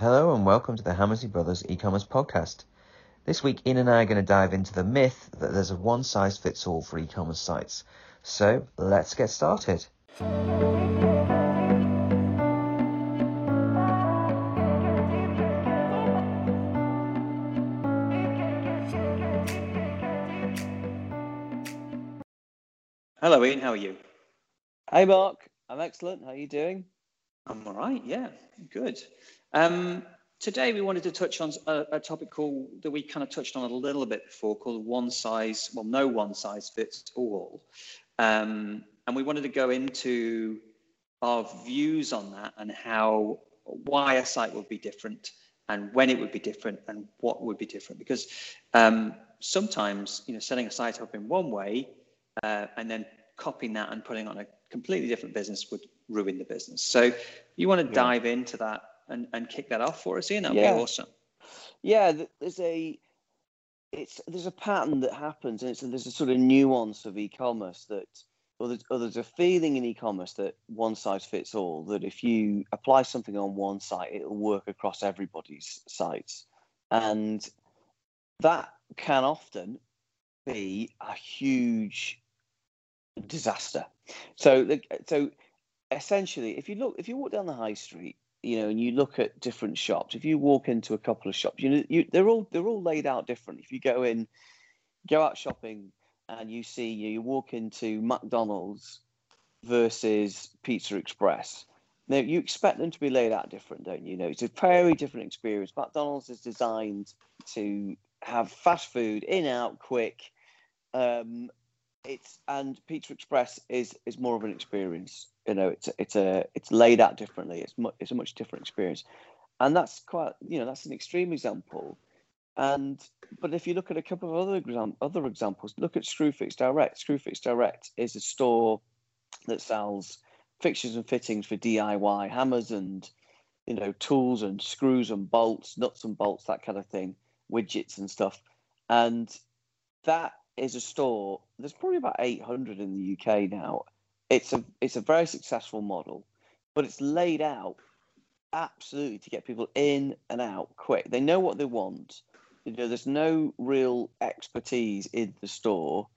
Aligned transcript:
Hello 0.00 0.34
and 0.34 0.44
welcome 0.44 0.76
to 0.76 0.82
the 0.82 0.94
Hammersley 0.94 1.28
Brothers 1.28 1.64
e-commerce 1.68 2.04
podcast. 2.04 2.64
This 3.26 3.44
week, 3.44 3.60
Ian 3.64 3.76
and 3.76 3.88
I 3.88 4.02
are 4.02 4.06
going 4.06 4.16
to 4.16 4.22
dive 4.22 4.52
into 4.52 4.74
the 4.74 4.82
myth 4.82 5.30
that 5.38 5.52
there's 5.52 5.70
a 5.70 5.76
one 5.76 6.02
size 6.02 6.36
fits 6.36 6.66
all 6.66 6.82
for 6.82 6.98
e-commerce 6.98 7.38
sites. 7.38 7.84
So 8.20 8.66
let's 8.76 9.14
get 9.14 9.30
started. 9.30 9.86
Hello, 23.20 23.44
Ian. 23.44 23.60
How 23.60 23.70
are 23.70 23.76
you? 23.76 23.94
Hey, 24.90 25.04
Mark. 25.04 25.48
I'm 25.68 25.80
excellent. 25.80 26.24
How 26.24 26.32
are 26.32 26.36
you 26.36 26.48
doing? 26.48 26.84
I'm 27.46 27.64
all 27.68 27.74
right. 27.74 28.02
Yeah, 28.04 28.30
good. 28.70 28.98
Um, 29.54 30.02
today 30.40 30.72
we 30.72 30.80
wanted 30.80 31.04
to 31.04 31.12
touch 31.12 31.40
on 31.40 31.52
a, 31.68 31.84
a, 31.92 32.00
topic 32.00 32.28
called 32.28 32.66
that 32.82 32.90
we 32.90 33.02
kind 33.02 33.22
of 33.22 33.30
touched 33.30 33.54
on 33.54 33.70
a 33.70 33.72
little 33.72 34.04
bit 34.04 34.26
before, 34.26 34.56
called 34.56 34.84
one 34.84 35.12
size. 35.12 35.70
Well, 35.72 35.84
no 35.84 36.08
one 36.08 36.34
size 36.34 36.68
fits 36.74 37.12
all. 37.14 37.62
Um, 38.18 38.82
and 39.06 39.14
we 39.14 39.22
wanted 39.22 39.44
to 39.44 39.48
go 39.48 39.70
into 39.70 40.58
our 41.22 41.48
views 41.64 42.12
on 42.12 42.32
that 42.32 42.52
and 42.58 42.72
how 42.72 43.38
why 43.62 44.14
a 44.14 44.26
site 44.26 44.52
would 44.52 44.68
be 44.68 44.76
different 44.76 45.30
and 45.68 45.94
when 45.94 46.10
it 46.10 46.18
would 46.18 46.32
be 46.32 46.40
different 46.40 46.80
and 46.88 47.06
what 47.20 47.42
would 47.42 47.56
be 47.56 47.64
different 47.64 47.98
because 47.98 48.26
um, 48.74 49.14
sometimes 49.40 50.22
you 50.26 50.34
know 50.34 50.40
setting 50.40 50.66
a 50.66 50.70
site 50.70 51.00
up 51.00 51.14
in 51.14 51.28
one 51.28 51.50
way 51.50 51.88
uh, 52.42 52.66
and 52.76 52.90
then 52.90 53.06
copying 53.36 53.72
that 53.72 53.90
and 53.90 54.04
putting 54.04 54.28
on 54.28 54.38
a 54.38 54.46
completely 54.70 55.08
different 55.08 55.34
business 55.34 55.70
would 55.70 55.80
ruin 56.10 56.36
the 56.36 56.44
business 56.44 56.82
so 56.82 57.10
you 57.56 57.68
want 57.68 57.80
to 57.80 57.86
yeah. 57.86 57.94
dive 57.94 58.26
into 58.26 58.58
that 58.58 58.82
and, 59.08 59.26
and 59.32 59.48
kick 59.48 59.68
that 59.68 59.80
off 59.80 60.02
for 60.02 60.18
us 60.18 60.30
ian 60.30 60.42
that'd 60.42 60.56
yeah. 60.56 60.74
be 60.74 60.80
awesome. 60.80 61.06
Yeah 61.82 62.12
there's 62.40 62.60
a 62.60 62.98
it's 63.92 64.20
there's 64.26 64.46
a 64.46 64.50
pattern 64.50 65.00
that 65.00 65.14
happens 65.14 65.62
and 65.62 65.70
it's 65.70 65.80
there's 65.80 66.06
a 66.06 66.10
sort 66.10 66.30
of 66.30 66.38
nuance 66.38 67.04
of 67.04 67.16
e-commerce 67.16 67.84
that 67.88 68.08
or 68.58 68.68
there's, 68.68 68.84
or 68.90 68.98
there's 68.98 69.16
a 69.16 69.24
feeling 69.24 69.76
in 69.76 69.84
e-commerce 69.84 70.34
that 70.34 70.56
one 70.66 70.94
size 70.94 71.24
fits 71.24 71.54
all 71.54 71.84
that 71.84 72.04
if 72.04 72.22
you 72.22 72.64
apply 72.72 73.02
something 73.02 73.36
on 73.36 73.54
one 73.54 73.80
site 73.80 74.12
it'll 74.12 74.36
work 74.36 74.64
across 74.66 75.02
everybody's 75.02 75.82
sites. 75.88 76.46
And 76.90 77.46
that 78.40 78.72
can 78.96 79.24
often 79.24 79.78
be 80.46 80.94
a 81.00 81.12
huge 81.12 82.20
disaster. 83.26 83.84
So 84.36 84.78
so 85.08 85.30
essentially 85.90 86.58
if 86.58 86.68
you 86.68 86.76
look 86.76 86.96
if 86.98 87.08
you 87.08 87.16
walk 87.16 87.32
down 87.32 87.46
the 87.46 87.52
high 87.52 87.74
street 87.74 88.16
you 88.44 88.58
know 88.58 88.68
and 88.68 88.80
you 88.80 88.92
look 88.92 89.18
at 89.18 89.40
different 89.40 89.78
shops 89.78 90.14
if 90.14 90.24
you 90.24 90.38
walk 90.38 90.68
into 90.68 90.94
a 90.94 90.98
couple 90.98 91.28
of 91.28 91.34
shops 91.34 91.62
you 91.62 91.70
know 91.70 91.84
you, 91.88 92.06
they're 92.12 92.28
all 92.28 92.48
they're 92.50 92.66
all 92.66 92.82
laid 92.82 93.06
out 93.06 93.26
different 93.26 93.60
if 93.60 93.72
you 93.72 93.80
go 93.80 94.02
in 94.02 94.26
go 95.08 95.22
out 95.22 95.36
shopping 95.36 95.92
and 96.28 96.50
you 96.50 96.62
see 96.62 96.92
you 96.92 97.20
walk 97.20 97.52
into 97.52 98.00
McDonald's 98.00 99.00
versus 99.64 100.50
Pizza 100.62 100.96
Express. 100.96 101.64
Now 102.08 102.18
you 102.18 102.38
expect 102.38 102.78
them 102.78 102.90
to 102.90 103.00
be 103.00 103.10
laid 103.10 103.32
out 103.32 103.50
different, 103.50 103.84
don't 103.84 104.04
you? 104.04 104.12
you 104.12 104.16
know, 104.18 104.28
it's 104.28 104.42
a 104.42 104.48
very 104.48 104.94
different 104.94 105.26
experience. 105.26 105.72
McDonald's 105.76 106.28
is 106.28 106.40
designed 106.40 107.12
to 107.54 107.96
have 108.22 108.50
fast 108.50 108.92
food 108.92 109.24
in 109.24 109.46
out 109.46 109.78
quick. 109.78 110.22
Um, 110.92 111.50
it's 112.04 112.38
and 112.46 112.78
Pizza 112.86 113.14
Express 113.14 113.58
is 113.68 113.96
is 114.04 114.18
more 114.18 114.36
of 114.36 114.44
an 114.44 114.50
experience. 114.50 115.28
You 115.46 115.54
know, 115.54 115.68
it's 115.68 115.88
it's 115.98 116.16
a 116.16 116.46
it's 116.54 116.72
laid 116.72 117.00
out 117.00 117.16
differently. 117.16 117.60
It's 117.60 117.76
much 117.76 117.94
it's 118.00 118.10
a 118.10 118.14
much 118.14 118.34
different 118.34 118.62
experience, 118.62 119.04
and 119.60 119.76
that's 119.76 120.00
quite 120.00 120.32
you 120.46 120.58
know 120.58 120.66
that's 120.66 120.86
an 120.86 120.92
extreme 120.92 121.32
example. 121.32 121.98
And 122.56 123.00
but 123.40 123.52
if 123.52 123.66
you 123.66 123.74
look 123.74 123.90
at 123.90 123.96
a 123.96 124.02
couple 124.02 124.30
of 124.30 124.48
other 124.48 124.56
exam- 124.56 124.96
other 125.02 125.26
examples, 125.26 125.74
look 125.76 125.96
at 125.96 126.04
Screwfix 126.04 126.56
Direct. 126.56 126.98
Screwfix 126.98 127.40
Direct 127.40 127.90
is 127.96 128.16
a 128.16 128.20
store 128.20 128.80
that 129.46 129.60
sells 129.60 130.18
fixtures 130.60 130.96
and 130.96 131.06
fittings 131.06 131.46
for 131.46 131.56
DIY, 131.56 132.30
hammers 132.30 132.70
and 132.70 133.08
you 133.66 133.74
know 133.74 133.92
tools 133.98 134.42
and 134.42 134.62
screws 134.62 135.10
and 135.10 135.30
bolts, 135.30 135.76
nuts 135.76 136.04
and 136.04 136.16
bolts, 136.16 136.44
that 136.44 136.62
kind 136.62 136.78
of 136.78 136.86
thing, 136.86 137.16
widgets 137.50 137.98
and 137.98 138.10
stuff. 138.10 138.40
And 138.88 139.28
that 140.04 140.32
is 140.56 140.74
a 140.74 140.80
store. 140.80 141.40
There's 141.58 141.72
probably 141.72 141.98
about 141.98 142.16
800 142.18 142.78
in 142.78 142.94
the 142.94 143.18
UK 143.18 143.50
now. 143.50 143.84
It's 144.30 144.52
a 144.52 144.64
it's 144.80 144.96
a 144.96 145.00
very 145.00 145.26
successful 145.26 145.82
model, 145.82 146.24
but 146.74 146.84
it's 146.84 147.00
laid 147.00 147.40
out 147.40 147.76
absolutely 148.52 149.18
to 149.18 149.30
get 149.30 149.44
people 149.44 149.68
in 149.74 150.16
and 150.30 150.40
out 150.40 150.76
quick. 150.76 151.10
They 151.10 151.20
know 151.20 151.40
what 151.40 151.58
they 151.58 151.64
want 151.64 152.22
you 152.64 152.72
know, 152.72 152.88
there's 152.88 153.06
no 153.06 153.52
real 153.58 154.10
expertise 154.20 155.06
in 155.12 155.34
the 155.40 155.48
store. 155.48 156.08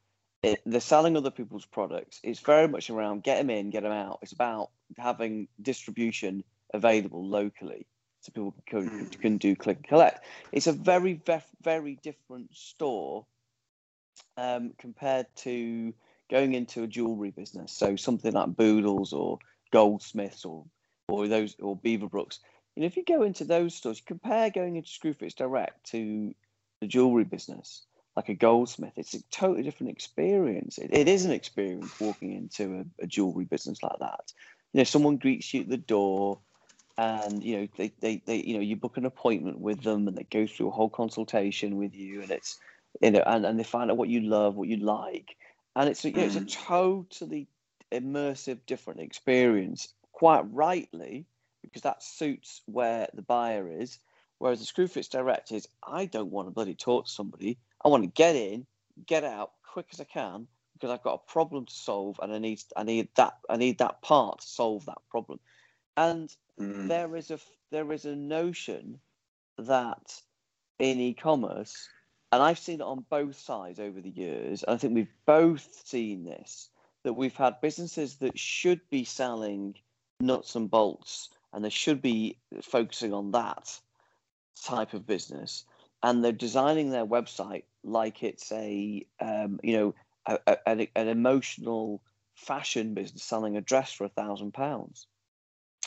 It, 0.44 0.62
they're 0.66 0.80
selling 0.80 1.18
other 1.18 1.32
people's 1.32 1.66
products. 1.66 2.20
It's 2.24 2.40
very 2.40 2.68
much 2.68 2.90
around 2.90 3.24
get 3.24 3.38
them 3.38 3.50
in, 3.50 3.70
get 3.70 3.84
them 3.84 3.92
out. 3.92 4.20
It's 4.22 4.32
about 4.32 4.70
having 4.98 5.48
distribution 5.62 6.44
available 6.74 7.26
locally 7.26 7.86
so 8.22 8.32
people 8.32 8.54
can, 8.66 8.88
hmm. 8.88 9.06
can 9.22 9.38
do 9.38 9.56
click 9.56 9.78
and 9.78 9.88
collect. 9.88 10.26
It's 10.52 10.68
a 10.68 10.74
very, 10.74 11.22
very 11.62 12.00
different 12.02 12.56
store 12.56 13.26
um, 14.38 14.74
compared 14.78 15.28
to 15.38 15.94
going 16.30 16.54
into 16.54 16.84
a 16.84 16.88
jewelry 16.88 17.32
business. 17.32 17.72
So 17.72 17.96
something 17.96 18.34
like 18.34 18.56
Boodles 18.56 19.14
or 19.14 19.40
Goldsmiths 19.72 20.46
or 20.46 20.66
or 21.10 21.28
those 21.28 21.56
or 21.60 21.78
Beaverbrooks 21.78 22.40
know, 22.82 22.86
if 22.86 22.98
you 22.98 23.04
go 23.04 23.24
into 23.24 23.44
those 23.44 23.76
stores, 23.76 23.98
you 23.98 24.04
compare 24.06 24.50
going 24.50 24.76
into 24.76 24.90
Screwfix 24.90 25.36
Direct 25.36 25.84
to 25.92 26.34
the 26.80 26.88
jewelry 26.88 27.24
business, 27.24 27.84
like 28.16 28.30
a 28.30 28.34
goldsmith, 28.34 28.94
it's 28.96 29.14
a 29.14 29.24
totally 29.30 29.64
different 29.64 29.92
experience. 29.92 30.78
it, 30.78 30.90
it 30.94 31.08
is 31.08 31.26
an 31.26 31.32
experience 31.32 32.00
walking 32.00 32.34
into 32.34 32.80
a, 32.80 33.04
a, 33.04 33.08
jewelry 33.08 33.46
business 33.46 33.82
like 33.82 34.00
that. 34.00 34.32
You 34.74 34.80
know, 34.80 34.84
someone 34.84 35.18
greets 35.18 35.54
you 35.54 35.62
at 35.62 35.70
the 35.70 35.78
door, 35.78 36.40
and 36.98 37.44
you 37.44 37.58
know 37.58 37.68
they, 37.78 37.92
they, 38.00 38.22
they 38.26 38.38
you 38.38 38.56
know 38.56 38.62
you 38.62 38.76
book 38.76 38.98
an 38.98 39.06
appointment 39.06 39.60
with 39.60 39.82
them, 39.82 40.08
and 40.08 40.18
they 40.18 40.24
go 40.24 40.48
through 40.48 40.68
a 40.68 40.72
whole 40.72 40.90
consultation 40.90 41.78
with 41.78 41.96
you, 41.96 42.22
and 42.22 42.32
it's 42.32 42.60
you 43.02 43.12
know, 43.12 43.24
and, 43.26 43.46
and 43.46 43.60
they 43.60 43.64
find 43.64 43.92
out 43.92 43.98
what 43.98 44.10
you 44.10 44.22
love, 44.22 44.56
what 44.56 44.68
you 44.68 44.78
like, 44.78 45.36
and 45.78 45.90
it's 45.90 46.04
you 46.04 46.12
know, 46.12 46.24
it's 46.24 46.36
a 46.36 46.42
mm. 46.42 46.66
totally 46.66 47.48
immersive, 47.94 48.60
different 48.66 49.00
experience. 49.00 49.94
Quite 50.12 50.52
rightly, 50.52 51.28
because 51.62 51.84
that 51.84 52.02
suits 52.02 52.64
where 52.66 53.08
the 53.14 53.22
buyer 53.22 53.70
is. 53.70 54.00
Whereas 54.40 54.60
the 54.60 54.66
Screwfix 54.66 55.10
Direct 55.10 55.52
is, 55.52 55.68
I 55.88 56.06
don't 56.06 56.32
want 56.32 56.48
to 56.48 56.52
bloody 56.52 56.74
talk 56.74 57.06
to 57.06 57.12
somebody. 57.12 57.60
I 57.84 57.90
want 57.90 58.04
to 58.04 58.10
get 58.10 58.36
in, 58.36 58.66
get 59.06 59.24
out 59.24 59.52
quick 59.64 59.88
as 59.94 60.02
I 60.02 60.06
can 60.06 60.48
because 60.74 60.90
I've 60.90 61.04
got 61.04 61.22
a 61.26 61.32
problem 61.32 61.66
to 61.66 61.74
solve 61.74 62.20
and 62.22 62.34
I 62.34 62.40
need 62.40 62.60
I 62.76 62.84
need 62.84 63.10
that 63.16 63.38
I 63.48 63.58
need 63.58 63.78
that 63.78 64.02
part 64.02 64.42
to 64.42 64.48
solve 64.48 64.86
that 64.86 64.98
problem. 65.12 65.40
And 65.96 66.36
mm. 66.60 66.88
there 66.88 67.16
is 67.16 67.30
a 67.30 67.40
there 67.72 67.92
is 67.92 68.06
a 68.06 68.16
notion 68.16 69.00
that 69.60 70.22
in 70.80 71.00
e-commerce, 71.00 71.90
and 72.32 72.44
I've 72.44 72.60
seen 72.60 72.82
it 72.82 72.84
on 72.84 73.06
both 73.10 73.38
sides 73.40 73.80
over 73.80 74.02
the 74.02 74.10
years. 74.10 74.64
I 74.68 74.78
think 74.78 74.94
we've 74.94 75.14
both 75.26 75.68
seen 75.86 76.24
this 76.24 76.70
that 77.04 77.14
we've 77.14 77.36
had 77.36 77.62
businesses 77.62 78.16
that 78.18 78.38
should 78.38 78.82
be 78.90 79.06
selling 79.06 79.76
nuts 80.20 80.56
and 80.56 80.70
bolts 80.70 81.30
and 81.54 81.64
they 81.64 81.70
should 81.70 82.02
be 82.02 82.38
focusing 82.62 83.14
on 83.14 83.32
that 83.32 83.80
type 84.64 84.94
of 84.94 85.06
business 85.06 85.64
and 86.04 86.24
they're 86.24 86.32
designing 86.32 86.90
their 86.90 87.06
website 87.06 87.64
like 87.84 88.24
it's 88.24 88.52
a 88.52 89.06
um, 89.20 89.60
you 89.64 89.78
know 89.78 89.96
a, 90.26 90.58
a, 90.66 90.88
an, 90.96 91.08
emotional 91.08 92.02
fashion 92.36 92.94
business 92.94 93.24
selling 93.24 93.56
a 93.56 93.62
dress 93.62 93.94
for 93.94 94.06
a 94.06 94.10
thousand 94.10 94.54
pounds 94.54 95.08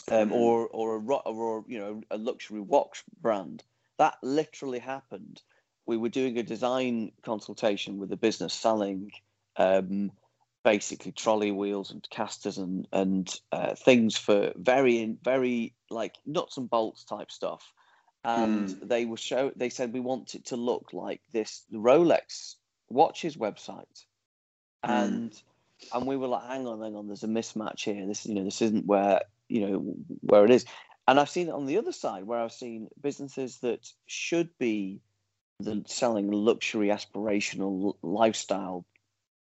um, 0.09 0.29
mm-hmm. 0.29 0.33
or 0.33 0.67
or 0.67 0.95
a 0.97 1.13
or 1.29 1.65
you 1.67 1.79
know 1.79 2.01
a 2.09 2.17
luxury 2.17 2.61
watch 2.61 3.03
brand 3.21 3.63
that 3.97 4.17
literally 4.23 4.79
happened 4.79 5.41
we 5.85 5.97
were 5.97 6.09
doing 6.09 6.37
a 6.37 6.43
design 6.43 7.11
consultation 7.23 7.97
with 7.97 8.11
a 8.11 8.17
business 8.17 8.53
selling 8.53 9.11
um, 9.57 10.11
basically 10.63 11.11
trolley 11.11 11.51
wheels 11.51 11.91
and 11.91 12.07
casters 12.09 12.57
and 12.57 12.87
and 12.91 13.39
uh, 13.51 13.73
things 13.75 14.17
for 14.17 14.53
very 14.55 15.17
very 15.23 15.73
like 15.89 16.15
nuts 16.25 16.57
and 16.57 16.69
bolts 16.69 17.03
type 17.03 17.31
stuff 17.31 17.73
and 18.23 18.69
mm. 18.69 18.87
they 18.87 19.05
were 19.05 19.17
show. 19.17 19.51
They 19.55 19.69
said 19.69 19.93
we 19.93 19.99
want 19.99 20.35
it 20.35 20.45
to 20.45 20.55
look 20.55 20.93
like 20.93 21.21
this 21.31 21.63
Rolex 21.73 22.55
watches 22.89 23.35
website, 23.35 24.05
mm. 24.85 24.89
and 24.89 25.41
and 25.93 26.05
we 26.05 26.17
were 26.17 26.27
like, 26.27 26.47
hang 26.47 26.67
on, 26.67 26.81
hang 26.81 26.95
on, 26.95 27.07
there's 27.07 27.23
a 27.23 27.27
mismatch 27.27 27.83
here. 27.83 28.05
This 28.05 28.25
you 28.25 28.35
know 28.35 28.43
this 28.43 28.61
isn't 28.61 28.85
where 28.85 29.21
you 29.47 29.67
know 29.67 29.95
where 30.21 30.45
it 30.45 30.51
is. 30.51 30.65
And 31.07 31.19
I've 31.19 31.29
seen 31.29 31.47
it 31.47 31.53
on 31.53 31.65
the 31.65 31.77
other 31.77 31.91
side 31.91 32.25
where 32.25 32.39
I've 32.39 32.53
seen 32.53 32.87
businesses 33.01 33.57
that 33.59 33.89
should 34.05 34.49
be 34.59 35.01
the 35.61 35.83
selling 35.87 36.31
luxury 36.31 36.87
aspirational 36.87 37.95
lifestyle 38.01 38.85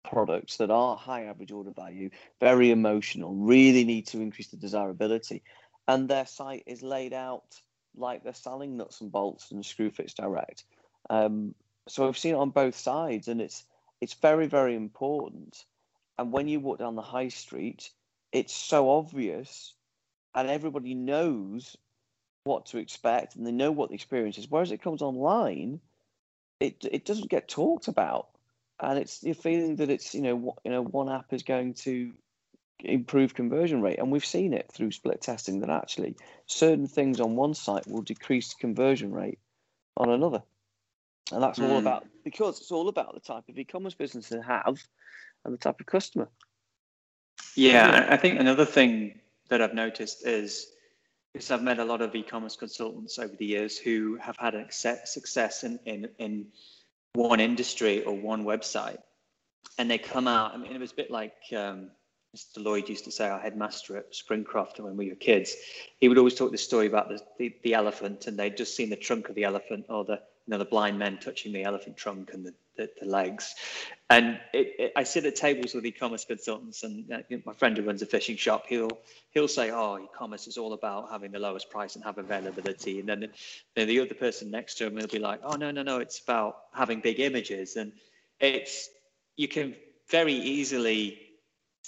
products 0.04 0.58
that 0.58 0.70
are 0.70 0.96
high 0.96 1.24
average 1.24 1.52
order 1.52 1.70
value, 1.70 2.10
very 2.40 2.70
emotional, 2.70 3.34
really 3.34 3.84
need 3.84 4.06
to 4.08 4.20
increase 4.20 4.48
the 4.48 4.56
desirability. 4.56 5.42
And 5.88 6.08
their 6.08 6.26
site 6.26 6.64
is 6.66 6.82
laid 6.82 7.12
out 7.12 7.60
like 7.96 8.22
they're 8.22 8.34
selling 8.34 8.76
nuts 8.76 9.00
and 9.00 9.10
bolts 9.10 9.50
and 9.50 9.62
Screwfix 9.62 10.14
direct. 10.14 10.64
Um, 11.10 11.54
so 11.88 12.08
I've 12.08 12.18
seen 12.18 12.34
it 12.34 12.38
on 12.38 12.50
both 12.50 12.76
sides, 12.76 13.28
and 13.28 13.40
it's 13.40 13.64
it's 14.00 14.14
very 14.14 14.46
very 14.46 14.74
important. 14.74 15.64
And 16.18 16.32
when 16.32 16.48
you 16.48 16.60
walk 16.60 16.78
down 16.78 16.94
the 16.94 17.02
high 17.02 17.28
street, 17.28 17.90
it's 18.32 18.54
so 18.54 18.90
obvious, 18.90 19.74
and 20.34 20.48
everybody 20.48 20.94
knows 20.94 21.76
what 22.44 22.66
to 22.66 22.78
expect, 22.78 23.36
and 23.36 23.46
they 23.46 23.52
know 23.52 23.72
what 23.72 23.88
the 23.88 23.94
experience 23.94 24.38
is. 24.38 24.50
Whereas 24.50 24.72
it 24.72 24.82
comes 24.82 25.02
online, 25.02 25.80
it 26.60 26.84
it 26.90 27.04
doesn't 27.04 27.30
get 27.30 27.48
talked 27.48 27.88
about. 27.88 28.28
And 28.80 28.98
it's 28.98 29.22
you're 29.22 29.34
feeling 29.34 29.76
that 29.76 29.90
it's 29.90 30.14
you 30.14 30.22
know 30.22 30.56
you 30.64 30.70
know 30.70 30.82
one 30.82 31.08
app 31.08 31.32
is 31.32 31.42
going 31.42 31.74
to 31.74 32.12
improve 32.80 33.34
conversion 33.34 33.80
rate. 33.82 33.98
And 33.98 34.10
we've 34.10 34.24
seen 34.24 34.52
it 34.52 34.70
through 34.72 34.90
split 34.90 35.20
testing 35.20 35.60
that 35.60 35.70
actually 35.70 36.16
certain 36.46 36.86
things 36.86 37.20
on 37.20 37.36
one 37.36 37.54
site 37.54 37.86
will 37.86 38.02
decrease 38.02 38.54
conversion 38.54 39.12
rate 39.12 39.38
on 39.96 40.10
another. 40.10 40.42
And 41.32 41.42
that's 41.42 41.58
all 41.58 41.68
hmm. 41.68 41.86
about 41.86 42.06
because 42.24 42.60
it's 42.60 42.72
all 42.72 42.88
about 42.88 43.14
the 43.14 43.20
type 43.20 43.44
of 43.48 43.58
e-commerce 43.58 43.94
business 43.94 44.28
they 44.28 44.40
have 44.40 44.82
and 45.44 45.54
the 45.54 45.58
type 45.58 45.80
of 45.80 45.86
customer. 45.86 46.28
Yeah. 47.54 48.08
I 48.10 48.16
think 48.16 48.38
another 48.38 48.64
thing 48.64 49.20
that 49.48 49.60
i've 49.62 49.74
noticed 49.74 50.26
is 50.26 50.66
because 51.34 51.50
I've 51.50 51.62
met 51.62 51.80
a 51.80 51.84
lot 51.84 52.00
of 52.00 52.14
e-commerce 52.14 52.54
consultants 52.54 53.18
over 53.18 53.34
the 53.34 53.44
years 53.44 53.76
who 53.76 54.16
have 54.20 54.36
had 54.36 54.54
success 54.72 55.64
in, 55.64 55.80
in, 55.84 56.08
in 56.18 56.46
one 57.14 57.40
industry 57.40 58.04
or 58.04 58.14
one 58.14 58.44
website, 58.44 58.98
and 59.76 59.90
they 59.90 59.98
come 59.98 60.28
out. 60.28 60.54
I 60.54 60.56
mean, 60.56 60.72
it 60.72 60.80
was 60.80 60.92
a 60.92 60.94
bit 60.94 61.10
like 61.10 61.34
um, 61.56 61.90
Mr. 62.36 62.64
Lloyd 62.64 62.88
used 62.88 63.04
to 63.06 63.10
say, 63.10 63.28
our 63.28 63.40
headmaster 63.40 63.96
at 63.96 64.12
Springcroft 64.12 64.78
when 64.78 64.96
we 64.96 65.08
were 65.08 65.16
kids. 65.16 65.56
He 66.00 66.08
would 66.08 66.18
always 66.18 66.36
talk 66.36 66.52
this 66.52 66.62
story 66.62 66.86
about 66.86 67.08
the, 67.08 67.20
the, 67.38 67.56
the 67.64 67.74
elephant, 67.74 68.28
and 68.28 68.38
they'd 68.38 68.56
just 68.56 68.76
seen 68.76 68.90
the 68.90 68.96
trunk 68.96 69.28
of 69.28 69.34
the 69.34 69.44
elephant 69.44 69.86
or 69.88 70.04
the 70.04 70.20
you 70.46 70.50
know 70.50 70.58
the 70.58 70.64
blind 70.64 70.98
men 70.98 71.18
touching 71.18 71.52
the 71.52 71.62
elephant 71.62 71.96
trunk 71.96 72.34
and 72.34 72.44
the, 72.44 72.54
the, 72.76 72.90
the 73.00 73.06
legs. 73.06 73.54
And 74.10 74.38
it, 74.52 74.74
it, 74.78 74.92
I 74.94 75.04
sit 75.04 75.24
at 75.24 75.36
tables 75.36 75.74
with 75.74 75.86
e-commerce 75.86 76.24
consultants, 76.24 76.82
and 76.82 77.10
uh, 77.10 77.18
my 77.46 77.54
friend 77.54 77.76
who 77.76 77.82
runs 77.82 78.02
a 78.02 78.06
fishing 78.06 78.36
shop, 78.36 78.66
he'll 78.68 78.98
he'll 79.30 79.48
say, 79.48 79.70
"Oh, 79.70 79.98
e-commerce 79.98 80.46
is 80.46 80.58
all 80.58 80.74
about 80.74 81.10
having 81.10 81.32
the 81.32 81.38
lowest 81.38 81.70
price 81.70 81.94
and 81.94 82.04
have 82.04 82.18
availability." 82.18 83.00
And 83.00 83.08
then, 83.08 83.28
then 83.74 83.88
the 83.88 84.00
other 84.00 84.14
person 84.14 84.50
next 84.50 84.74
to 84.76 84.86
him 84.86 84.94
will 84.94 85.06
be 85.06 85.18
like, 85.18 85.40
"Oh, 85.42 85.56
no, 85.56 85.70
no, 85.70 85.82
no, 85.82 85.98
it's 85.98 86.20
about 86.20 86.56
having 86.74 87.00
big 87.00 87.20
images." 87.20 87.76
And 87.76 87.92
it's 88.38 88.90
you 89.36 89.48
can 89.48 89.74
very 90.10 90.34
easily 90.34 91.18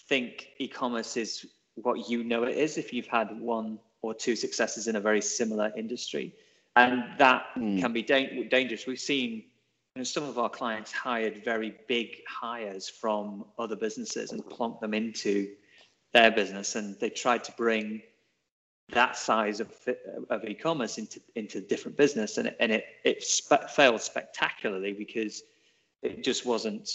think 0.09 0.49
e-commerce 0.59 1.17
is 1.17 1.47
what 1.75 2.09
you 2.09 2.25
know 2.25 2.45
it 2.45 2.57
is 2.57 2.79
if 2.79 2.93
you've 2.93 3.07
had 3.07 3.39
one 3.39 3.79
or 4.01 4.15
two 4.15 4.35
successes 4.35 4.89
in 4.89 4.97
a 4.97 5.01
very 5.01 5.21
similar 5.21 5.73
industry 5.77 6.35
and 6.77 7.05
that 7.19 7.47
mm. 7.57 7.81
can 7.81 7.93
be 7.93 8.03
da- 8.03 8.45
dangerous. 8.49 8.87
We've 8.87 9.01
seen 9.01 9.45
you 9.95 10.01
know, 10.01 10.05
some 10.05 10.25
of 10.25 10.39
our 10.39 10.51
clients 10.51 10.93
hired 10.93 11.43
very 11.45 11.75
big 11.89 12.19
hires 12.29 12.89
from 12.89 13.47
other 13.59 13.77
businesses 13.77 14.33
and 14.33 14.45
plonked 14.45 14.81
them 14.81 14.95
into 14.95 15.49
their 16.13 16.31
business, 16.31 16.77
and 16.77 16.99
they 17.01 17.11
tried 17.11 17.45
to 17.45 17.53
bring 17.53 18.03
that 18.91 19.17
size 19.17 19.59
of, 19.59 19.73
of 20.31 20.45
e-commerce 20.45 20.99
into 20.99 21.21
into 21.35 21.61
different 21.61 21.97
business, 21.97 22.37
and 22.39 22.49
it, 22.49 22.57
and 22.61 22.71
it 22.71 22.85
it 23.05 23.23
spe- 23.23 23.69
failed 23.71 24.01
spectacularly 24.01 24.93
because 24.93 25.43
it 26.03 26.23
just 26.23 26.45
wasn't 26.47 26.91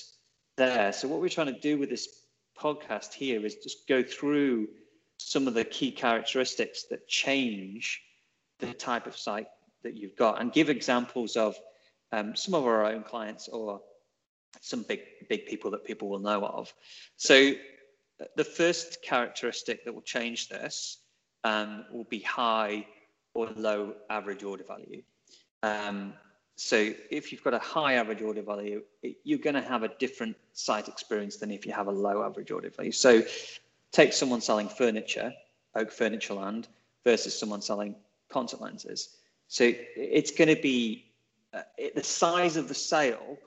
there. 0.57 0.94
So 0.94 1.07
what 1.07 1.19
we're 1.19 1.30
trying 1.30 1.54
to 1.54 1.60
do 1.60 1.77
with 1.77 1.89
this 1.89 2.25
podcast 2.57 3.13
here 3.13 3.44
is 3.45 3.56
just 3.56 3.88
go 3.88 4.04
through 4.04 4.68
some 5.18 5.48
of 5.48 5.54
the 5.54 5.66
key 5.66 5.92
characteristics 5.92 6.84
that 6.84 7.07
change 7.07 8.01
the 8.60 8.74
type 8.74 9.07
of 9.07 9.18
site 9.18 9.48
that 9.83 9.98
you've 9.98 10.16
got 10.16 10.42
and 10.42 10.51
give 10.51 10.69
examples 10.69 11.36
of 11.36 11.56
um, 12.12 12.36
some 12.36 12.54
of 12.54 12.66
our 12.66 12.86
own 12.86 13.04
clients 13.04 13.48
or 13.48 13.81
some 14.60 14.83
big 14.83 15.01
big 15.30 15.45
people 15.45 15.72
that 15.72 15.86
people 15.86 16.10
will 16.10 16.19
know 16.19 16.44
of. 16.44 16.74
So 17.18 17.51
uh, 18.22 18.25
the 18.36 18.44
first 18.44 19.01
characteristic 19.01 19.86
that 19.86 19.94
will 19.94 20.01
change 20.01 20.50
this 20.50 20.98
um, 21.44 21.86
will 21.92 22.06
be 22.06 22.19
high 22.19 22.86
or 23.33 23.48
low 23.56 23.94
average 24.10 24.44
order 24.44 24.63
value. 24.63 25.01
Um, 25.63 26.13
so 26.56 26.94
if 27.10 27.31
you've 27.31 27.44
got 27.44 27.54
a 27.54 27.60
high 27.60 27.94
average 27.94 28.22
order 28.22 28.42
value, 28.42 28.84
it, 29.01 29.18
you're 29.24 29.39
going 29.39 29.56
to 29.56 29.62
have 29.62 29.84
a 29.84 29.88
different 30.00 30.36
site 30.54 30.88
experience 30.88 31.38
than 31.38 31.50
if 31.50 31.66
you 31.66 31.72
have 31.72 31.88
a 31.88 31.92
low 31.92 32.24
average 32.24 32.51
order 32.51 32.69
value. 32.69 32.92
So 32.92 33.24
take 33.92 34.13
someone 34.13 34.42
selling 34.42 34.69
furniture, 34.69 35.34
Oak 35.75 35.92
Furniture 35.92 36.36
Land, 36.36 36.68
versus 37.04 37.38
someone 37.38 37.62
selling 37.62 37.95
contact 38.30 38.62
lenses. 38.62 39.18
So 39.51 39.74
it's 39.98 40.31
going 40.31 40.48
to 40.48 40.62
be 40.62 41.12
uh, 41.53 41.63
it, 41.77 41.94
the 41.94 42.03
size 42.06 42.56
of 42.56 42.69
the 42.69 42.74
sale 42.74 43.38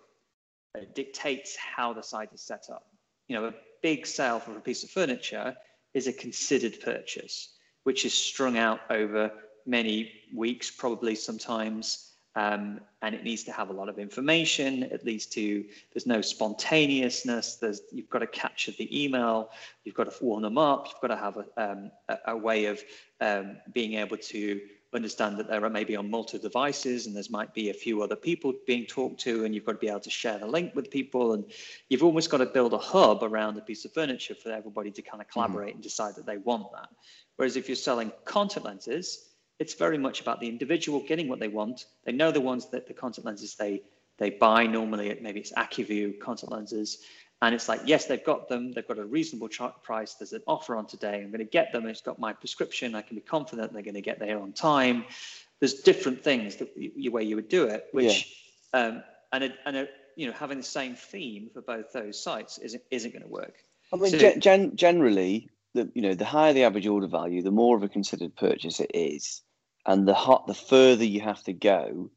uh, 0.76 0.82
dictates 0.94 1.56
how 1.56 1.94
the 1.94 2.02
site 2.02 2.28
is 2.34 2.42
set 2.42 2.66
up. 2.70 2.86
You 3.26 3.36
know, 3.36 3.46
a 3.46 3.54
big 3.80 4.06
sale 4.06 4.38
for 4.38 4.54
a 4.54 4.60
piece 4.60 4.84
of 4.84 4.90
furniture 4.90 5.56
is 5.94 6.06
a 6.06 6.12
considered 6.12 6.78
purchase, 6.82 7.54
which 7.84 8.04
is 8.04 8.12
strung 8.12 8.58
out 8.58 8.80
over 8.90 9.32
many 9.64 10.12
weeks, 10.36 10.70
probably 10.70 11.14
sometimes. 11.14 12.10
Um, 12.36 12.80
and 13.00 13.14
it 13.14 13.24
needs 13.24 13.44
to 13.44 13.52
have 13.52 13.70
a 13.70 13.72
lot 13.72 13.88
of 13.88 13.98
information. 13.98 14.82
It 14.82 15.06
leads 15.06 15.24
to 15.26 15.64
there's 15.94 16.06
no 16.06 16.20
spontaneousness. 16.20 17.56
There's 17.56 17.80
you've 17.90 18.10
got 18.10 18.18
to 18.18 18.26
capture 18.26 18.72
the 18.72 19.04
email. 19.04 19.48
You've 19.84 19.94
got 19.94 20.12
to 20.12 20.24
warm 20.24 20.42
them 20.42 20.58
up. 20.58 20.86
You've 20.86 21.00
got 21.00 21.16
to 21.16 21.16
have 21.16 21.38
a, 21.38 21.46
um, 21.56 21.90
a, 22.10 22.18
a 22.26 22.36
way 22.36 22.66
of 22.66 22.82
um, 23.22 23.56
being 23.72 23.94
able 23.94 24.18
to 24.18 24.60
understand 24.94 25.38
that 25.38 25.48
there 25.48 25.64
are 25.64 25.70
maybe 25.70 25.96
on 25.96 26.10
multiple 26.10 26.40
devices 26.40 27.06
and 27.06 27.14
there's 27.14 27.30
might 27.30 27.52
be 27.54 27.70
a 27.70 27.74
few 27.74 28.02
other 28.02 28.16
people 28.16 28.52
being 28.66 28.86
talked 28.86 29.20
to 29.20 29.44
and 29.44 29.54
you've 29.54 29.64
got 29.64 29.72
to 29.72 29.78
be 29.78 29.88
able 29.88 30.00
to 30.00 30.10
share 30.10 30.38
the 30.38 30.46
link 30.46 30.74
with 30.74 30.90
people 30.90 31.32
and 31.32 31.44
you've 31.88 32.04
almost 32.04 32.30
got 32.30 32.38
to 32.38 32.46
build 32.46 32.72
a 32.72 32.78
hub 32.78 33.22
around 33.22 33.56
a 33.56 33.60
piece 33.60 33.84
of 33.84 33.92
furniture 33.92 34.34
for 34.34 34.50
everybody 34.50 34.90
to 34.90 35.02
kind 35.02 35.20
of 35.20 35.26
mm-hmm. 35.26 35.32
collaborate 35.32 35.68
mm-hmm. 35.70 35.76
and 35.76 35.82
decide 35.82 36.14
that 36.14 36.26
they 36.26 36.38
want 36.38 36.70
that 36.72 36.88
whereas 37.36 37.56
if 37.56 37.68
you're 37.68 37.76
selling 37.76 38.12
contact 38.24 38.64
lenses 38.64 39.30
it's 39.58 39.74
very 39.74 39.98
much 39.98 40.20
about 40.20 40.40
the 40.40 40.48
individual 40.48 41.00
getting 41.06 41.28
what 41.28 41.40
they 41.40 41.48
want 41.48 41.86
they 42.04 42.12
know 42.12 42.30
the 42.30 42.40
ones 42.40 42.70
that 42.70 42.86
the 42.86 42.94
contact 42.94 43.26
lenses 43.26 43.54
they 43.54 43.82
they 44.18 44.30
buy 44.30 44.66
normally 44.66 45.16
maybe 45.20 45.40
it's 45.40 45.52
Acuvue 45.52 46.18
contact 46.20 46.52
lenses 46.52 46.98
and 47.46 47.54
it's 47.54 47.68
like, 47.68 47.82
yes, 47.84 48.06
they've 48.06 48.24
got 48.24 48.48
them. 48.48 48.72
They've 48.72 48.86
got 48.86 48.98
a 48.98 49.04
reasonable 49.04 49.48
price. 49.82 50.14
There's 50.14 50.32
an 50.32 50.42
offer 50.46 50.76
on 50.76 50.86
today. 50.86 51.16
I'm 51.22 51.30
going 51.30 51.38
to 51.40 51.44
get 51.44 51.72
them. 51.72 51.86
It's 51.86 52.00
got 52.00 52.18
my 52.18 52.32
prescription. 52.32 52.94
I 52.94 53.02
can 53.02 53.16
be 53.16 53.20
confident 53.20 53.72
they're 53.72 53.82
going 53.82 53.94
to 53.94 54.00
get 54.00 54.18
there 54.18 54.40
on 54.40 54.52
time. 54.52 55.04
There's 55.60 55.74
different 55.74 56.24
things 56.24 56.56
that 56.56 56.70
you, 56.76 57.12
way 57.12 57.24
you 57.24 57.36
would 57.36 57.48
do 57.48 57.66
it, 57.66 57.86
which 57.92 58.34
yeah. 58.72 58.86
um, 58.86 59.02
and 59.32 59.44
a, 59.44 59.50
and 59.66 59.76
a, 59.76 59.88
you 60.16 60.26
know 60.26 60.32
having 60.32 60.58
the 60.58 60.64
same 60.64 60.94
theme 60.94 61.50
for 61.52 61.60
both 61.60 61.92
those 61.92 62.22
sites 62.22 62.58
isn't 62.58 62.82
isn't 62.90 63.12
going 63.12 63.22
to 63.22 63.28
work. 63.28 63.54
I 63.92 63.96
mean, 63.96 64.10
so, 64.10 64.38
gen- 64.38 64.76
generally, 64.76 65.50
the 65.74 65.90
you 65.94 66.02
know 66.02 66.14
the 66.14 66.24
higher 66.24 66.52
the 66.52 66.64
average 66.64 66.86
order 66.86 67.06
value, 67.06 67.42
the 67.42 67.50
more 67.50 67.76
of 67.76 67.82
a 67.82 67.88
considered 67.88 68.36
purchase 68.36 68.80
it 68.80 68.90
is, 68.94 69.42
and 69.86 70.08
the 70.08 70.14
hot 70.14 70.46
the 70.46 70.54
further 70.54 71.04
you 71.04 71.20
have 71.20 71.42
to 71.44 71.52
go 71.52 72.10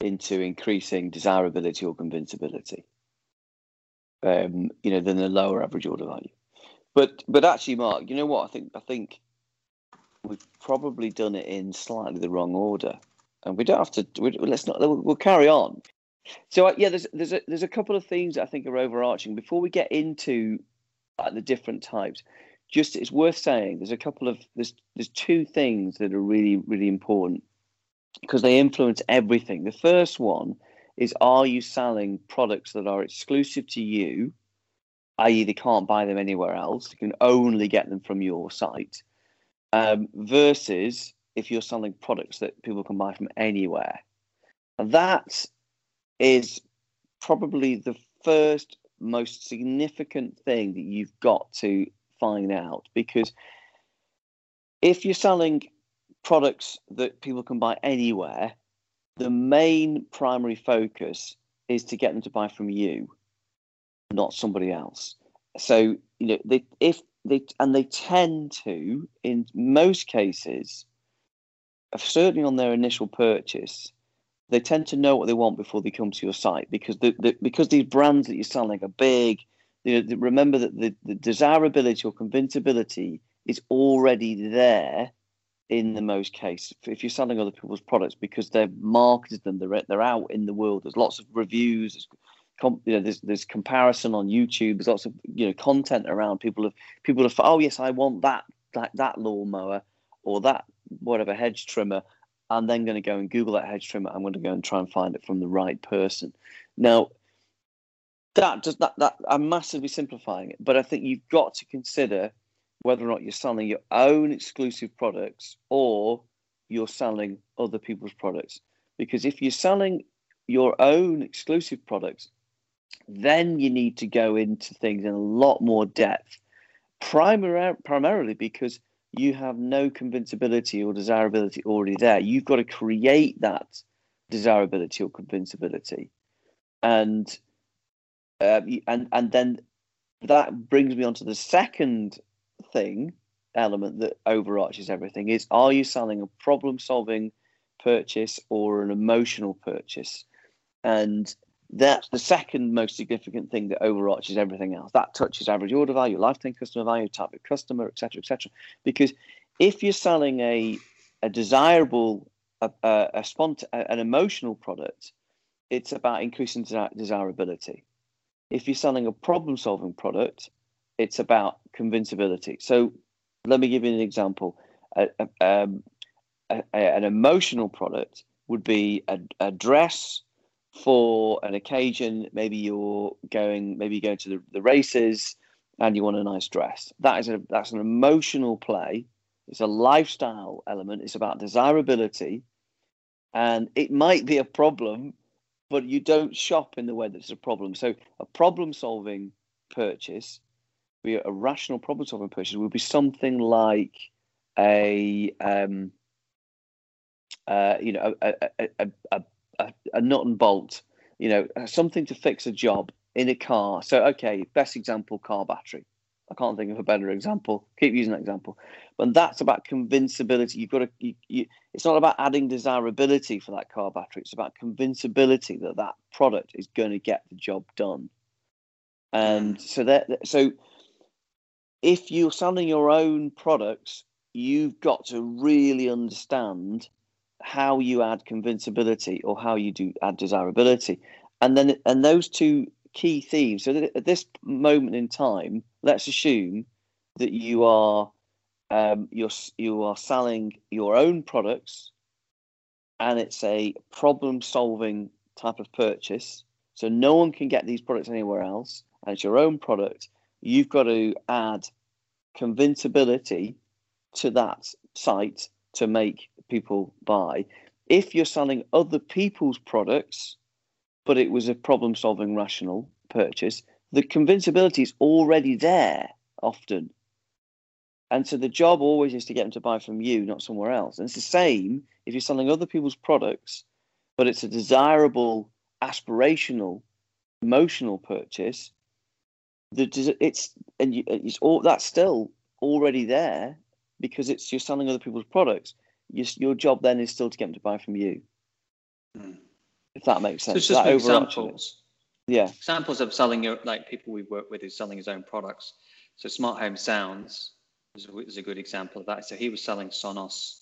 into 0.00 0.40
increasing 0.40 1.10
desirability 1.10 1.86
or 1.86 1.94
convincibility 1.94 2.84
um, 4.22 4.70
you 4.82 4.90
know, 4.90 5.00
than 5.00 5.16
the 5.16 5.28
lower 5.28 5.62
average 5.62 5.86
order 5.86 6.04
value. 6.04 6.28
But 6.94 7.24
but 7.28 7.44
actually, 7.44 7.76
Mark, 7.76 8.08
you 8.08 8.16
know 8.16 8.26
what? 8.26 8.44
I 8.44 8.48
think 8.48 8.72
I 8.74 8.80
think 8.80 9.20
we've 10.22 10.46
probably 10.60 11.10
done 11.10 11.34
it 11.34 11.46
in 11.46 11.72
slightly 11.72 12.20
the 12.20 12.30
wrong 12.30 12.54
order, 12.54 12.98
and 13.44 13.56
we 13.56 13.64
don't 13.64 13.78
have 13.78 13.90
to. 13.92 14.06
We, 14.20 14.32
let's 14.32 14.66
not. 14.66 14.80
We'll, 14.80 14.96
we'll, 14.96 15.16
carry 15.16 15.48
on. 15.48 15.82
So 16.50 16.66
uh, 16.66 16.74
yeah, 16.76 16.90
there's 16.90 17.06
there's 17.12 17.32
a 17.32 17.40
there's 17.48 17.62
a 17.62 17.68
couple 17.68 17.96
of 17.96 18.04
things 18.04 18.36
I 18.36 18.46
think 18.46 18.66
are 18.66 18.78
overarching 18.78 19.34
before 19.34 19.60
we 19.60 19.70
get 19.70 19.90
into 19.90 20.62
like, 21.18 21.34
the 21.34 21.40
different 21.40 21.82
types. 21.82 22.22
Just 22.70 22.96
it's 22.96 23.12
worth 23.12 23.36
saying 23.36 23.78
there's 23.78 23.92
a 23.92 23.96
couple 23.96 24.28
of 24.28 24.38
there's 24.54 24.74
there's 24.94 25.08
two 25.08 25.44
things 25.44 25.98
that 25.98 26.12
are 26.12 26.20
really 26.20 26.56
really 26.56 26.88
important 26.88 27.42
because 28.20 28.42
they 28.42 28.58
influence 28.58 29.02
everything. 29.08 29.64
The 29.64 29.72
first 29.72 30.20
one 30.20 30.56
is 31.02 31.12
are 31.20 31.44
you 31.44 31.60
selling 31.60 32.20
products 32.28 32.72
that 32.74 32.86
are 32.86 33.02
exclusive 33.02 33.66
to 33.66 33.82
you, 33.82 34.32
i.e., 35.18 35.42
they 35.42 35.52
can't 35.52 35.88
buy 35.88 36.04
them 36.04 36.16
anywhere 36.16 36.54
else, 36.54 36.92
you 36.92 36.96
can 36.96 37.12
only 37.20 37.66
get 37.66 37.90
them 37.90 37.98
from 37.98 38.22
your 38.22 38.52
site, 38.52 39.02
um, 39.72 40.08
versus 40.14 41.12
if 41.34 41.50
you're 41.50 41.60
selling 41.60 41.92
products 41.92 42.38
that 42.38 42.62
people 42.62 42.84
can 42.84 42.98
buy 42.98 43.12
from 43.14 43.28
anywhere. 43.36 43.98
And 44.78 44.92
that 44.92 45.44
is 46.20 46.60
probably 47.20 47.76
the 47.76 47.96
first 48.24 48.76
most 49.00 49.48
significant 49.48 50.38
thing 50.44 50.74
that 50.74 50.84
you've 50.84 51.18
got 51.18 51.52
to 51.54 51.86
find 52.20 52.52
out 52.52 52.86
because 52.94 53.32
if 54.80 55.04
you're 55.04 55.14
selling 55.14 55.62
products 56.22 56.78
that 56.92 57.20
people 57.20 57.42
can 57.42 57.58
buy 57.58 57.76
anywhere, 57.82 58.52
the 59.16 59.30
main 59.30 60.06
primary 60.10 60.54
focus 60.54 61.36
is 61.68 61.84
to 61.84 61.96
get 61.96 62.12
them 62.12 62.22
to 62.22 62.30
buy 62.30 62.48
from 62.48 62.70
you, 62.70 63.08
not 64.12 64.32
somebody 64.32 64.70
else. 64.70 65.16
So, 65.58 65.96
you 66.18 66.26
know, 66.26 66.38
they, 66.44 66.64
if 66.80 67.00
they, 67.24 67.42
and 67.60 67.74
they 67.74 67.84
tend 67.84 68.52
to, 68.64 69.08
in 69.22 69.46
most 69.54 70.06
cases, 70.06 70.86
certainly 71.96 72.44
on 72.44 72.56
their 72.56 72.72
initial 72.72 73.06
purchase, 73.06 73.92
they 74.48 74.60
tend 74.60 74.86
to 74.88 74.96
know 74.96 75.16
what 75.16 75.26
they 75.26 75.32
want 75.32 75.56
before 75.56 75.82
they 75.82 75.90
come 75.90 76.10
to 76.10 76.26
your 76.26 76.34
site 76.34 76.70
because 76.70 76.98
the, 76.98 77.14
the 77.18 77.36
because 77.40 77.68
these 77.68 77.84
brands 77.84 78.26
that 78.26 78.34
you're 78.34 78.44
selling 78.44 78.82
are 78.82 78.88
big. 78.88 79.40
You 79.84 80.02
know, 80.02 80.16
remember 80.16 80.58
that 80.58 80.78
the, 80.78 80.94
the 81.04 81.14
desirability 81.14 82.04
or 82.04 82.12
convincibility 82.12 83.20
is 83.46 83.60
already 83.70 84.48
there 84.48 85.10
in 85.68 85.94
the 85.94 86.02
most 86.02 86.32
case 86.32 86.72
if 86.86 87.02
you're 87.02 87.10
selling 87.10 87.40
other 87.40 87.50
people's 87.50 87.80
products 87.80 88.14
because 88.14 88.50
they've 88.50 88.76
marketed 88.78 89.42
them 89.44 89.58
they're, 89.58 89.82
they're 89.88 90.02
out 90.02 90.26
in 90.30 90.46
the 90.46 90.52
world. 90.52 90.82
There's 90.82 90.96
lots 90.96 91.18
of 91.18 91.26
reviews 91.32 91.94
there's, 91.94 92.08
you 92.84 92.92
know, 92.92 93.00
there's, 93.00 93.20
there's 93.20 93.44
comparison 93.44 94.14
on 94.14 94.28
youtube 94.28 94.76
there's 94.76 94.88
lots 94.88 95.06
of 95.06 95.14
you 95.34 95.46
know 95.46 95.54
content 95.54 96.06
around. 96.08 96.38
People 96.38 96.64
have 96.64 96.74
people 97.02 97.22
have 97.22 97.34
oh 97.38 97.58
yes 97.58 97.80
i 97.80 97.90
want 97.90 98.22
that 98.22 98.44
that 98.74 98.90
that 98.94 99.18
lawnmower 99.18 99.82
or 100.22 100.40
that 100.42 100.64
whatever 101.00 101.34
hedge 101.34 101.66
trimmer. 101.66 102.02
I'm 102.50 102.66
then 102.66 102.84
going 102.84 102.96
to 102.96 103.00
go 103.00 103.16
and 103.16 103.30
google 103.30 103.54
that 103.54 103.66
hedge 103.66 103.88
trimmer. 103.88 104.10
I'm 104.12 104.20
going 104.20 104.34
to 104.34 104.38
go 104.38 104.52
and 104.52 104.62
try 104.62 104.78
and 104.78 104.90
find 104.90 105.14
it 105.14 105.24
from 105.24 105.40
the 105.40 105.48
right 105.48 105.80
person. 105.80 106.34
Now 106.76 107.08
that 108.34 108.62
does 108.62 108.76
that 108.76 108.94
that 108.98 109.16
i'm 109.28 109.48
massively 109.48 109.88
simplifying 109.88 110.50
it 110.50 110.56
but 110.60 110.76
i 110.76 110.82
think 110.82 111.04
you've 111.04 111.28
got 111.28 111.54
to 111.54 111.66
consider 111.66 112.30
whether 112.82 113.04
or 113.04 113.08
not 113.08 113.22
you're 113.22 113.32
selling 113.32 113.68
your 113.68 113.80
own 113.90 114.32
exclusive 114.32 114.96
products 114.96 115.56
or 115.68 116.22
you're 116.68 116.88
selling 116.88 117.38
other 117.58 117.78
people's 117.78 118.12
products. 118.14 118.60
Because 118.98 119.24
if 119.24 119.40
you're 119.40 119.50
selling 119.50 120.04
your 120.46 120.74
own 120.80 121.22
exclusive 121.22 121.84
products, 121.86 122.28
then 123.08 123.58
you 123.58 123.70
need 123.70 123.98
to 123.98 124.06
go 124.06 124.36
into 124.36 124.74
things 124.74 125.04
in 125.04 125.12
a 125.12 125.18
lot 125.18 125.60
more 125.60 125.86
depth, 125.86 126.38
primar- 127.00 127.82
primarily 127.84 128.34
because 128.34 128.80
you 129.12 129.34
have 129.34 129.56
no 129.58 129.90
convincibility 129.90 130.82
or 130.82 130.92
desirability 130.92 131.62
already 131.64 131.96
there. 131.98 132.20
You've 132.20 132.44
got 132.44 132.56
to 132.56 132.64
create 132.64 133.40
that 133.40 133.66
desirability 134.30 135.04
or 135.04 135.10
convincibility, 135.10 136.10
and 136.82 137.28
uh, 138.40 138.62
and 138.86 139.08
and 139.12 139.32
then 139.32 139.60
that 140.22 140.68
brings 140.68 140.96
me 140.96 141.04
on 141.04 141.14
to 141.14 141.24
the 141.24 141.34
second 141.34 142.18
thing 142.72 143.12
element 143.54 144.00
that 144.00 144.14
overarches 144.24 144.88
everything 144.88 145.28
is 145.28 145.46
are 145.50 145.72
you 145.72 145.84
selling 145.84 146.22
a 146.22 146.26
problem 146.42 146.78
solving 146.78 147.32
purchase 147.82 148.40
or 148.48 148.82
an 148.82 148.90
emotional 148.90 149.54
purchase? 149.54 150.24
And 150.84 151.34
that's 151.70 152.08
the 152.08 152.18
second 152.18 152.74
most 152.74 152.96
significant 152.96 153.50
thing 153.50 153.68
that 153.68 153.82
overarches 153.82 154.36
everything 154.36 154.74
else. 154.74 154.92
That 154.92 155.14
touches 155.14 155.48
average 155.48 155.72
order 155.72 155.92
value 155.92 156.18
lifetime 156.18 156.54
customer 156.54 156.84
value 156.84 157.08
type 157.08 157.32
of 157.34 157.42
customer 157.42 157.86
etc 157.88 158.20
etc 158.20 158.50
because 158.84 159.12
if 159.58 159.82
you're 159.82 159.92
selling 159.92 160.40
a 160.40 160.78
a 161.22 161.28
desirable 161.28 162.30
a, 162.60 162.70
a, 162.82 163.10
a 163.14 163.20
spont- 163.20 163.64
an 163.72 163.98
emotional 163.98 164.54
product 164.54 165.12
it's 165.72 165.92
about 165.92 166.22
increasing 166.22 166.64
desirability. 166.94 167.84
If 168.50 168.68
you're 168.68 168.74
selling 168.74 169.06
a 169.06 169.12
problem 169.12 169.56
solving 169.56 169.94
product 169.94 170.50
it's 171.02 171.18
about 171.18 171.58
convincibility. 171.74 172.56
So 172.60 172.92
let 173.46 173.60
me 173.60 173.68
give 173.68 173.84
you 173.84 173.92
an 173.92 174.00
example. 174.00 174.56
A, 174.96 175.08
a, 175.18 175.44
um, 175.44 175.82
a, 176.48 176.62
an 176.72 177.04
emotional 177.04 177.68
product 177.68 178.24
would 178.48 178.62
be 178.62 179.04
a, 179.40 179.50
dress 179.50 180.22
for 180.84 181.40
an 181.42 181.54
occasion. 181.54 182.28
Maybe 182.32 182.56
you're 182.58 183.16
going, 183.30 183.78
maybe 183.78 183.96
you're 183.96 184.08
going 184.10 184.18
to 184.18 184.28
the, 184.28 184.42
the 184.52 184.62
races, 184.62 185.36
and 185.78 185.96
you 185.96 186.04
want 186.04 186.16
a 186.16 186.24
nice 186.24 186.48
dress. 186.48 186.92
That 187.00 187.18
is 187.18 187.28
a 187.28 187.40
that's 187.48 187.72
an 187.72 187.80
emotional 187.80 188.56
play. 188.56 189.06
It's 189.48 189.60
a 189.60 189.66
lifestyle 189.66 190.62
element. 190.68 191.02
It's 191.02 191.16
about 191.16 191.40
desirability, 191.40 192.42
and 193.34 193.68
it 193.74 193.90
might 193.90 194.24
be 194.24 194.38
a 194.38 194.44
problem, 194.44 195.14
but 195.68 195.84
you 195.84 195.98
don't 195.98 196.36
shop 196.36 196.74
in 196.76 196.86
the 196.86 196.94
way 196.94 197.08
that's 197.08 197.30
a 197.30 197.36
problem. 197.36 197.74
So 197.74 197.94
a 198.20 198.26
problem 198.26 198.72
solving 198.72 199.32
purchase 199.74 200.40
be 201.02 201.16
a 201.16 201.30
rational 201.30 201.78
problem 201.78 202.06
solving 202.06 202.28
purchase 202.28 202.56
would 202.56 202.72
be 202.72 202.78
something 202.78 203.38
like 203.38 203.96
a 204.58 205.34
um, 205.40 205.92
uh, 207.46 207.76
you 207.80 207.92
know 207.92 208.14
a, 208.22 208.34
a, 208.58 208.68
a, 209.10 209.22
a, 209.58 209.72
a 209.94 210.00
nut 210.00 210.26
and 210.26 210.38
bolt 210.38 210.82
you 211.18 211.28
know 211.28 211.46
something 211.66 212.06
to 212.06 212.14
fix 212.14 212.46
a 212.46 212.52
job 212.52 212.92
in 213.14 213.28
a 213.28 213.34
car. 213.34 213.82
So 213.82 214.04
okay 214.06 214.44
best 214.54 214.76
example 214.76 215.18
car 215.18 215.44
battery. 215.44 215.84
I 216.30 216.34
can't 216.34 216.56
think 216.56 216.72
of 216.72 216.78
a 216.78 216.82
better 216.82 217.10
example. 217.10 217.66
Keep 217.78 217.92
using 217.92 218.12
that 218.12 218.20
example. 218.20 218.56
But 218.96 219.12
that's 219.12 219.42
about 219.42 219.64
convincibility. 219.64 220.60
You've 220.60 220.70
got 220.70 220.78
to 220.78 220.88
you, 220.98 221.14
you, 221.28 221.46
it's 221.74 221.84
not 221.84 221.96
about 221.96 222.16
adding 222.18 222.48
desirability 222.48 223.38
for 223.38 223.50
that 223.52 223.70
car 223.70 223.90
battery. 223.90 224.22
It's 224.22 224.32
about 224.32 224.54
convincibility 224.54 225.58
that 225.58 225.76
that 225.76 225.94
product 226.12 226.52
is 226.54 226.68
going 226.68 226.92
to 226.92 226.98
get 226.98 227.22
the 227.28 227.34
job 227.34 227.64
done. 227.76 228.08
And 229.12 229.60
so 229.60 229.84
that 229.84 230.26
so 230.26 230.52
if 231.82 232.10
you're 232.10 232.32
selling 232.32 232.68
your 232.68 232.90
own 232.90 233.30
products, 233.30 234.04
you've 234.32 234.80
got 234.80 235.06
to 235.06 235.20
really 235.20 235.90
understand 235.90 236.88
how 237.42 237.80
you 237.80 238.02
add 238.02 238.24
convincibility 238.24 239.20
or 239.24 239.38
how 239.38 239.56
you 239.56 239.72
do 239.72 239.92
add 240.00 240.16
desirability. 240.16 241.00
And 241.40 241.56
then, 241.56 241.76
and 241.84 242.04
those 242.04 242.28
two 242.28 242.68
key 242.92 243.20
themes. 243.20 243.64
So 243.64 243.88
at 243.94 244.04
this 244.04 244.24
moment 244.42 244.94
in 244.94 245.08
time, 245.08 245.64
let's 245.82 246.06
assume 246.06 246.64
that 247.18 247.32
you 247.32 247.64
are 247.64 248.10
um, 248.70 249.08
you're 249.10 249.28
you 249.58 249.82
are 249.82 249.96
selling 249.96 250.54
your 250.70 250.96
own 250.96 251.22
products, 251.22 251.90
and 253.00 253.18
it's 253.18 253.44
a 253.44 253.74
problem-solving 253.90 255.10
type 255.36 255.60
of 255.60 255.70
purchase. 255.72 256.44
So 256.74 256.88
no 256.88 257.16
one 257.16 257.32
can 257.32 257.48
get 257.48 257.66
these 257.66 257.82
products 257.82 258.08
anywhere 258.08 258.40
else, 258.40 258.82
and 259.04 259.12
it's 259.12 259.24
your 259.24 259.36
own 259.36 259.58
product 259.58 260.08
you've 260.42 260.68
got 260.68 260.84
to 260.84 261.14
add 261.28 261.68
convincibility 262.36 263.56
to 264.14 264.30
that 264.32 264.66
site 264.94 265.48
to 265.74 265.86
make 265.86 266.28
people 266.50 266.92
buy. 267.04 267.46
If 267.86 268.14
you're 268.14 268.24
selling 268.24 268.64
other 268.72 268.98
people's 268.98 269.58
products, 269.58 270.36
but 271.06 271.16
it 271.16 271.30
was 271.30 271.48
a 271.48 271.54
problem 271.54 271.94
solving 271.94 272.34
rational 272.34 272.90
purchase, 273.08 273.62
the 273.92 274.02
convincibility 274.02 274.82
is 274.82 274.94
already 275.00 275.56
there 275.56 276.10
often. 276.42 276.90
And 278.10 278.26
so 278.26 278.36
the 278.36 278.48
job 278.48 278.82
always 278.82 279.14
is 279.14 279.24
to 279.26 279.34
get 279.34 279.44
them 279.44 279.50
to 279.52 279.60
buy 279.60 279.78
from 279.78 280.00
you, 280.00 280.24
not 280.24 280.42
somewhere 280.42 280.72
else. 280.72 280.98
And 280.98 281.06
it's 281.06 281.14
the 281.14 281.20
same 281.20 281.84
if 282.04 282.12
you're 282.12 282.20
selling 282.20 282.50
other 282.50 282.66
people's 282.66 282.94
products, 282.94 283.64
but 284.18 284.26
it's 284.26 284.42
a 284.42 284.48
desirable, 284.48 285.50
aspirational, 285.82 286.82
emotional 287.42 287.98
purchase 287.98 288.70
the 289.74 290.16
it's 290.20 290.50
and 290.78 290.94
you, 290.94 291.04
it's 291.06 291.38
all 291.40 291.60
that's 291.60 291.84
still 291.84 292.30
already 292.60 293.04
there 293.04 293.58
because 294.00 294.28
it's 294.28 294.52
you're 294.52 294.58
selling 294.58 294.88
other 294.88 294.98
people's 294.98 295.24
products. 295.24 295.74
Your, 296.12 296.26
your 296.36 296.54
job 296.54 296.82
then 296.82 297.00
is 297.00 297.10
still 297.10 297.30
to 297.30 297.38
get 297.38 297.46
them 297.46 297.54
to 297.54 297.60
buy 297.60 297.78
from 297.78 297.96
you. 297.96 298.22
Hmm. 299.16 299.32
If 299.94 300.04
that 300.04 300.22
makes 300.22 300.44
sense. 300.44 300.66
So 300.66 300.74
just 300.74 300.84
that 300.84 300.94
examples. 300.94 301.82
Yeah. 302.26 302.48
Examples 302.48 303.00
of 303.00 303.12
selling 303.12 303.42
your 303.42 303.58
like 303.64 303.88
people 303.88 304.12
we 304.12 304.22
work 304.22 304.50
with 304.50 304.62
is 304.62 304.76
selling 304.76 304.96
his 304.96 305.08
own 305.08 305.22
products. 305.22 305.74
So 306.16 306.28
Smart 306.28 306.60
Home 306.60 306.76
Sounds 306.76 307.52
is 307.96 308.06
a, 308.06 308.18
is 308.18 308.36
a 308.36 308.42
good 308.42 308.58
example 308.58 309.00
of 309.00 309.06
that. 309.06 309.24
So 309.24 309.36
he 309.36 309.48
was 309.48 309.62
selling 309.62 309.88
Sonos 309.88 310.58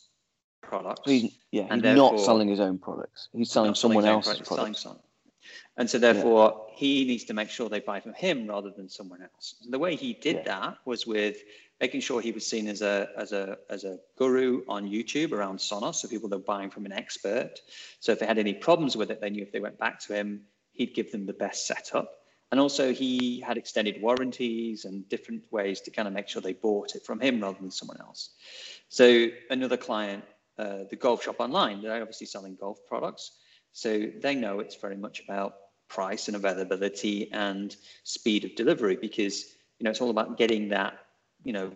products. 0.63 1.03
He's, 1.05 1.37
yeah, 1.51 1.73
he's 1.75 1.83
not 1.83 2.21
selling 2.21 2.49
his 2.49 2.61
own 2.61 2.79
products. 2.79 3.29
He's 3.33 3.51
selling 3.51 3.75
someone 3.75 4.05
else's 4.05 4.41
products. 4.41 4.85
products. 4.85 4.87
And 5.81 5.89
so 5.89 5.97
therefore 5.97 6.67
yeah. 6.69 6.75
he 6.77 7.05
needs 7.07 7.25
to 7.25 7.33
make 7.33 7.49
sure 7.49 7.71
they 7.71 7.81
buy 7.81 8.01
from 8.01 8.13
him 8.13 8.47
rather 8.47 8.71
than 8.71 8.87
someone 8.87 9.23
else. 9.23 9.55
And 9.65 9.73
the 9.73 9.79
way 9.79 9.97
he 9.97 10.13
did 10.13 10.37
yeah. 10.37 10.43
that 10.43 10.77
was 10.85 11.07
with 11.07 11.39
making 11.81 12.03
sure 12.03 12.21
he 12.21 12.33
was 12.33 12.47
seen 12.47 12.69
as 12.69 12.83
a 12.83 13.09
as 13.17 13.33
a 13.33 13.57
as 13.71 13.85
a 13.85 13.99
guru 14.19 14.63
on 14.69 14.91
YouTube 14.91 15.33
around 15.33 15.59
Sonos, 15.59 15.95
so 15.95 16.07
people 16.07 16.29
that 16.29 16.37
were 16.37 16.45
buying 16.45 16.69
from 16.69 16.85
an 16.85 16.93
expert. 16.93 17.55
So 17.99 18.13
if 18.13 18.19
they 18.19 18.27
had 18.27 18.37
any 18.37 18.53
problems 18.53 18.95
with 18.95 19.11
it, 19.11 19.23
they 19.23 19.31
knew 19.31 19.43
if 19.43 19.53
they 19.53 19.61
went 19.61 19.79
back 19.79 19.99
to 20.01 20.15
him, 20.15 20.43
he'd 20.73 20.95
give 20.95 21.11
them 21.13 21.25
the 21.25 21.33
best 21.33 21.67
setup. 21.67 22.13
And 22.53 22.61
also 22.61 22.93
he 22.93 23.41
had 23.41 23.57
extended 23.57 24.03
warranties 24.03 24.85
and 24.85 25.09
different 25.09 25.51
ways 25.51 25.81
to 25.83 25.91
kind 25.91 26.07
of 26.07 26.13
make 26.13 26.29
sure 26.29 26.43
they 26.43 26.53
bought 26.53 26.95
it 26.95 27.07
from 27.07 27.21
him 27.21 27.41
rather 27.41 27.59
than 27.59 27.71
someone 27.71 28.01
else. 28.03 28.35
So 28.91 29.29
another 29.49 29.79
client 29.79 30.25
uh, 30.59 30.85
the 30.91 30.97
golf 30.97 31.23
shop 31.23 31.37
online. 31.39 31.81
They're 31.81 32.03
obviously 32.03 32.27
selling 32.27 32.55
golf 32.55 32.81
products, 32.87 33.39
so 33.73 34.09
they 34.21 34.35
know 34.35 34.61
it's 34.61 34.77
very 34.77 34.97
much 34.97 35.23
about 35.27 35.55
price 35.91 36.29
and 36.29 36.37
availability 36.37 37.31
and 37.33 37.77
speed 38.05 38.45
of 38.45 38.55
delivery 38.55 38.97
because 38.97 39.57
you 39.79 39.85
know 39.85 39.91
it's 39.91 40.01
all 40.01 40.11
about 40.11 40.39
getting 40.39 40.71
that 40.71 40.95
you 41.45 41.53
know 41.53 41.71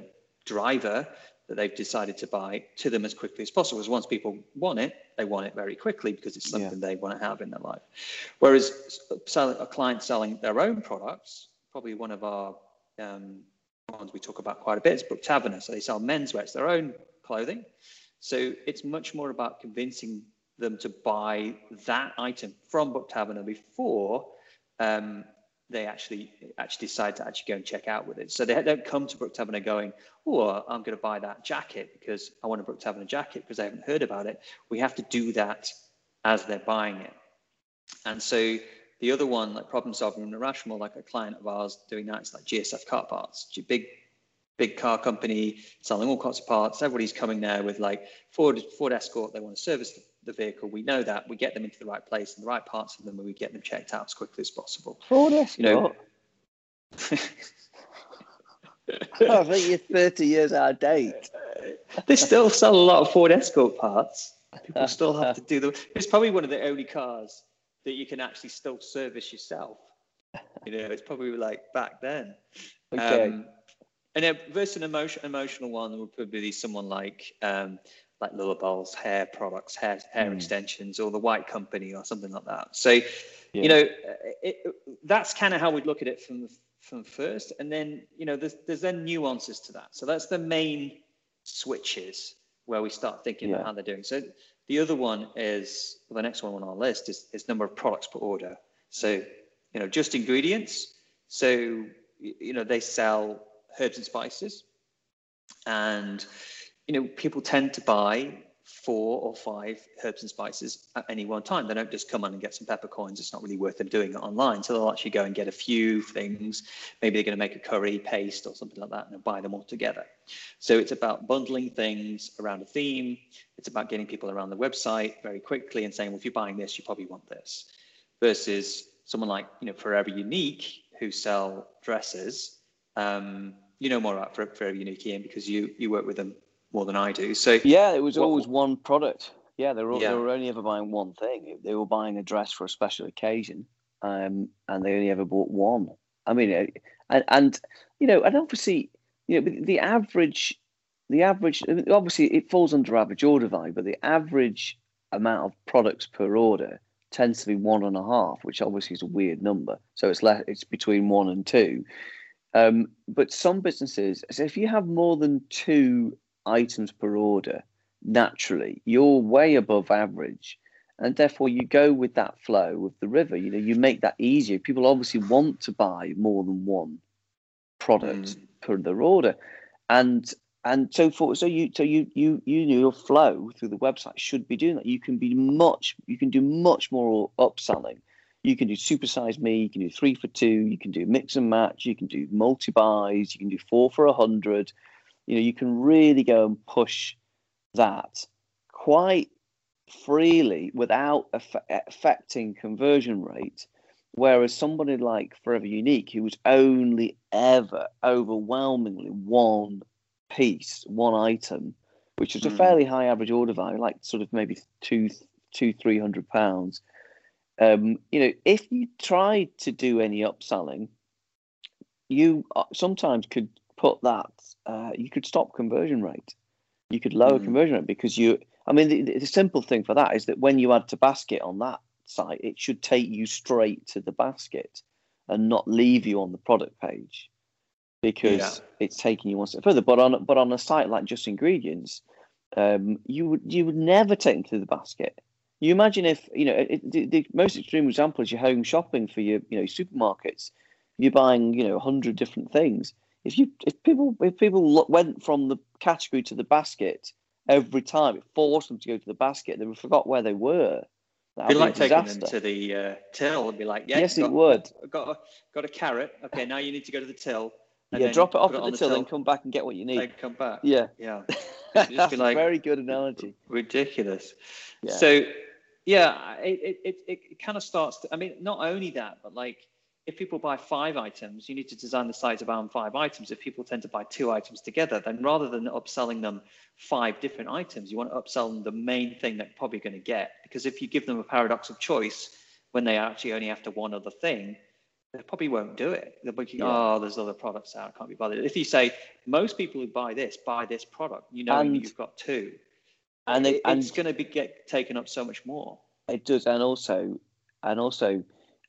driver 0.46 1.06
that 1.48 1.56
they've 1.56 1.74
decided 1.74 2.16
to 2.16 2.26
buy 2.26 2.64
to 2.76 2.88
them 2.88 3.04
as 3.04 3.12
quickly 3.12 3.42
as 3.42 3.50
possible. 3.50 3.78
Because 3.78 3.90
once 3.90 4.06
people 4.06 4.38
want 4.54 4.78
it, 4.78 4.94
they 5.18 5.24
want 5.24 5.46
it 5.46 5.54
very 5.54 5.76
quickly 5.76 6.12
because 6.12 6.36
it's 6.36 6.48
something 6.48 6.80
yeah. 6.80 6.88
they 6.88 6.96
want 6.96 7.18
to 7.18 7.22
have 7.22 7.42
in 7.42 7.50
their 7.50 7.60
life. 7.60 7.82
Whereas 8.38 8.98
selling, 9.26 9.56
a 9.60 9.66
client 9.66 10.02
selling 10.02 10.38
their 10.40 10.58
own 10.58 10.80
products, 10.80 11.48
probably 11.70 11.94
one 11.94 12.10
of 12.10 12.24
our 12.24 12.54
um, 12.98 13.40
ones 13.90 14.12
we 14.14 14.20
talk 14.20 14.38
about 14.38 14.60
quite 14.60 14.78
a 14.78 14.80
bit 14.80 14.94
is 14.94 15.02
Brook 15.02 15.22
Taverner. 15.22 15.60
So 15.60 15.72
they 15.72 15.80
sell 15.80 16.00
menswear, 16.00 16.40
it's 16.40 16.52
their 16.54 16.68
own 16.68 16.94
clothing. 17.22 17.64
So 18.20 18.54
it's 18.66 18.84
much 18.84 19.14
more 19.14 19.28
about 19.28 19.60
convincing 19.60 20.22
them 20.58 20.78
to 20.78 20.88
buy 20.88 21.54
that 21.86 22.12
item 22.18 22.54
from 22.70 22.92
Brook 22.92 23.10
Taverner 23.10 23.42
before 23.42 24.26
um, 24.78 25.24
they 25.70 25.86
actually 25.86 26.32
actually 26.58 26.86
decide 26.86 27.16
to 27.16 27.26
actually 27.26 27.52
go 27.52 27.56
and 27.56 27.64
check 27.64 27.88
out 27.88 28.06
with 28.06 28.18
it. 28.18 28.30
So 28.30 28.44
they 28.44 28.60
don't 28.62 28.84
come 28.84 29.06
to 29.06 29.16
Brook 29.16 29.34
Taverner 29.34 29.60
going, 29.60 29.92
"Oh, 30.26 30.62
I'm 30.68 30.82
going 30.82 30.96
to 30.96 31.02
buy 31.02 31.18
that 31.20 31.44
jacket 31.44 31.96
because 31.98 32.30
I 32.42 32.46
want 32.46 32.60
a 32.60 32.64
Brook 32.64 32.80
Taverner 32.80 33.06
jacket 33.06 33.42
because 33.42 33.58
I 33.58 33.64
haven't 33.64 33.84
heard 33.84 34.02
about 34.02 34.26
it." 34.26 34.40
We 34.68 34.78
have 34.80 34.94
to 34.96 35.02
do 35.02 35.32
that 35.32 35.68
as 36.24 36.44
they're 36.44 36.58
buying 36.58 36.96
it. 36.96 37.12
And 38.04 38.22
so 38.22 38.58
the 39.00 39.12
other 39.12 39.26
one, 39.26 39.54
like 39.54 39.68
problem 39.68 39.94
solving 39.94 40.22
and 40.22 40.34
irrational, 40.34 40.78
like 40.78 40.96
a 40.96 41.02
client 41.02 41.36
of 41.38 41.46
ours 41.46 41.78
doing 41.88 42.06
that, 42.06 42.20
it's 42.20 42.34
like 42.34 42.44
GSF 42.44 42.86
car 42.86 43.06
parts, 43.06 43.46
big 43.66 43.86
big 44.56 44.76
car 44.76 44.98
company 44.98 45.58
selling 45.80 46.08
all 46.08 46.20
sorts 46.20 46.40
of 46.40 46.46
parts. 46.46 46.82
Everybody's 46.82 47.12
coming 47.12 47.40
there 47.40 47.62
with 47.62 47.80
like 47.80 48.04
Ford 48.30 48.62
Ford 48.78 48.92
Escort. 48.92 49.32
They 49.32 49.40
want 49.40 49.56
to 49.56 49.62
service 49.62 49.98
the 50.24 50.32
vehicle. 50.32 50.68
We 50.68 50.82
know 50.82 51.02
that. 51.02 51.28
We 51.28 51.36
get 51.36 51.54
them 51.54 51.64
into 51.64 51.78
the 51.78 51.86
right 51.86 52.04
place 52.04 52.34
and 52.36 52.44
the 52.44 52.48
right 52.48 52.64
parts 52.64 52.98
of 52.98 53.04
them, 53.04 53.18
and 53.18 53.26
we 53.26 53.32
get 53.32 53.52
them 53.52 53.62
checked 53.62 53.94
out 53.94 54.06
as 54.06 54.14
quickly 54.14 54.42
as 54.42 54.50
possible. 54.50 54.98
Ford 55.08 55.32
Escort. 55.32 55.58
You 55.58 55.64
know, 55.64 55.92
I 59.40 59.44
think 59.44 59.68
you're 59.68 59.78
30 59.78 60.26
years 60.26 60.52
out 60.52 60.70
of 60.72 60.78
date. 60.78 61.30
They 62.06 62.16
still 62.16 62.50
sell 62.50 62.74
a 62.74 62.76
lot 62.76 63.00
of 63.00 63.10
Ford 63.10 63.32
Escort 63.32 63.78
parts. 63.78 64.34
People 64.66 64.86
still 64.86 65.16
have 65.16 65.36
to 65.36 65.40
do 65.40 65.60
them. 65.60 65.72
It's 65.94 66.06
probably 66.06 66.30
one 66.30 66.44
of 66.44 66.50
the 66.50 66.62
only 66.62 66.84
cars 66.84 67.42
that 67.84 67.92
you 67.92 68.04
can 68.04 68.20
actually 68.20 68.50
still 68.50 68.80
service 68.80 69.32
yourself. 69.32 69.78
You 70.66 70.72
know, 70.72 70.84
it's 70.86 71.00
probably 71.00 71.36
like 71.36 71.60
back 71.72 72.00
then. 72.02 72.34
Okay. 72.92 73.28
Um, 73.28 73.46
and 74.14 74.24
a 74.24 74.38
versus 74.52 74.76
an 74.76 74.82
emotion, 74.82 75.22
emotional 75.24 75.70
one 75.70 75.98
would 75.98 76.12
probably 76.12 76.40
be 76.40 76.52
someone 76.52 76.88
like 76.88 77.32
um, 77.42 77.78
like 78.20 78.32
Lullabellz 78.32 78.94
hair 78.94 79.26
products, 79.26 79.76
hair 79.76 79.98
hair 80.12 80.30
mm. 80.30 80.36
extensions, 80.36 81.00
or 81.00 81.10
the 81.10 81.18
White 81.18 81.46
Company 81.46 81.94
or 81.94 82.04
something 82.04 82.30
like 82.30 82.44
that. 82.46 82.68
So, 82.72 82.90
yeah. 82.90 83.02
you 83.52 83.68
know, 83.68 83.78
it, 84.42 84.56
it, 84.64 84.74
that's 85.04 85.34
kind 85.34 85.54
of 85.54 85.60
how 85.60 85.70
we'd 85.70 85.86
look 85.86 86.02
at 86.02 86.08
it 86.08 86.22
from 86.22 86.48
from 86.80 87.04
first, 87.04 87.52
and 87.58 87.72
then 87.72 88.02
you 88.16 88.26
know, 88.26 88.36
there's 88.36 88.54
there's 88.66 88.80
then 88.80 89.04
nuances 89.04 89.60
to 89.60 89.72
that. 89.72 89.88
So 89.92 90.06
that's 90.06 90.26
the 90.26 90.38
main 90.38 91.00
switches 91.42 92.34
where 92.66 92.82
we 92.82 92.90
start 92.90 93.24
thinking 93.24 93.50
yeah. 93.50 93.56
about 93.56 93.66
how 93.66 93.72
they're 93.72 93.84
doing. 93.84 94.02
So 94.02 94.22
the 94.68 94.78
other 94.78 94.94
one 94.94 95.28
is 95.36 95.98
well, 96.08 96.16
the 96.16 96.22
next 96.22 96.42
one 96.42 96.54
on 96.54 96.62
our 96.62 96.76
list 96.76 97.08
is 97.08 97.26
is 97.32 97.48
number 97.48 97.64
of 97.64 97.76
products 97.76 98.06
per 98.06 98.18
order. 98.18 98.56
So 98.90 99.22
you 99.72 99.80
know, 99.80 99.88
just 99.88 100.14
ingredients. 100.14 100.94
So 101.28 101.84
you 102.20 102.52
know, 102.52 102.64
they 102.64 102.80
sell 102.80 103.44
herbs 103.78 103.96
and 103.96 104.06
spices, 104.06 104.64
and 105.66 106.24
you 106.86 106.94
know, 106.94 107.08
people 107.08 107.40
tend 107.40 107.74
to 107.74 107.80
buy 107.80 108.34
four 108.64 109.20
or 109.20 109.34
five 109.34 109.78
herbs 110.02 110.22
and 110.22 110.30
spices 110.30 110.88
at 110.96 111.04
any 111.10 111.26
one 111.26 111.42
time. 111.42 111.68
They 111.68 111.74
don't 111.74 111.90
just 111.90 112.10
come 112.10 112.24
on 112.24 112.32
and 112.32 112.40
get 112.40 112.54
some 112.54 112.66
peppercorns. 112.66 113.20
It's 113.20 113.32
not 113.32 113.42
really 113.42 113.58
worth 113.58 113.76
them 113.76 113.88
doing 113.88 114.12
it 114.12 114.16
online. 114.16 114.62
So 114.62 114.72
they'll 114.72 114.90
actually 114.90 115.10
go 115.10 115.24
and 115.24 115.34
get 115.34 115.48
a 115.48 115.52
few 115.52 116.00
things. 116.00 116.62
Maybe 117.02 117.16
they're 117.16 117.24
going 117.24 117.38
to 117.38 117.38
make 117.38 117.56
a 117.56 117.58
curry 117.58 117.98
paste 117.98 118.46
or 118.46 118.54
something 118.54 118.80
like 118.80 118.90
that 118.90 119.08
and 119.10 119.22
buy 119.22 119.42
them 119.42 119.52
all 119.52 119.64
together. 119.64 120.04
So 120.60 120.78
it's 120.78 120.92
about 120.92 121.26
bundling 121.26 121.70
things 121.70 122.30
around 122.40 122.62
a 122.62 122.64
theme. 122.64 123.18
It's 123.58 123.68
about 123.68 123.90
getting 123.90 124.06
people 124.06 124.30
around 124.30 124.48
the 124.48 124.56
website 124.56 125.22
very 125.22 125.40
quickly 125.40 125.84
and 125.84 125.94
saying, 125.94 126.10
well, 126.10 126.18
if 126.18 126.24
you're 126.24 126.32
buying 126.32 126.56
this, 126.56 126.78
you 126.78 126.84
probably 126.84 127.06
want 127.06 127.28
this. 127.28 127.66
Versus 128.20 128.84
someone 129.04 129.28
like, 129.28 129.46
you 129.60 129.66
know, 129.66 129.74
Forever 129.74 130.08
Unique 130.08 130.84
who 130.98 131.10
sell 131.10 131.68
dresses. 131.82 132.58
Um, 132.96 133.54
you 133.78 133.90
know 133.90 134.00
more 134.00 134.16
about 134.16 134.34
Forever 134.34 134.74
Unique, 134.74 135.04
Ian, 135.06 135.20
because 135.20 135.48
you, 135.48 135.70
you 135.76 135.90
work 135.90 136.06
with 136.06 136.16
them 136.16 136.34
more 136.74 136.84
than 136.84 136.96
I 136.96 137.12
do. 137.12 137.34
So 137.34 137.60
yeah, 137.64 137.94
it 137.94 138.02
was 138.02 138.18
what, 138.18 138.26
always 138.26 138.46
one 138.46 138.76
product. 138.76 139.30
Yeah, 139.56 139.72
they 139.72 139.84
were, 139.84 140.00
yeah. 140.00 140.10
they 140.10 140.14
were 140.16 140.30
only 140.30 140.48
ever 140.48 140.60
buying 140.60 140.90
one 140.90 141.14
thing. 141.14 141.60
They 141.64 141.74
were 141.74 141.86
buying 141.86 142.18
a 142.18 142.22
dress 142.22 142.52
for 142.52 142.64
a 142.64 142.68
special 142.68 143.06
occasion, 143.06 143.66
um, 144.02 144.48
and 144.68 144.84
they 144.84 144.92
only 144.92 145.10
ever 145.10 145.24
bought 145.24 145.50
one. 145.50 145.88
I 146.26 146.32
mean, 146.32 146.52
uh, 146.52 146.66
and, 147.08 147.24
and 147.28 147.60
you 148.00 148.08
know, 148.08 148.22
and 148.22 148.36
obviously, 148.36 148.90
you 149.28 149.40
know, 149.40 149.62
the 149.62 149.78
average, 149.78 150.58
the 151.08 151.22
average, 151.22 151.62
obviously, 151.90 152.26
it 152.34 152.50
falls 152.50 152.74
under 152.74 152.96
average 152.96 153.22
order 153.22 153.46
value, 153.46 153.72
but 153.72 153.84
the 153.84 154.04
average 154.04 154.76
amount 155.12 155.44
of 155.44 155.66
products 155.66 156.06
per 156.06 156.36
order 156.36 156.80
tends 157.12 157.42
to 157.42 157.46
be 157.46 157.54
one 157.54 157.84
and 157.84 157.96
a 157.96 158.02
half, 158.02 158.40
which 158.42 158.60
obviously 158.60 158.94
is 158.94 159.02
a 159.02 159.06
weird 159.06 159.40
number. 159.40 159.78
So 159.94 160.10
it's 160.10 160.24
less, 160.24 160.42
it's 160.48 160.64
between 160.64 161.08
one 161.08 161.28
and 161.28 161.46
two. 161.46 161.84
Um, 162.54 162.88
but 163.06 163.32
some 163.32 163.60
businesses, 163.60 164.24
so 164.32 164.42
if 164.42 164.56
you 164.56 164.66
have 164.66 164.86
more 164.86 165.16
than 165.16 165.42
two 165.48 166.16
items 166.46 166.92
per 166.92 167.16
order, 167.16 167.62
naturally, 168.02 168.82
you're 168.84 169.20
way 169.20 169.54
above 169.54 169.90
average. 169.90 170.58
And 170.98 171.16
therefore, 171.16 171.48
you 171.48 171.66
go 171.66 171.92
with 171.92 172.14
that 172.14 172.38
flow 172.40 172.78
with 172.78 172.98
the 173.00 173.08
river. 173.08 173.36
You 173.36 173.50
know, 173.50 173.58
you 173.58 173.74
make 173.74 174.02
that 174.02 174.14
easier. 174.18 174.60
People 174.60 174.86
obviously 174.86 175.20
want 175.20 175.60
to 175.62 175.72
buy 175.72 176.12
more 176.16 176.44
than 176.44 176.64
one 176.66 176.98
product 177.80 178.36
mm. 178.36 178.46
per 178.60 178.76
their 178.76 179.02
order, 179.02 179.34
and 179.90 180.32
and 180.64 180.94
so 180.94 181.10
forth. 181.10 181.38
So 181.38 181.46
you 181.46 181.70
so 181.76 181.82
you 181.82 182.06
you 182.14 182.40
you 182.44 182.66
know 182.66 182.78
your 182.78 182.92
flow 182.92 183.50
through 183.56 183.68
the 183.68 183.76
website 183.76 184.18
should 184.18 184.46
be 184.46 184.56
doing 184.56 184.76
that. 184.76 184.86
You 184.86 185.00
can 185.00 185.18
be 185.18 185.34
much. 185.34 185.96
You 186.06 186.16
can 186.16 186.30
do 186.30 186.40
much 186.40 186.92
more 186.92 187.30
upselling. 187.38 187.98
You 188.44 188.56
can 188.56 188.68
do 188.68 188.74
supersize 188.74 189.38
me. 189.38 189.62
You 189.62 189.70
can 189.70 189.80
do 189.80 189.90
three 189.90 190.14
for 190.14 190.28
two. 190.28 190.46
You 190.46 190.78
can 190.78 190.90
do 190.90 191.06
mix 191.06 191.34
and 191.36 191.50
match. 191.50 191.86
You 191.86 191.96
can 191.96 192.06
do 192.06 192.28
multi 192.30 192.72
buys. 192.72 193.34
You 193.34 193.38
can 193.38 193.48
do 193.48 193.58
four 193.68 193.90
for 193.90 194.06
a 194.06 194.12
hundred 194.12 194.72
you 195.26 195.36
know, 195.36 195.40
you 195.40 195.54
can 195.54 195.80
really 195.80 196.22
go 196.22 196.46
and 196.46 196.66
push 196.66 197.14
that 197.74 198.26
quite 198.72 199.30
freely 200.04 200.70
without 200.74 201.26
affecting 201.68 202.54
conversion 202.54 203.22
rate. 203.22 203.66
Whereas 204.12 204.54
somebody 204.54 204.96
like 204.96 205.36
Forever 205.42 205.66
Unique, 205.66 206.10
who 206.12 206.22
was 206.22 206.38
only 206.44 207.16
ever 207.32 207.88
overwhelmingly 208.04 209.10
one 209.10 209.82
piece, 210.30 210.84
one 210.86 211.14
item, 211.14 211.74
which 212.16 212.34
was 212.34 212.46
a 212.46 212.50
hmm. 212.50 212.56
fairly 212.56 212.84
high 212.84 213.06
average 213.06 213.32
order 213.32 213.52
value, 213.52 213.80
like 213.80 213.96
sort 214.02 214.22
of 214.22 214.32
maybe 214.32 214.58
two, 214.80 215.08
two, 215.52 215.72
three 215.72 215.98
hundred 215.98 216.28
pounds. 216.28 216.80
Um, 217.60 217.98
you 218.12 218.20
know, 218.20 218.32
if 218.44 218.70
you 218.70 218.88
tried 219.00 219.56
to 219.58 219.72
do 219.72 220.00
any 220.00 220.20
upselling, 220.20 220.88
you 222.08 222.44
uh, 222.54 222.64
sometimes 222.72 223.26
could 223.26 223.48
put 223.84 224.00
that, 224.00 224.32
uh, 224.64 224.92
you 224.96 225.10
could 225.10 225.26
stop 225.26 225.54
conversion 225.54 226.02
rate. 226.02 226.34
You 226.88 227.00
could 227.00 227.12
lower 227.12 227.38
mm. 227.38 227.44
conversion 227.44 227.74
rate 227.74 227.86
because 227.86 228.16
you. 228.16 228.38
I 228.66 228.72
mean, 228.72 228.88
the, 228.88 229.18
the 229.18 229.26
simple 229.26 229.60
thing 229.60 229.84
for 229.84 229.94
that 229.94 230.16
is 230.16 230.24
that 230.24 230.38
when 230.38 230.58
you 230.58 230.72
add 230.72 230.88
to 230.88 230.96
basket 230.96 231.42
on 231.42 231.58
that 231.58 231.80
site, 232.06 232.40
it 232.42 232.58
should 232.58 232.80
take 232.80 233.06
you 233.06 233.26
straight 233.26 233.86
to 233.88 234.00
the 234.00 234.12
basket 234.12 234.80
and 235.28 235.50
not 235.50 235.68
leave 235.68 236.06
you 236.06 236.22
on 236.22 236.32
the 236.32 236.38
product 236.38 236.80
page 236.80 237.28
because 238.00 238.40
yeah. 238.40 238.64
it's 238.80 238.96
taking 238.96 239.30
you 239.30 239.36
one 239.36 239.46
step 239.46 239.64
further. 239.64 239.82
But 239.82 239.98
on 239.98 240.24
but 240.24 240.38
on 240.38 240.50
a 240.50 240.58
site 240.58 240.88
like 240.88 241.04
Just 241.04 241.28
Ingredients, 241.28 242.00
um, 242.56 242.98
you 243.04 243.28
would 243.28 243.42
you 243.44 243.66
would 243.66 243.76
never 243.76 244.16
take 244.16 244.36
them 244.36 244.44
to 244.44 244.58
the 244.60 244.66
basket. 244.66 245.20
You 245.60 245.72
imagine 245.72 246.06
if 246.06 246.26
you 246.34 246.46
know 246.46 246.56
it, 246.56 246.90
the, 246.90 247.04
the, 247.04 247.26
most 247.34 247.58
extreme 247.58 247.86
example 247.86 248.22
is 248.22 248.32
your 248.32 248.40
home 248.40 248.62
shopping 248.62 249.08
for 249.08 249.20
your 249.20 249.40
you 249.50 249.58
know 249.58 249.64
supermarkets. 249.64 250.52
You're 250.96 251.12
buying 251.12 251.52
you 251.52 251.68
know 251.68 251.78
hundred 251.78 252.16
different 252.16 252.50
things 252.50 252.94
if 253.24 253.38
you 253.38 253.50
if 253.66 253.82
people 253.82 254.16
if 254.20 254.36
people 254.36 254.86
went 254.88 255.22
from 255.22 255.48
the 255.48 255.56
category 255.80 256.22
to 256.24 256.34
the 256.34 256.44
basket 256.44 257.12
every 257.48 257.82
time, 257.82 258.16
it 258.16 258.24
forced 258.34 258.68
them 258.68 258.78
to 258.78 258.88
go 258.88 258.98
to 258.98 259.06
the 259.06 259.14
basket. 259.14 259.58
They 259.58 259.74
forgot 259.74 260.06
where 260.06 260.22
they 260.22 260.34
were. 260.34 260.82
That'd 261.36 261.48
be 261.48 261.54
like 261.54 261.74
taking 261.74 262.04
them 262.04 262.20
to 262.20 262.40
the 262.40 262.74
uh, 262.74 262.94
till 263.12 263.48
and 263.48 263.58
be 263.58 263.64
like, 263.64 263.84
yeah, 263.88 263.98
yes, 263.98 264.18
got, 264.18 264.26
it 264.26 264.32
would. 264.32 264.70
Got 264.90 265.08
a, 265.08 265.18
got 265.52 265.64
a 265.64 265.68
carrot. 265.68 266.14
Okay, 266.26 266.46
now 266.46 266.58
you 266.58 266.70
need 266.70 266.84
to 266.84 266.92
go 266.92 267.00
to 267.00 267.06
the 267.06 267.12
till. 267.12 267.52
yeah, 267.90 268.12
drop 268.12 268.34
it 268.34 268.38
off 268.38 268.54
at 268.54 268.62
the, 268.62 268.70
the 268.70 268.76
till, 268.76 268.94
and 268.94 269.08
come 269.08 269.24
back 269.24 269.42
and 269.44 269.52
get 269.52 269.64
what 269.64 269.74
you 269.74 269.84
need. 269.84 269.98
Then 269.98 270.12
come 270.20 270.34
back. 270.34 270.60
Yeah, 270.62 270.88
yeah. 270.98 271.22
That's 271.74 272.16
like, 272.16 272.36
a 272.36 272.38
very 272.38 272.58
good 272.58 272.78
analogy. 272.78 273.34
Ridiculous. 273.48 274.32
Yeah. 274.82 274.92
So, 274.92 275.22
yeah, 275.86 276.36
it, 276.36 276.78
it, 276.84 276.96
it, 277.08 277.20
it 277.30 277.42
kind 277.42 277.56
of 277.56 277.64
starts. 277.64 277.98
To, 278.00 278.08
I 278.12 278.16
mean, 278.16 278.36
not 278.40 278.60
only 278.60 278.90
that, 278.90 279.18
but 279.24 279.34
like 279.34 279.66
if 280.06 280.18
people 280.18 280.38
buy 280.38 280.56
five 280.56 280.96
items, 280.96 281.48
you 281.48 281.54
need 281.54 281.68
to 281.68 281.76
design 281.76 282.08
the 282.08 282.14
site 282.14 282.42
of 282.42 282.48
around 282.48 282.70
five 282.70 282.94
items. 282.94 283.30
If 283.30 283.40
people 283.40 283.64
tend 283.64 283.82
to 283.82 283.88
buy 283.88 284.04
two 284.04 284.30
items 284.30 284.60
together, 284.60 285.00
then 285.00 285.22
rather 285.22 285.48
than 285.48 285.64
upselling 285.64 286.20
them 286.20 286.42
five 286.76 287.20
different 287.20 287.48
items, 287.50 287.90
you 287.90 287.96
want 287.96 288.10
to 288.10 288.16
upsell 288.16 288.52
them 288.52 288.62
the 288.62 288.72
main 288.72 289.18
thing 289.18 289.38
they're 289.38 289.50
probably 289.56 289.78
going 289.78 289.94
to 289.94 289.98
get. 289.98 290.32
Because 290.42 290.66
if 290.66 290.82
you 290.82 290.88
give 290.88 291.06
them 291.06 291.18
a 291.18 291.24
paradox 291.24 291.70
of 291.70 291.78
choice 291.78 292.36
when 292.72 292.84
they 292.84 292.98
actually 292.98 293.32
only 293.32 293.46
have 293.46 293.62
to 293.62 293.70
one 293.70 293.94
other 293.94 294.10
thing, 294.10 294.56
they 295.14 295.22
probably 295.22 295.48
won't 295.48 295.76
do 295.76 295.92
it. 295.92 296.18
They'll 296.22 296.34
be, 296.34 296.50
yeah. 296.52 296.64
oh, 296.66 296.98
there's 296.98 297.16
other 297.16 297.32
products 297.32 297.74
out, 297.74 297.94
I 297.94 297.98
can't 297.98 298.10
be 298.10 298.16
bothered. 298.16 298.44
If 298.44 298.56
you 298.56 298.64
say 298.64 298.92
most 299.26 299.56
people 299.56 299.80
who 299.80 299.86
buy 299.86 300.12
this 300.12 300.36
buy 300.36 300.66
this 300.66 300.84
product, 300.84 301.28
you 301.32 301.44
know 301.44 301.60
and, 301.60 301.74
you've 301.76 301.96
got 301.96 302.18
two, 302.18 302.52
and, 303.26 303.44
they, 303.44 303.60
and 303.64 303.80
it's 303.80 303.92
going 303.92 304.06
to 304.06 304.12
be 304.12 304.24
get 304.24 304.66
taken 304.66 304.96
up 304.96 305.08
so 305.08 305.24
much 305.24 305.46
more. 305.46 305.78
It 306.08 306.24
does, 306.24 306.46
and 306.46 306.62
also, 306.62 307.18
and 307.62 307.80
also 307.80 308.24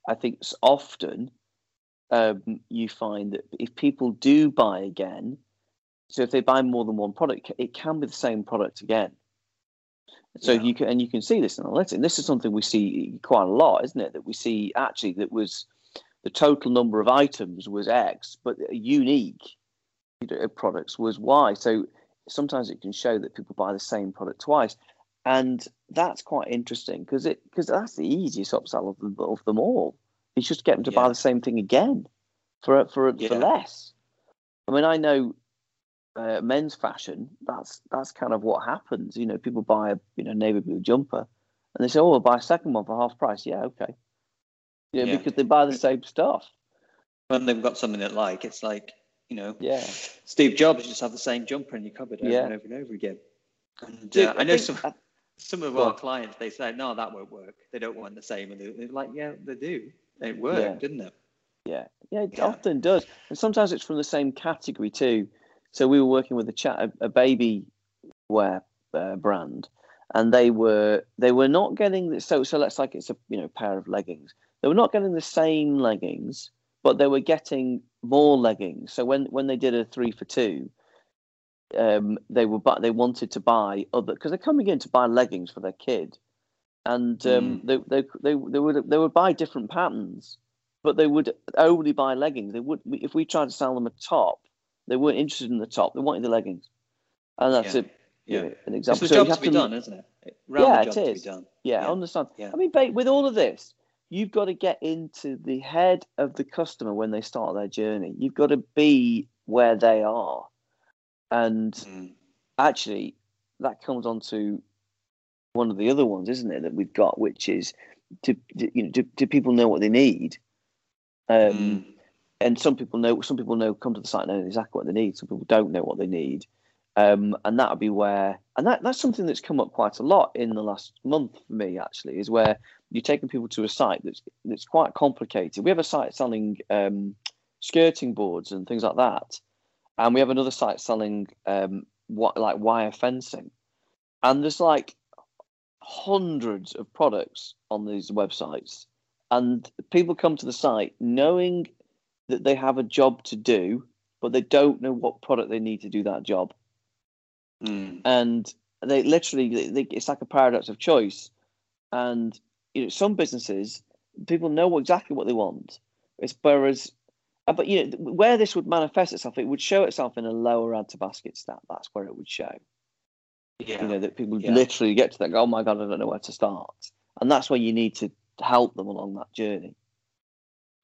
I 0.08 0.16
think 0.16 0.42
often 0.62 1.32
um, 2.12 2.44
you 2.70 2.88
find 2.90 3.34
that 3.34 3.46
if 3.60 3.76
people 3.76 4.12
do 4.12 4.52
buy 4.52 4.80
again, 4.80 5.38
so 6.10 6.22
if 6.22 6.32
they 6.32 6.42
buy 6.42 6.62
more 6.62 6.86
than 6.86 6.98
one 6.98 7.14
product, 7.14 7.52
it 7.58 7.74
can 7.74 8.00
be 8.00 8.08
the 8.08 8.14
same 8.14 8.44
product 8.44 8.82
again. 8.82 9.12
So 10.42 10.52
yeah. 10.52 10.62
you 10.62 10.74
can 10.76 10.90
and 10.90 11.02
you 11.02 11.10
can 11.10 11.22
see 11.22 11.40
this 11.40 11.58
in 11.58 11.64
analytics. 11.64 11.94
And 11.94 12.04
this 12.04 12.20
is 12.20 12.26
something 12.26 12.52
we 12.52 12.62
see 12.62 13.18
quite 13.24 13.44
a 13.44 13.46
lot, 13.46 13.86
isn't 13.86 14.00
it? 14.00 14.14
That 14.14 14.26
we 14.26 14.34
see 14.34 14.74
actually 14.76 15.14
that 15.14 15.32
was 15.32 15.66
the 16.24 16.30
total 16.30 16.72
number 16.72 17.00
of 17.00 17.08
items 17.08 17.70
was 17.70 17.88
X, 17.88 18.38
but 18.44 18.58
unique 18.72 19.42
products 20.56 21.00
was 21.00 21.20
Y. 21.20 21.54
So 21.54 21.86
sometimes 22.28 22.70
it 22.70 22.82
can 22.82 22.92
show 22.92 23.18
that 23.20 23.36
people 23.36 23.56
buy 23.58 23.72
the 23.72 23.80
same 23.80 24.12
product 24.12 24.42
twice 24.42 24.76
and 25.26 25.66
that's 25.90 26.22
quite 26.22 26.48
interesting 26.50 27.04
because 27.04 27.26
it 27.26 27.42
because 27.50 27.68
that's 27.68 27.96
the 27.96 28.08
easiest 28.08 28.52
upsell 28.52 28.90
of 28.90 29.00
them, 29.00 29.16
of 29.20 29.44
them 29.46 29.60
all. 29.60 29.98
It's 30.36 30.48
just 30.48 30.66
get 30.66 30.76
them 30.76 30.84
to 30.84 30.92
yeah. 30.92 30.96
buy 30.96 31.08
the 31.08 31.16
same 31.16 31.42
thing 31.42 31.60
again 31.60 32.06
for 32.64 32.88
for 32.88 33.14
yeah. 33.18 33.30
for 33.30 33.36
less. 33.36 33.94
I 34.68 34.72
mean, 34.72 34.84
I 34.84 34.98
know 34.98 35.36
uh, 36.16 36.42
men's 36.42 36.76
fashion. 36.76 37.30
That's 37.46 37.82
that's 37.92 38.12
kind 38.12 38.34
of 38.34 38.44
what 38.44 38.66
happens. 38.66 39.18
You 39.18 39.26
know, 39.26 39.38
people 39.38 39.62
buy 39.62 39.92
a 39.92 39.98
you 40.16 40.24
know 40.24 40.34
navy 40.34 40.60
blue 40.60 40.80
jumper, 40.80 41.28
and 41.76 41.84
they 41.84 41.88
say, 41.88 42.00
"Oh, 42.00 42.14
I'll 42.14 42.20
buy 42.20 42.38
a 42.38 42.42
second 42.42 42.74
one 42.74 42.86
for 42.86 43.00
half 43.00 43.18
price." 43.18 43.46
Yeah, 43.46 43.64
okay. 43.64 43.96
Yeah, 44.94 45.06
yeah. 45.06 45.18
because 45.18 45.34
they 45.34 45.44
buy 45.44 45.66
the 45.66 45.74
same 45.74 46.04
stuff. 46.04 46.48
When 47.28 47.46
they've 47.46 47.62
got 47.62 47.78
something 47.78 48.00
they 48.00 48.08
like, 48.08 48.46
it's 48.46 48.62
like 48.62 48.92
you 49.30 49.38
know, 49.38 49.56
yeah. 49.60 49.84
Steve 50.26 50.56
Jobs 50.56 50.88
just 50.88 51.02
have 51.02 51.12
the 51.12 51.18
same 51.18 51.46
jumper 51.48 51.76
in 51.76 51.84
your 51.84 51.94
cupboard 51.94 52.20
over 52.22 52.30
yeah. 52.30 52.46
and 52.46 52.54
over 52.54 52.64
and 52.66 52.74
over 52.74 52.94
again. 52.94 53.18
And 53.82 54.16
uh, 54.16 54.34
I, 54.38 54.42
I 54.42 54.44
know 54.44 54.58
some. 54.58 54.78
I, 54.84 54.94
some 55.38 55.64
of 55.64 55.78
our 55.78 55.94
clients 55.94 56.38
they 56.38 56.50
say 56.50 56.72
no 56.72 56.96
that 56.96 57.14
won't 57.14 57.32
work. 57.32 57.56
They 57.72 57.80
don't 57.80 57.98
want 57.98 58.16
the 58.16 58.22
same 58.22 58.52
and 58.52 58.62
they're 58.62 58.88
like 58.90 59.10
yeah 59.14 59.34
they 59.44 59.56
do. 59.56 59.92
It 60.22 60.38
worked 60.38 60.60
yeah. 60.60 60.76
didn't 60.76 61.02
it? 61.02 61.14
Yeah. 61.66 61.86
Yeah 62.12 62.24
it 62.24 62.38
yeah. 62.38 62.46
often 62.46 62.82
does. 62.82 63.06
And 63.30 63.38
sometimes 63.38 63.74
it's 63.74 63.84
from 63.84 63.98
the 63.98 64.04
same 64.04 64.32
category 64.32 64.90
too. 64.90 65.28
So 65.72 65.88
we 65.88 66.00
were 66.00 66.08
working 66.08 66.38
with 66.38 66.48
a 66.50 66.54
chat 66.54 66.80
a, 66.80 67.06
a 67.06 67.10
baby 67.10 67.66
wear 68.30 68.64
uh, 68.94 69.16
brand 69.16 69.68
and 70.14 70.34
they 70.34 70.52
were 70.52 71.04
they 71.18 71.32
were 71.32 71.48
not 71.48 71.76
getting 71.76 72.20
so 72.20 72.44
so 72.44 72.58
let's 72.58 72.80
like 72.80 72.96
it's 72.96 73.10
a 73.10 73.18
you 73.30 73.40
know 73.40 73.48
pair 73.50 73.78
of 73.78 73.88
leggings. 73.88 74.34
They 74.62 74.68
were 74.68 74.74
not 74.74 74.92
getting 74.92 75.14
the 75.14 75.22
same 75.22 75.78
leggings 75.78 76.50
but 76.86 77.00
they 77.00 77.08
were 77.08 77.20
getting 77.20 77.82
more 78.04 78.38
leggings. 78.38 78.94
So 78.94 79.04
when 79.06 79.26
when 79.26 79.48
they 79.48 79.58
did 79.58 79.74
a 79.74 79.86
three 79.86 80.12
for 80.12 80.26
two 80.26 80.70
um, 81.78 82.18
they 82.30 82.46
were 82.46 82.60
but 82.60 82.82
they 82.82 82.92
wanted 82.92 83.32
to 83.32 83.40
buy 83.40 83.86
other 83.94 84.14
because 84.14 84.32
they're 84.32 84.38
coming 84.38 84.68
in 84.68 84.80
to 84.80 84.90
buy 84.90 85.06
leggings 85.08 85.52
for 85.52 85.60
their 85.60 85.72
kid, 85.72 86.18
and 86.86 87.26
um, 87.26 87.62
mm. 87.62 87.66
they, 87.66 87.78
they 87.78 88.08
they 88.22 88.32
they 88.34 88.60
would 88.60 88.90
they 88.90 88.98
would 88.98 89.14
buy 89.14 89.34
different 89.34 89.72
patterns, 89.72 90.38
but 90.84 90.98
they 90.98 91.08
would 91.08 91.34
only 91.58 91.92
buy 91.92 92.14
leggings. 92.14 92.54
They 92.54 92.60
would 92.60 92.82
if 92.86 93.16
we 93.16 93.26
tried 93.26 93.46
to 93.46 93.52
sell 93.52 93.74
them 93.74 93.88
a 93.88 93.92
top, 93.92 94.40
they 94.88 94.96
weren't 94.96 95.18
interested 95.18 95.52
in 95.52 95.58
the 95.58 95.66
top. 95.66 95.94
They 95.94 96.02
wanted 96.02 96.24
the 96.24 96.30
leggings, 96.30 96.70
and 97.38 97.54
that's 97.54 97.76
yeah. 97.76 97.82
a 97.82 97.86
yeah. 98.26 98.42
Know, 98.42 98.54
an 98.66 98.74
example. 98.74 99.04
It's 99.04 99.12
the 99.12 99.16
so 99.16 99.26
job 99.26 99.36
to 99.36 99.42
be 99.42 99.50
done, 99.50 99.74
isn't 99.74 99.94
it? 99.94 100.38
Round 100.48 100.86
yeah, 100.86 101.04
it 101.04 101.10
is. 101.10 101.26
Yeah, 101.26 101.40
yeah, 101.64 101.88
I 101.88 101.92
understand. 101.92 102.28
Yeah. 102.38 102.52
I 102.54 102.56
mean, 102.56 102.72
with 102.94 103.08
all 103.08 103.28
of 103.28 103.36
this, 103.36 103.74
you've 104.10 104.32
got 104.32 104.46
to 104.46 104.54
get 104.54 104.80
into 104.82 105.38
the 105.38 105.60
head 105.60 106.06
of 106.18 106.36
the 106.36 106.44
customer 106.44 106.94
when 106.94 107.12
they 107.12 107.22
start 107.22 107.56
their 107.56 107.68
journey. 107.68 108.14
You've 108.18 108.34
got 108.34 108.48
to 108.48 108.58
be 108.58 109.28
where 109.46 109.76
they 109.76 110.02
are. 110.02 110.46
And 111.32 111.74
mm. 111.74 112.12
actually, 112.58 113.16
that 113.60 113.84
comes 113.84 114.06
on 114.06 114.20
to 114.22 114.62
one 115.54 115.72
of 115.72 115.78
the 115.78 115.90
other 115.90 116.06
ones, 116.06 116.30
isn't 116.30 116.52
it, 116.52 116.64
that 116.64 116.74
we've 116.74 116.94
got, 116.94 117.20
which 117.20 117.50
is 117.50 117.74
to, 118.24 118.36
you 118.56 118.84
know, 118.84 118.90
do, 118.90 119.04
do 119.16 119.28
people 119.28 119.54
know 119.54 119.68
what 119.68 119.82
they 119.82 119.90
need? 119.90 120.38
Um, 121.30 121.38
mm. 121.38 121.86
And 122.42 122.60
some 122.60 122.76
people 122.76 123.00
know, 123.00 123.22
some 123.22 123.38
people 123.38 123.56
know, 123.56 123.74
come 123.74 123.94
to 123.94 124.02
the 124.02 124.08
site 124.08 124.28
know 124.28 124.40
exactly 124.40 124.78
what 124.78 124.86
they 124.86 124.94
need. 124.94 125.18
Some 125.18 125.28
people 125.28 125.46
don't 125.48 125.72
know 125.72 125.84
what 125.84 125.98
they 125.98 126.08
need. 126.08 126.46
Um, 126.98 127.36
and 127.44 127.60
that 127.60 127.70
would 127.70 127.80
be 127.80 127.90
where, 127.90 128.40
and 128.58 128.68
that, 128.68 128.84
that's 128.84 129.00
something 129.00 129.26
that's 129.26 129.42
come 129.42 129.60
up 129.60 129.74
quite 129.74 130.00
a 130.00 130.04
lot 130.04 130.32
in 130.36 130.52
the 130.52 130.64
last 130.64 130.94
month 131.04 131.32
for 131.46 131.54
me, 131.54 131.78
actually, 131.78 132.20
is 132.20 132.30
where 132.30 132.58
you're 132.92 133.02
taking 133.02 133.28
people 133.28 133.50
to 133.50 133.66
a 133.66 133.70
site 133.70 134.02
that's 134.04 134.22
that's 134.46 134.64
quite 134.64 134.94
complicated. 134.94 135.64
We 135.64 135.72
have 135.72 135.80
a 135.80 135.84
site 135.84 136.14
selling 136.14 136.58
um, 136.70 137.16
skirting 137.60 138.14
boards 138.14 138.54
and 138.54 138.66
things 138.66 138.84
like 138.84 138.96
that, 138.96 139.40
and 139.98 140.14
we 140.14 140.20
have 140.20 140.30
another 140.30 140.52
site 140.52 140.80
selling 140.80 141.28
um, 141.46 141.86
what 142.08 142.38
like 142.38 142.58
wire 142.58 142.92
fencing, 142.92 143.52
and 144.24 144.44
there's 144.44 144.60
like 144.60 144.96
hundreds 145.80 146.74
of 146.74 146.92
products 146.94 147.54
on 147.70 147.86
these 147.86 148.12
websites, 148.12 148.86
and 149.32 149.70
people 149.92 150.16
come 150.16 150.36
to 150.38 150.46
the 150.46 150.54
site 150.54 150.96
knowing 151.00 151.68
that 152.28 152.44
they 152.44 152.56
have 152.56 152.78
a 152.78 152.84
job 152.84 153.24
to 153.24 153.36
do, 153.36 153.86
but 154.22 154.32
they 154.32 154.42
don't 154.42 154.82
know 154.82 154.94
what 154.94 155.22
product 155.22 155.50
they 155.50 155.60
need 155.60 155.82
to 155.82 155.90
do 155.90 156.04
that 156.04 156.24
job, 156.24 156.54
mm. 157.64 158.02
and 158.04 158.54
they 158.86 159.04
literally 159.04 159.70
they, 159.70 159.88
it's 159.92 160.08
like 160.08 160.22
a 160.22 160.26
paradox 160.26 160.70
of 160.70 160.80
choice, 160.80 161.30
and 161.92 162.40
you 162.74 162.84
know 162.84 162.90
some 162.90 163.16
businesses 163.16 163.82
people 164.28 164.50
know 164.50 164.78
exactly 164.78 165.16
what 165.16 165.28
they 165.28 165.34
want, 165.34 165.80
it's 166.18 166.36
whereas 166.42 166.92
Uh, 167.48 167.54
but 167.54 167.68
you 167.68 167.86
know 167.86 167.98
where 167.98 168.38
this 168.38 168.56
would 168.56 168.68
manifest 168.68 169.14
itself, 169.14 169.38
it 169.38 169.46
would 169.46 169.62
show 169.62 169.84
itself 169.84 170.18
in 170.18 170.26
a 170.26 170.32
lower 170.32 170.76
add 170.76 170.90
to 170.90 170.98
basket 170.98 171.38
stat. 171.38 171.60
That's 171.70 171.90
where 171.94 172.06
it 172.06 172.16
would 172.16 172.30
show. 172.30 172.52
Yeah. 173.60 173.82
You 173.82 173.88
know 173.88 174.00
that 174.00 174.18
people 174.18 174.42
yeah. 174.42 174.52
literally 174.52 174.96
get 174.96 175.12
to 175.14 175.20
that. 175.20 175.30
Go, 175.30 175.42
oh 175.42 175.48
my 175.48 175.64
god, 175.64 175.78
I 175.78 175.88
don't 175.88 176.00
know 176.00 176.08
where 176.08 176.20
to 176.20 176.32
start, 176.32 176.74
and 177.22 177.32
that's 177.32 177.50
where 177.50 177.60
you 177.60 177.72
need 177.72 177.96
to 177.98 178.12
help 178.42 178.76
them 178.76 178.88
along 178.88 179.16
that 179.16 179.32
journey. 179.34 179.76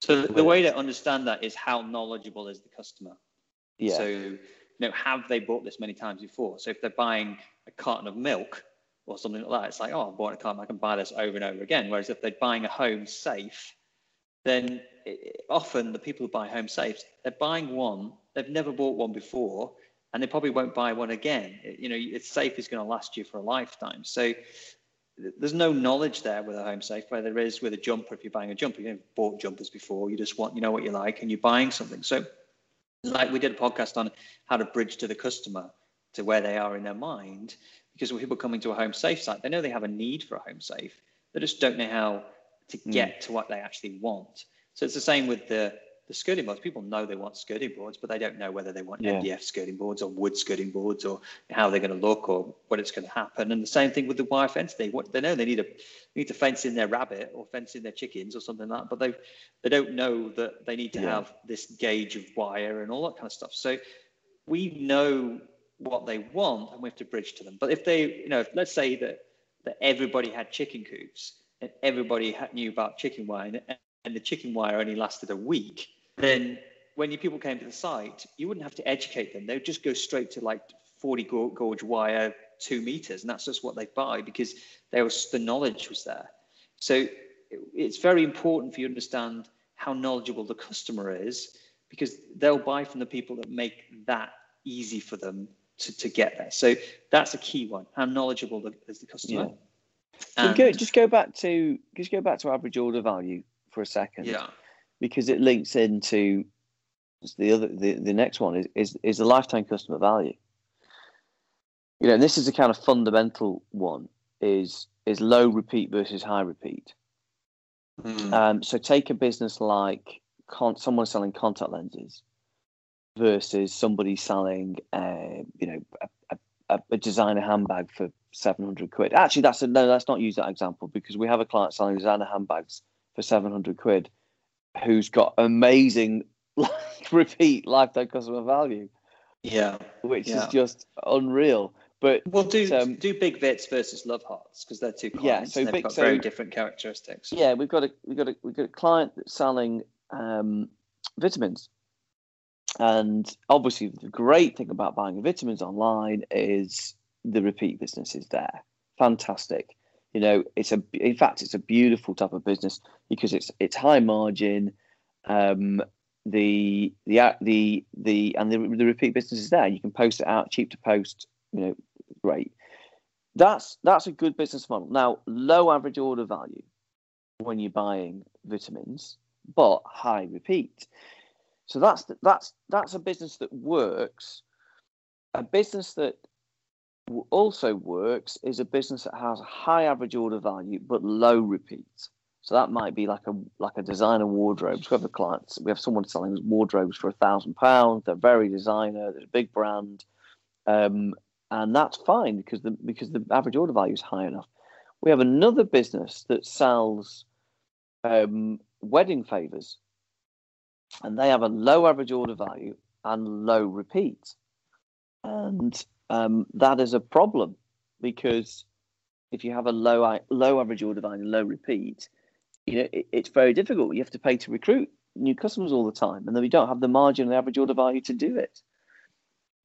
So 0.01 0.21
the, 0.21 0.33
the 0.33 0.43
way 0.43 0.63
to 0.63 0.75
understand 0.75 1.27
that 1.27 1.43
is 1.43 1.53
how 1.53 1.81
knowledgeable 1.81 2.47
is 2.47 2.61
the 2.61 2.69
customer. 2.69 3.17
Yeah. 3.77 3.97
So 3.97 4.05
you 4.05 4.39
know, 4.79 4.91
have 4.91 5.27
they 5.27 5.39
bought 5.39 5.63
this 5.63 5.79
many 5.79 5.93
times 5.93 6.21
before? 6.21 6.59
So 6.59 6.71
if 6.71 6.81
they're 6.81 6.89
buying 6.91 7.37
a 7.67 7.71
carton 7.71 8.07
of 8.07 8.15
milk 8.15 8.63
or 9.05 9.17
something 9.17 9.41
like 9.43 9.61
that, 9.61 9.67
it's 9.67 9.79
like, 9.79 9.93
oh, 9.93 10.11
I 10.11 10.15
bought 10.15 10.33
a 10.33 10.37
carton, 10.37 10.61
I 10.61 10.65
can 10.65 10.77
buy 10.77 10.95
this 10.95 11.13
over 11.15 11.35
and 11.35 11.43
over 11.43 11.61
again. 11.61 11.89
Whereas 11.89 12.09
if 12.09 12.21
they're 12.21 12.33
buying 12.39 12.65
a 12.65 12.67
home 12.67 13.05
safe, 13.05 13.75
then 14.43 14.81
it, 15.05 15.41
often 15.49 15.91
the 15.91 15.99
people 15.99 16.25
who 16.25 16.31
buy 16.31 16.47
home 16.47 16.67
safes, 16.67 17.03
they're 17.23 17.33
buying 17.39 17.75
one, 17.75 18.13
they've 18.33 18.49
never 18.49 18.71
bought 18.71 18.97
one 18.97 19.11
before, 19.11 19.71
and 20.13 20.21
they 20.21 20.27
probably 20.27 20.49
won't 20.49 20.73
buy 20.73 20.93
one 20.93 21.11
again. 21.11 21.59
It, 21.63 21.79
you 21.79 21.89
know, 21.89 21.97
it's 21.97 22.29
safe 22.29 22.57
is 22.57 22.67
going 22.67 22.83
to 22.83 22.89
last 22.89 23.17
you 23.17 23.23
for 23.23 23.37
a 23.37 23.41
lifetime. 23.41 24.03
So 24.03 24.33
there's 25.37 25.53
no 25.53 25.71
knowledge 25.71 26.23
there 26.23 26.43
with 26.43 26.55
a 26.55 26.63
home 26.63 26.81
safe 26.81 27.05
where 27.09 27.21
there 27.21 27.37
is 27.37 27.61
with 27.61 27.73
a 27.73 27.77
jumper. 27.77 28.15
If 28.15 28.23
you're 28.23 28.31
buying 28.31 28.51
a 28.51 28.55
jumper, 28.55 28.81
you've 28.81 29.15
bought 29.15 29.39
jumpers 29.39 29.69
before, 29.69 30.09
you 30.09 30.17
just 30.17 30.37
want, 30.37 30.55
you 30.55 30.61
know 30.61 30.71
what 30.71 30.83
you 30.83 30.91
like, 30.91 31.21
and 31.21 31.29
you're 31.29 31.39
buying 31.39 31.71
something. 31.71 32.03
So, 32.03 32.25
like 33.03 33.31
we 33.31 33.39
did 33.39 33.51
a 33.51 33.55
podcast 33.55 33.97
on 33.97 34.11
how 34.45 34.57
to 34.57 34.65
bridge 34.65 34.97
to 34.97 35.07
the 35.07 35.15
customer 35.15 35.71
to 36.13 36.23
where 36.23 36.41
they 36.41 36.57
are 36.57 36.75
in 36.75 36.83
their 36.83 36.93
mind, 36.93 37.55
because 37.93 38.11
when 38.11 38.19
people 38.19 38.37
coming 38.37 38.59
to 38.61 38.71
a 38.71 38.75
home 38.75 38.93
safe 38.93 39.21
site, 39.21 39.41
they 39.41 39.49
know 39.49 39.61
they 39.61 39.69
have 39.69 39.83
a 39.83 39.87
need 39.87 40.23
for 40.23 40.35
a 40.35 40.39
home 40.39 40.61
safe. 40.61 40.93
They 41.33 41.39
just 41.39 41.59
don't 41.59 41.77
know 41.77 41.89
how 41.89 42.23
to 42.69 42.77
hmm. 42.77 42.91
get 42.91 43.17
mm. 43.17 43.25
to 43.25 43.31
what 43.31 43.47
they 43.49 43.59
actually 43.59 43.99
want. 44.01 44.45
So 44.73 44.85
it's 44.85 44.95
the 44.95 45.01
same 45.01 45.27
with 45.27 45.47
the 45.47 45.73
the 46.11 46.15
skirting 46.15 46.45
boards. 46.45 46.59
People 46.59 46.81
know 46.81 47.05
they 47.05 47.15
want 47.15 47.37
skirting 47.37 47.71
boards, 47.77 47.97
but 47.97 48.09
they 48.09 48.17
don't 48.17 48.37
know 48.37 48.51
whether 48.51 48.73
they 48.73 48.81
want 48.81 49.01
yeah. 49.01 49.13
MDF 49.13 49.41
skirting 49.41 49.77
boards 49.77 50.01
or 50.01 50.09
wood 50.09 50.35
skirting 50.35 50.69
boards 50.69 51.05
or 51.05 51.21
how 51.49 51.69
they're 51.69 51.79
going 51.79 51.97
to 51.97 52.07
look 52.07 52.27
or 52.27 52.53
what 52.67 52.81
it's 52.81 52.91
going 52.91 53.07
to 53.07 53.13
happen. 53.13 53.51
And 53.53 53.63
the 53.63 53.67
same 53.67 53.91
thing 53.91 54.07
with 54.07 54.17
the 54.17 54.25
wire 54.25 54.49
fence. 54.49 54.73
They 54.73 54.89
what 54.89 55.13
they 55.13 55.21
know 55.21 55.35
they 55.35 55.45
need 55.45 55.61
a 55.61 55.65
need 56.13 56.27
to 56.27 56.33
fence 56.33 56.65
in 56.65 56.75
their 56.75 56.87
rabbit 56.87 57.31
or 57.33 57.45
fence 57.45 57.75
in 57.75 57.83
their 57.83 57.93
chickens 57.93 58.35
or 58.35 58.41
something 58.41 58.67
like 58.67 58.81
that, 58.81 58.89
but 58.89 58.99
they 58.99 59.13
they 59.63 59.69
don't 59.69 59.93
know 59.93 60.29
that 60.29 60.65
they 60.65 60.75
need 60.75 60.91
to 60.93 61.01
yeah. 61.01 61.15
have 61.15 61.33
this 61.47 61.67
gauge 61.79 62.17
of 62.17 62.25
wire 62.35 62.81
and 62.81 62.91
all 62.91 63.03
that 63.07 63.15
kind 63.15 63.27
of 63.27 63.33
stuff. 63.33 63.53
So 63.53 63.77
we 64.45 64.77
know 64.81 65.39
what 65.77 66.05
they 66.05 66.17
want 66.17 66.73
and 66.73 66.81
we 66.81 66.89
have 66.89 66.97
to 66.97 67.05
bridge 67.05 67.33
to 67.35 67.45
them. 67.45 67.57
But 67.57 67.71
if 67.71 67.85
they, 67.85 68.17
you 68.17 68.29
know, 68.29 68.43
let's 68.53 68.73
say 68.73 68.97
that 68.97 69.19
that 69.63 69.77
everybody 69.81 70.29
had 70.29 70.51
chicken 70.51 70.83
coops 70.83 71.35
and 71.61 71.69
everybody 71.81 72.33
had, 72.33 72.53
knew 72.53 72.69
about 72.69 72.97
chicken 72.97 73.27
wire 73.27 73.47
and, 73.47 73.77
and 74.05 74.15
the 74.15 74.19
chicken 74.19 74.53
wire 74.53 74.79
only 74.79 74.95
lasted 74.95 75.29
a 75.29 75.35
week, 75.35 75.87
then 76.17 76.57
when 76.95 77.11
your 77.11 77.19
people 77.19 77.39
came 77.39 77.59
to 77.59 77.65
the 77.65 77.71
site, 77.71 78.25
you 78.37 78.47
wouldn't 78.47 78.63
have 78.63 78.75
to 78.75 78.87
educate 78.87 79.33
them. 79.33 79.45
They 79.45 79.55
would 79.55 79.65
just 79.65 79.83
go 79.83 79.93
straight 79.93 80.31
to 80.31 80.41
like 80.41 80.61
40 80.97 81.23
gauge 81.57 81.83
wire, 81.83 82.33
two 82.59 82.81
meters, 82.81 83.21
and 83.23 83.29
that's 83.29 83.45
just 83.45 83.63
what 83.63 83.75
they 83.75 83.87
buy 83.95 84.21
because 84.21 84.55
there 84.91 85.03
was 85.03 85.29
the 85.31 85.39
knowledge 85.39 85.89
was 85.89 86.03
there. 86.03 86.29
So 86.77 87.07
it's 87.73 87.97
very 87.97 88.23
important 88.23 88.73
for 88.73 88.81
you 88.81 88.87
to 88.87 88.91
understand 88.91 89.49
how 89.75 89.93
knowledgeable 89.93 90.43
the 90.43 90.55
customer 90.55 91.15
is 91.15 91.57
because 91.89 92.17
they'll 92.37 92.57
buy 92.57 92.83
from 92.83 92.99
the 92.99 93.05
people 93.05 93.35
that 93.37 93.49
make 93.49 94.05
that 94.05 94.33
easy 94.63 94.99
for 94.99 95.17
them 95.17 95.47
to, 95.79 95.97
to 95.97 96.09
get 96.09 96.37
there. 96.37 96.51
So 96.51 96.75
that's 97.09 97.33
a 97.33 97.37
key 97.39 97.67
one. 97.67 97.87
How 97.95 98.05
knowledgeable 98.05 98.63
is 98.87 98.99
the 98.99 99.07
customer? 99.07 99.49
Yeah. 99.49 99.55
So 100.37 100.53
go, 100.53 100.71
just 100.71 100.93
go 100.93 101.07
back 101.07 101.33
to 101.37 101.79
just 101.97 102.11
go 102.11 102.21
back 102.21 102.39
to 102.39 102.51
average 102.51 102.77
order 102.77 103.01
value 103.01 103.41
for 103.71 103.81
a 103.81 103.85
second. 103.85 104.25
Yeah. 104.25 104.47
Because 104.99 105.29
it 105.29 105.41
links 105.41 105.75
into 105.75 106.45
the 107.37 107.51
other 107.51 107.67
the, 107.67 107.93
the 107.93 108.13
next 108.13 108.39
one 108.39 108.55
is, 108.55 108.67
is 108.75 108.97
is 109.03 109.17
the 109.17 109.25
lifetime 109.25 109.65
customer 109.65 109.97
value. 109.97 110.33
You 111.99 112.07
know, 112.07 112.13
and 112.15 112.23
this 112.23 112.37
is 112.37 112.47
a 112.47 112.51
kind 112.51 112.69
of 112.69 112.77
fundamental 112.77 113.63
one 113.71 114.09
is 114.39 114.87
is 115.05 115.21
low 115.21 115.47
repeat 115.47 115.91
versus 115.91 116.23
high 116.23 116.41
repeat. 116.41 116.93
Mm. 118.01 118.33
Um, 118.33 118.63
so 118.63 118.77
take 118.77 119.09
a 119.09 119.13
business 119.13 119.61
like 119.61 120.21
con- 120.47 120.77
someone 120.77 121.05
selling 121.05 121.31
contact 121.31 121.71
lenses 121.71 122.21
versus 123.17 123.73
somebody 123.73 124.15
selling, 124.15 124.77
uh, 124.93 125.43
you 125.57 125.67
know, 125.67 125.81
a, 126.29 126.37
a, 126.69 126.79
a, 126.91 126.97
designer 126.97 127.41
handbag 127.41 127.91
for 127.91 128.09
700 128.31 128.89
quid. 128.89 129.13
Actually, 129.13 129.43
that's 129.43 129.61
a, 129.61 129.67
no, 129.67 129.85
let's 129.85 130.07
not 130.07 130.19
use 130.19 130.35
that 130.35 130.49
example 130.49 130.87
because 130.87 131.17
we 131.17 131.27
have 131.27 131.39
a 131.39 131.45
client 131.45 131.73
selling 131.73 131.97
designer 131.97 132.27
handbags 132.31 132.81
for 133.15 133.21
700 133.21 133.77
quid 133.77 134.09
who's 134.83 135.09
got 135.09 135.33
amazing 135.37 136.23
like, 136.55 136.71
repeat 137.11 137.67
lifetime 137.67 138.07
customer 138.07 138.43
value. 138.43 138.89
Yeah. 139.43 139.77
Which 140.01 140.27
yeah. 140.27 140.45
is 140.45 140.51
just 140.51 140.85
unreal. 141.05 141.73
But 141.99 142.23
well, 142.25 142.43
do 142.43 142.75
um, 142.75 142.95
do 142.95 143.13
big 143.13 143.39
vits 143.39 143.67
versus 143.67 144.07
love 144.07 144.23
hearts 144.27 144.65
because 144.65 144.79
they're 144.79 144.91
two 144.91 145.11
clients. 145.11 145.55
Yeah, 145.55 145.65
so 145.65 145.71
big, 145.71 145.83
got 145.83 145.91
so, 145.91 146.01
very 146.01 146.17
different 146.17 146.51
characteristics. 146.51 147.31
Yeah, 147.31 147.53
we've 147.53 147.69
got 147.69 147.83
a 147.83 147.91
we've 148.03 148.17
got 148.17 148.27
a 148.27 148.35
we've 148.41 148.55
got 148.55 148.65
a 148.65 148.69
client 148.69 149.11
that's 149.15 149.35
selling 149.35 149.83
um, 150.09 150.69
vitamins, 151.19 151.69
and 152.79 153.31
obviously 153.49 153.89
the 154.01 154.09
great 154.09 154.57
thing 154.57 154.71
about 154.71 154.95
buying 154.95 155.21
vitamins 155.21 155.61
online 155.61 156.23
is 156.31 156.95
the 157.23 157.43
repeat 157.43 157.79
business 157.79 158.15
is 158.15 158.27
there. 158.29 158.63
Fantastic. 158.97 159.75
You 160.13 160.21
know, 160.21 160.43
it's 160.55 160.71
a 160.71 160.81
in 160.93 161.15
fact 161.15 161.41
it's 161.41 161.53
a 161.53 161.59
beautiful 161.59 162.15
type 162.15 162.33
of 162.33 162.43
business 162.43 162.81
because 163.09 163.33
it's 163.33 163.49
it's 163.59 163.75
high 163.75 163.99
margin. 163.99 164.73
Um, 165.25 165.81
the 166.25 166.93
the 167.05 167.35
the 167.41 167.85
the 167.97 168.35
and 168.37 168.51
the, 168.51 168.57
the 168.57 168.85
repeat 168.85 169.13
business 169.13 169.39
is 169.39 169.49
there. 169.49 169.67
You 169.67 169.79
can 169.79 169.91
post 169.91 170.19
it 170.19 170.27
out, 170.27 170.51
cheap 170.51 170.71
to 170.71 170.77
post. 170.77 171.27
You 171.53 171.59
know, 171.61 171.75
great. 172.21 172.51
That's 173.35 173.77
that's 173.83 174.07
a 174.07 174.11
good 174.11 174.35
business 174.35 174.69
model. 174.69 174.89
Now, 174.89 175.19
low 175.25 175.71
average 175.71 175.97
order 175.97 176.25
value 176.25 176.63
when 177.39 177.59
you're 177.59 177.71
buying 177.71 178.23
vitamins, 178.45 179.17
but 179.55 179.81
high 179.85 180.27
repeat. 180.29 180.87
So 181.65 181.79
that's 181.79 182.05
that's 182.21 182.53
that's 182.69 182.93
a 182.93 182.99
business 182.99 183.37
that 183.37 183.53
works. 183.53 184.41
A 185.33 185.43
business 185.43 185.93
that 185.93 186.15
also 187.29 187.75
works 187.75 188.37
is 188.43 188.59
a 188.59 188.65
business 188.65 189.03
that 189.03 189.15
has 189.15 189.39
high 189.39 189.83
average 189.83 190.15
order 190.15 190.39
value 190.39 190.79
but 190.79 191.03
low 191.03 191.39
repeat. 191.39 192.09
So 192.41 192.55
that 192.55 192.71
might 192.71 192.95
be 192.95 193.05
like 193.05 193.27
a 193.27 193.33
like 193.59 193.77
a 193.77 193.83
designer 193.83 194.25
wardrobes. 194.25 194.89
We 194.89 194.95
have 194.95 195.05
a 195.05 195.09
client, 195.09 195.57
we 195.61 195.69
have 195.69 195.79
someone 195.79 196.07
selling 196.07 196.37
wardrobes 196.43 196.97
for 196.97 197.09
a 197.09 197.13
thousand 197.13 197.55
pounds. 197.55 198.03
They're 198.05 198.15
very 198.15 198.49
designer. 198.49 199.11
There's 199.11 199.25
a 199.25 199.27
big 199.27 199.51
brand, 199.51 200.03
um, 200.65 201.13
and 201.51 201.75
that's 201.75 201.97
fine 201.97 202.37
because 202.37 202.61
the 202.61 202.71
because 202.71 203.11
the 203.11 203.23
average 203.29 203.55
order 203.55 203.73
value 203.73 203.93
is 203.93 204.01
high 204.01 204.25
enough. 204.25 204.47
We 205.01 205.11
have 205.11 205.19
another 205.19 205.63
business 205.63 206.25
that 206.29 206.45
sells 206.45 207.25
um, 208.03 208.59
wedding 208.81 209.23
favors, 209.23 209.77
and 211.03 211.17
they 211.17 211.29
have 211.29 211.43
a 211.43 211.47
low 211.47 211.85
average 211.85 212.11
order 212.11 212.35
value 212.35 212.75
and 213.03 213.45
low 213.45 213.63
repeat, 213.63 214.33
and 215.23 215.85
um, 216.11 216.45
that 216.55 216.81
is 216.81 216.93
a 216.93 216.99
problem 216.99 217.55
because 218.01 218.65
if 219.31 219.45
you 219.45 219.53
have 219.53 219.65
a 219.65 219.71
low 219.71 220.19
low 220.29 220.59
average 220.59 220.83
order 220.83 220.99
value 220.99 221.21
and 221.21 221.31
low 221.31 221.43
repeat, 221.43 222.09
you 222.65 222.79
know 222.79 222.87
it, 222.91 223.07
it's 223.13 223.29
very 223.29 223.53
difficult. 223.53 223.95
You 223.95 224.01
have 224.01 224.11
to 224.11 224.19
pay 224.19 224.35
to 224.37 224.51
recruit 224.51 224.89
new 225.15 225.35
customers 225.35 225.71
all 225.71 225.85
the 225.85 225.93
time, 225.93 226.27
and 226.27 226.35
then 226.35 226.43
we 226.43 226.49
don't 226.49 226.67
have 226.67 226.81
the 226.81 226.89
margin 226.89 227.23
and 227.23 227.31
the 227.31 227.37
average 227.37 227.57
order 227.57 227.73
value 227.73 228.01
to 228.01 228.13
do 228.13 228.35
it. 228.35 228.61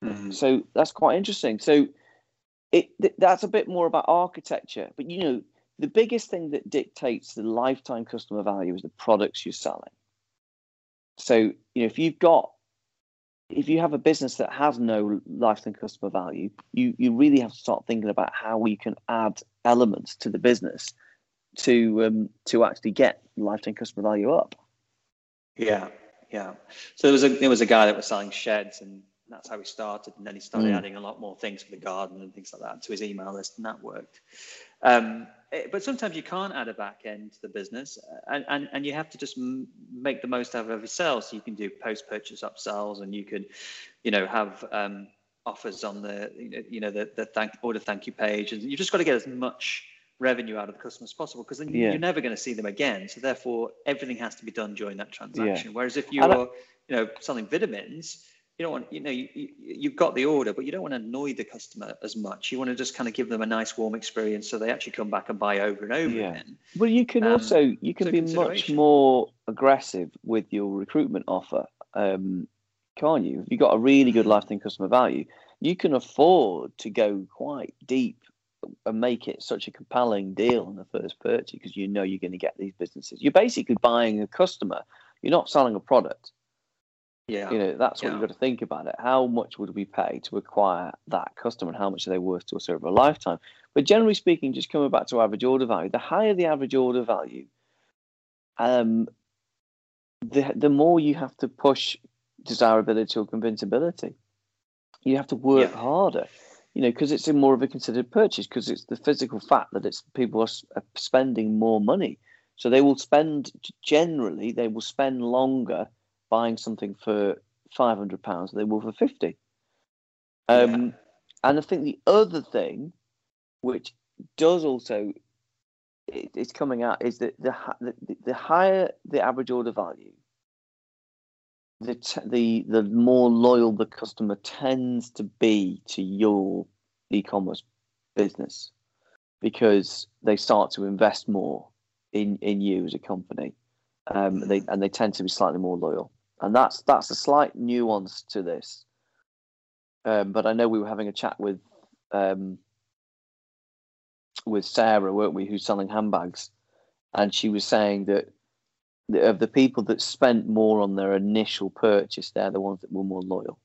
Mm-hmm. 0.05 0.31
So 0.31 0.63
that's 0.73 0.93
quite 0.93 1.17
interesting. 1.17 1.59
So 1.59 1.89
it 2.71 2.91
that's 3.19 3.43
a 3.43 3.49
bit 3.49 3.67
more 3.67 3.87
about 3.87 4.05
architecture, 4.07 4.91
but 4.97 5.11
you 5.11 5.19
know 5.19 5.43
the 5.81 5.89
biggest 5.89 6.31
thing 6.31 6.51
that 6.51 6.71
dictates 6.71 7.35
the 7.35 7.43
lifetime 7.43 8.05
customer 8.05 8.45
value 8.45 8.75
is 8.77 8.83
the 8.83 8.89
products 8.91 9.45
you're 9.45 9.53
selling. 9.53 9.83
So 11.19 11.35
you 11.35 11.83
know 11.83 11.87
if 11.87 11.99
you've 11.99 12.21
got 12.21 12.53
if 13.49 13.69
you 13.69 13.81
have 13.81 13.93
a 13.93 13.99
business 13.99 14.37
that 14.37 14.53
has 14.53 14.79
no 14.79 15.21
lifetime 15.27 15.75
customer 15.75 16.11
value, 16.11 16.51
you 16.73 16.95
you 16.99 17.15
really 17.15 17.41
have 17.41 17.53
to 17.53 17.57
start 17.57 17.85
thinking 17.87 18.11
about 18.11 18.33
how 18.35 18.59
we 18.59 18.77
can 18.77 18.97
add 19.09 19.41
elements 19.65 20.17
to 20.17 20.31
the 20.31 20.39
business 20.39 20.93
to 21.59 22.05
um, 22.05 22.29
to 22.47 22.65
actually 22.65 22.91
get 22.91 23.23
lifetime 23.37 23.75
customer 23.75 24.09
value 24.09 24.33
up. 24.33 24.55
Yeah, 25.57 25.89
yeah. 26.31 26.55
So 26.97 27.07
there 27.09 27.13
was 27.13 27.25
a 27.25 27.29
there 27.29 27.51
was 27.51 27.61
a 27.61 27.67
guy 27.67 27.87
that 27.87 27.97
was 27.97 28.07
selling 28.07 28.31
sheds 28.31 28.81
and 28.81 29.03
that's 29.29 29.49
how 29.49 29.59
he 29.59 29.65
started. 29.65 30.15
And 30.19 30.27
then 30.27 30.35
he 30.35 30.41
started 30.41 30.71
mm. 30.71 30.77
adding 30.77 30.97
a 30.97 31.01
lot 31.01 31.21
more 31.21 31.37
things 31.37 31.63
for 31.63 31.71
the 31.71 31.77
garden 31.77 32.21
and 32.21 32.35
things 32.35 32.53
like 32.53 32.63
that 32.63 32.83
to 32.83 32.93
his 32.93 33.03
email 33.03 33.33
list, 33.33 33.55
and 33.57 33.67
that 33.67 33.83
worked. 33.83 34.21
Um, 34.83 35.27
but 35.73 35.83
sometimes 35.83 36.17
you 36.17 36.23
can't 36.23 36.55
add 36.55 36.69
a 36.69 36.75
back 36.75 37.03
end 37.05 37.33
to 37.33 37.43
the 37.43 37.49
business, 37.49 37.99
uh, 37.99 38.35
and, 38.35 38.45
and, 38.49 38.69
and 38.73 38.87
you 38.87 38.93
have 38.93 39.09
to 39.11 39.19
just 39.19 39.39
m- 39.39 39.69
make 39.93 40.21
the 40.21 40.29
most 40.29 40.55
out 40.55 40.65
of 40.65 40.71
every 40.71 40.89
sale. 40.89 41.21
So 41.21 41.37
you 41.37 41.43
can 41.43 41.55
do 41.55 41.71
post 41.71 42.09
purchase 42.09 42.43
upsells, 42.43 43.03
and 43.03 43.15
you 43.15 43.25
can, 43.25 43.45
you 44.03 44.11
know, 44.11 44.27
have 44.27 44.65
um, 44.73 45.09
offers 45.45 45.85
on 45.85 46.03
the, 46.03 46.33
you 46.69 46.81
know, 46.81 46.91
the, 46.91 47.11
the 47.15 47.27
thank 47.27 47.53
order 47.63 47.79
thank 47.79 48.07
you 48.07 48.13
page, 48.13 48.53
and 48.53 48.63
you've 48.63 48.79
just 48.79 48.93
got 48.93 48.99
to 48.99 49.05
get 49.05 49.15
as 49.15 49.27
much 49.27 49.85
revenue 50.19 50.57
out 50.57 50.69
of 50.69 50.75
the 50.75 50.81
customer 50.81 51.05
as 51.05 51.13
possible 51.13 51.45
because 51.45 51.59
then 51.59 51.69
yeah. 51.69 51.91
you're 51.91 51.99
never 51.99 52.21
going 52.21 52.35
to 52.35 52.41
see 52.41 52.55
them 52.55 52.67
again. 52.67 53.09
So 53.09 53.21
therefore, 53.21 53.71
everything 53.85 54.17
has 54.17 54.35
to 54.37 54.45
be 54.45 54.51
done 54.51 54.75
during 54.75 54.97
that 54.97 55.13
transaction. 55.13 55.71
Yeah. 55.71 55.75
Whereas 55.75 55.97
if 55.97 56.13
you're, 56.13 56.49
you 56.89 56.97
know, 56.97 57.09
selling 57.21 57.47
vitamins 57.47 58.25
you 58.59 58.64
don't 58.64 58.73
want 58.73 58.92
you 58.92 59.01
know 59.01 59.11
you, 59.11 59.29
you, 59.35 59.90
have 59.90 59.97
got 59.97 60.14
the 60.14 60.25
order 60.25 60.53
but 60.53 60.64
you 60.64 60.73
don't 60.73 60.83
want 60.83 60.92
to 60.92 60.97
annoy 60.97 61.35
the 61.35 61.45
customer 61.45 61.95
as 62.03 62.16
much. 62.16 62.51
You 62.51 62.59
want 62.59 62.71
to 62.71 62.75
just 62.75 62.95
kind 62.95 63.09
of 63.09 63.14
give 63.14 63.29
them 63.29 63.42
a 63.42 63.47
nice 63.47 63.77
warm 63.77 63.95
experience 63.95 64.49
so 64.49 64.59
they 64.59 64.71
actually 64.71 64.92
come 64.92 65.11
back 65.11 65.29
and 65.29 65.38
buy 65.38 65.61
over 65.61 65.85
and 65.85 65.92
over 65.92 66.14
yeah. 66.14 66.31
again. 66.31 66.57
Well 66.77 66.90
you 66.90 67.05
can 67.05 67.25
um, 67.25 67.33
also 67.33 67.77
you 67.81 67.95
can 67.95 68.11
be 68.11 68.21
much 68.21 68.71
more 68.71 69.29
aggressive 69.47 70.11
with 70.25 70.47
your 70.51 70.77
recruitment 70.77 71.27
offer 71.29 71.66
um, 71.95 72.49
can't 72.97 73.25
you? 73.25 73.40
If 73.40 73.47
you've 73.51 73.61
got 73.61 73.75
a 73.75 73.79
really 73.79 74.11
good 74.11 74.27
lifetime 74.27 74.59
customer 74.59 74.88
value. 74.88 75.27
You 75.61 75.77
can 75.77 75.95
afford 75.95 76.77
to 76.79 76.90
go 76.90 77.27
quite 77.31 77.75
deep 77.85 78.19
and 78.85 79.01
make 79.01 79.29
it 79.29 79.42
such 79.42 79.69
a 79.69 79.71
compelling 79.71 80.35
deal 80.35 80.64
on 80.64 80.77
the 80.77 80.99
first 80.99 81.21
purchase 81.21 81.53
because 81.53 81.77
you 81.77 81.87
know 81.87 82.03
you're 82.03 82.19
going 82.19 82.33
to 82.33 82.38
get 82.38 82.55
these 82.59 82.75
businesses. 82.79 83.23
You're 83.23 83.33
basically 83.33 83.77
buying 83.81 84.23
a 84.23 84.27
customer. 84.27 84.83
You're 85.23 85.31
not 85.31 85.49
selling 85.49 85.75
a 85.75 85.81
product 85.81 86.33
yeah. 87.29 87.51
You 87.51 87.59
know, 87.59 87.75
that's 87.77 88.03
what 88.03 88.09
yeah. 88.09 88.12
you've 88.12 88.29
got 88.29 88.33
to 88.33 88.39
think 88.39 88.62
about 88.62 88.87
it. 88.87 88.95
How 88.99 89.27
much 89.27 89.59
would 89.59 89.75
we 89.75 89.85
pay 89.85 90.21
to 90.25 90.37
acquire 90.37 90.93
that 91.09 91.33
customer 91.35 91.73
and 91.73 91.79
how 91.79 91.91
much 91.91 92.07
are 92.07 92.11
they 92.11 92.19
worth 92.19 92.47
to 92.47 92.57
us 92.57 92.69
over 92.69 92.87
a 92.87 92.93
lifetime? 92.93 93.39
But 93.75 93.85
generally 93.85 94.15
speaking, 94.15 94.53
just 94.53 94.71
coming 94.71 94.91
back 94.91 95.09
to 95.09 95.21
average 95.21 95.43
order 95.43 95.67
value, 95.67 95.91
the 95.91 95.99
higher 95.99 96.35
the 96.35 96.47
average 96.47 96.75
order 96.75 97.03
value, 97.03 97.47
um, 98.59 99.09
the 100.23 100.53
the 100.55 100.71
more 100.71 101.01
you 101.01 101.15
have 101.15 101.37
to 101.39 101.49
push 101.49 101.97
desirability 102.45 103.19
or 103.19 103.27
convincibility. 103.27 104.15
You 105.03 105.17
have 105.17 105.27
to 105.29 105.37
work 105.37 105.71
yeah. 105.71 105.77
harder, 105.77 106.27
you 106.75 106.83
know, 106.83 106.91
because 106.91 107.12
it's 107.12 107.29
a 107.29 107.33
more 107.33 107.55
of 107.55 107.62
a 107.62 107.69
considered 107.69 108.11
purchase 108.11 108.47
because 108.47 108.69
it's 108.69 108.85
the 108.85 108.97
physical 108.97 109.41
fact 109.41 109.73
that 109.73 109.85
it's 109.85 110.03
people 110.15 110.43
are 110.43 110.83
spending 110.95 111.59
more 111.59 111.81
money. 111.81 112.19
So 112.57 112.71
they 112.71 112.81
will 112.81 112.97
spend 112.97 113.53
generally 113.83 114.53
they 114.53 114.69
will 114.69 114.81
spend 114.81 115.23
longer 115.23 115.89
buying 116.31 116.57
something 116.57 116.95
for 116.95 117.37
five 117.77 117.99
hundred 117.99 118.23
pounds 118.23 118.53
they 118.53 118.65
will 118.65 118.81
for 118.81 118.93
fifty. 118.93 119.37
Um, 120.49 120.71
yeah. 120.87 120.91
And 121.45 121.59
I 121.59 121.61
think 121.61 121.85
the 121.85 121.99
other 122.07 122.43
thing, 122.43 122.93
which 123.61 123.95
does 124.37 124.65
also 124.65 125.12
it, 126.07 126.31
it's 126.35 126.53
coming 126.53 126.83
out, 126.83 127.05
is 127.05 127.19
that 127.19 127.35
the, 127.39 127.55
the 127.81 128.17
the 128.25 128.35
higher 128.35 128.91
the 129.05 129.21
average 129.21 129.51
order 129.51 129.73
value, 129.73 130.12
the 131.81 131.97
t- 131.97 132.21
the 132.25 132.65
the 132.69 132.83
more 132.83 133.29
loyal 133.29 133.73
the 133.73 133.87
customer 133.87 134.37
tends 134.37 135.11
to 135.11 135.25
be 135.25 135.83
to 135.89 136.03
your 136.03 136.67
e-commerce 137.11 137.62
business 138.15 138.71
because 139.41 140.07
they 140.23 140.37
start 140.37 140.71
to 140.73 140.85
invest 140.85 141.29
more 141.29 141.69
in 142.12 142.39
in 142.41 142.61
you 142.61 142.85
as 142.87 142.95
a 142.95 142.99
company. 142.99 143.53
Um, 144.09 144.47
they 144.47 144.62
and 144.69 144.81
they 144.81 144.89
tend 144.89 145.15
to 145.15 145.25
be 145.25 145.29
slightly 145.29 145.59
more 145.59 145.77
loyal 145.77 146.12
and 146.40 146.55
that's 146.55 146.83
that's 146.83 147.11
a 147.11 147.14
slight 147.14 147.55
nuance 147.57 148.22
to 148.31 148.42
this. 148.42 148.85
Um, 150.05 150.33
but 150.33 150.46
I 150.46 150.53
know 150.53 150.68
we 150.68 150.79
were 150.79 150.88
having 150.88 151.09
a 151.09 151.12
chat 151.12 151.38
with 151.40 151.59
um, 152.12 152.59
with 154.44 154.64
Sarah, 154.64 155.12
weren't 155.12 155.35
we, 155.35 155.46
who's 155.46 155.64
selling 155.64 155.88
handbags, 155.88 156.51
and 157.14 157.35
she 157.35 157.49
was 157.49 157.64
saying 157.64 158.05
that 158.07 158.29
the, 159.09 159.29
of 159.29 159.38
the 159.38 159.49
people 159.49 159.83
that 159.85 160.01
spent 160.01 160.49
more 160.49 160.81
on 160.81 160.94
their 160.96 161.14
initial 161.16 161.70
purchase, 161.70 162.31
they're 162.31 162.51
the 162.51 162.61
ones 162.61 162.81
that 162.83 162.92
were 162.92 163.05
more 163.05 163.22
loyal, 163.22 163.59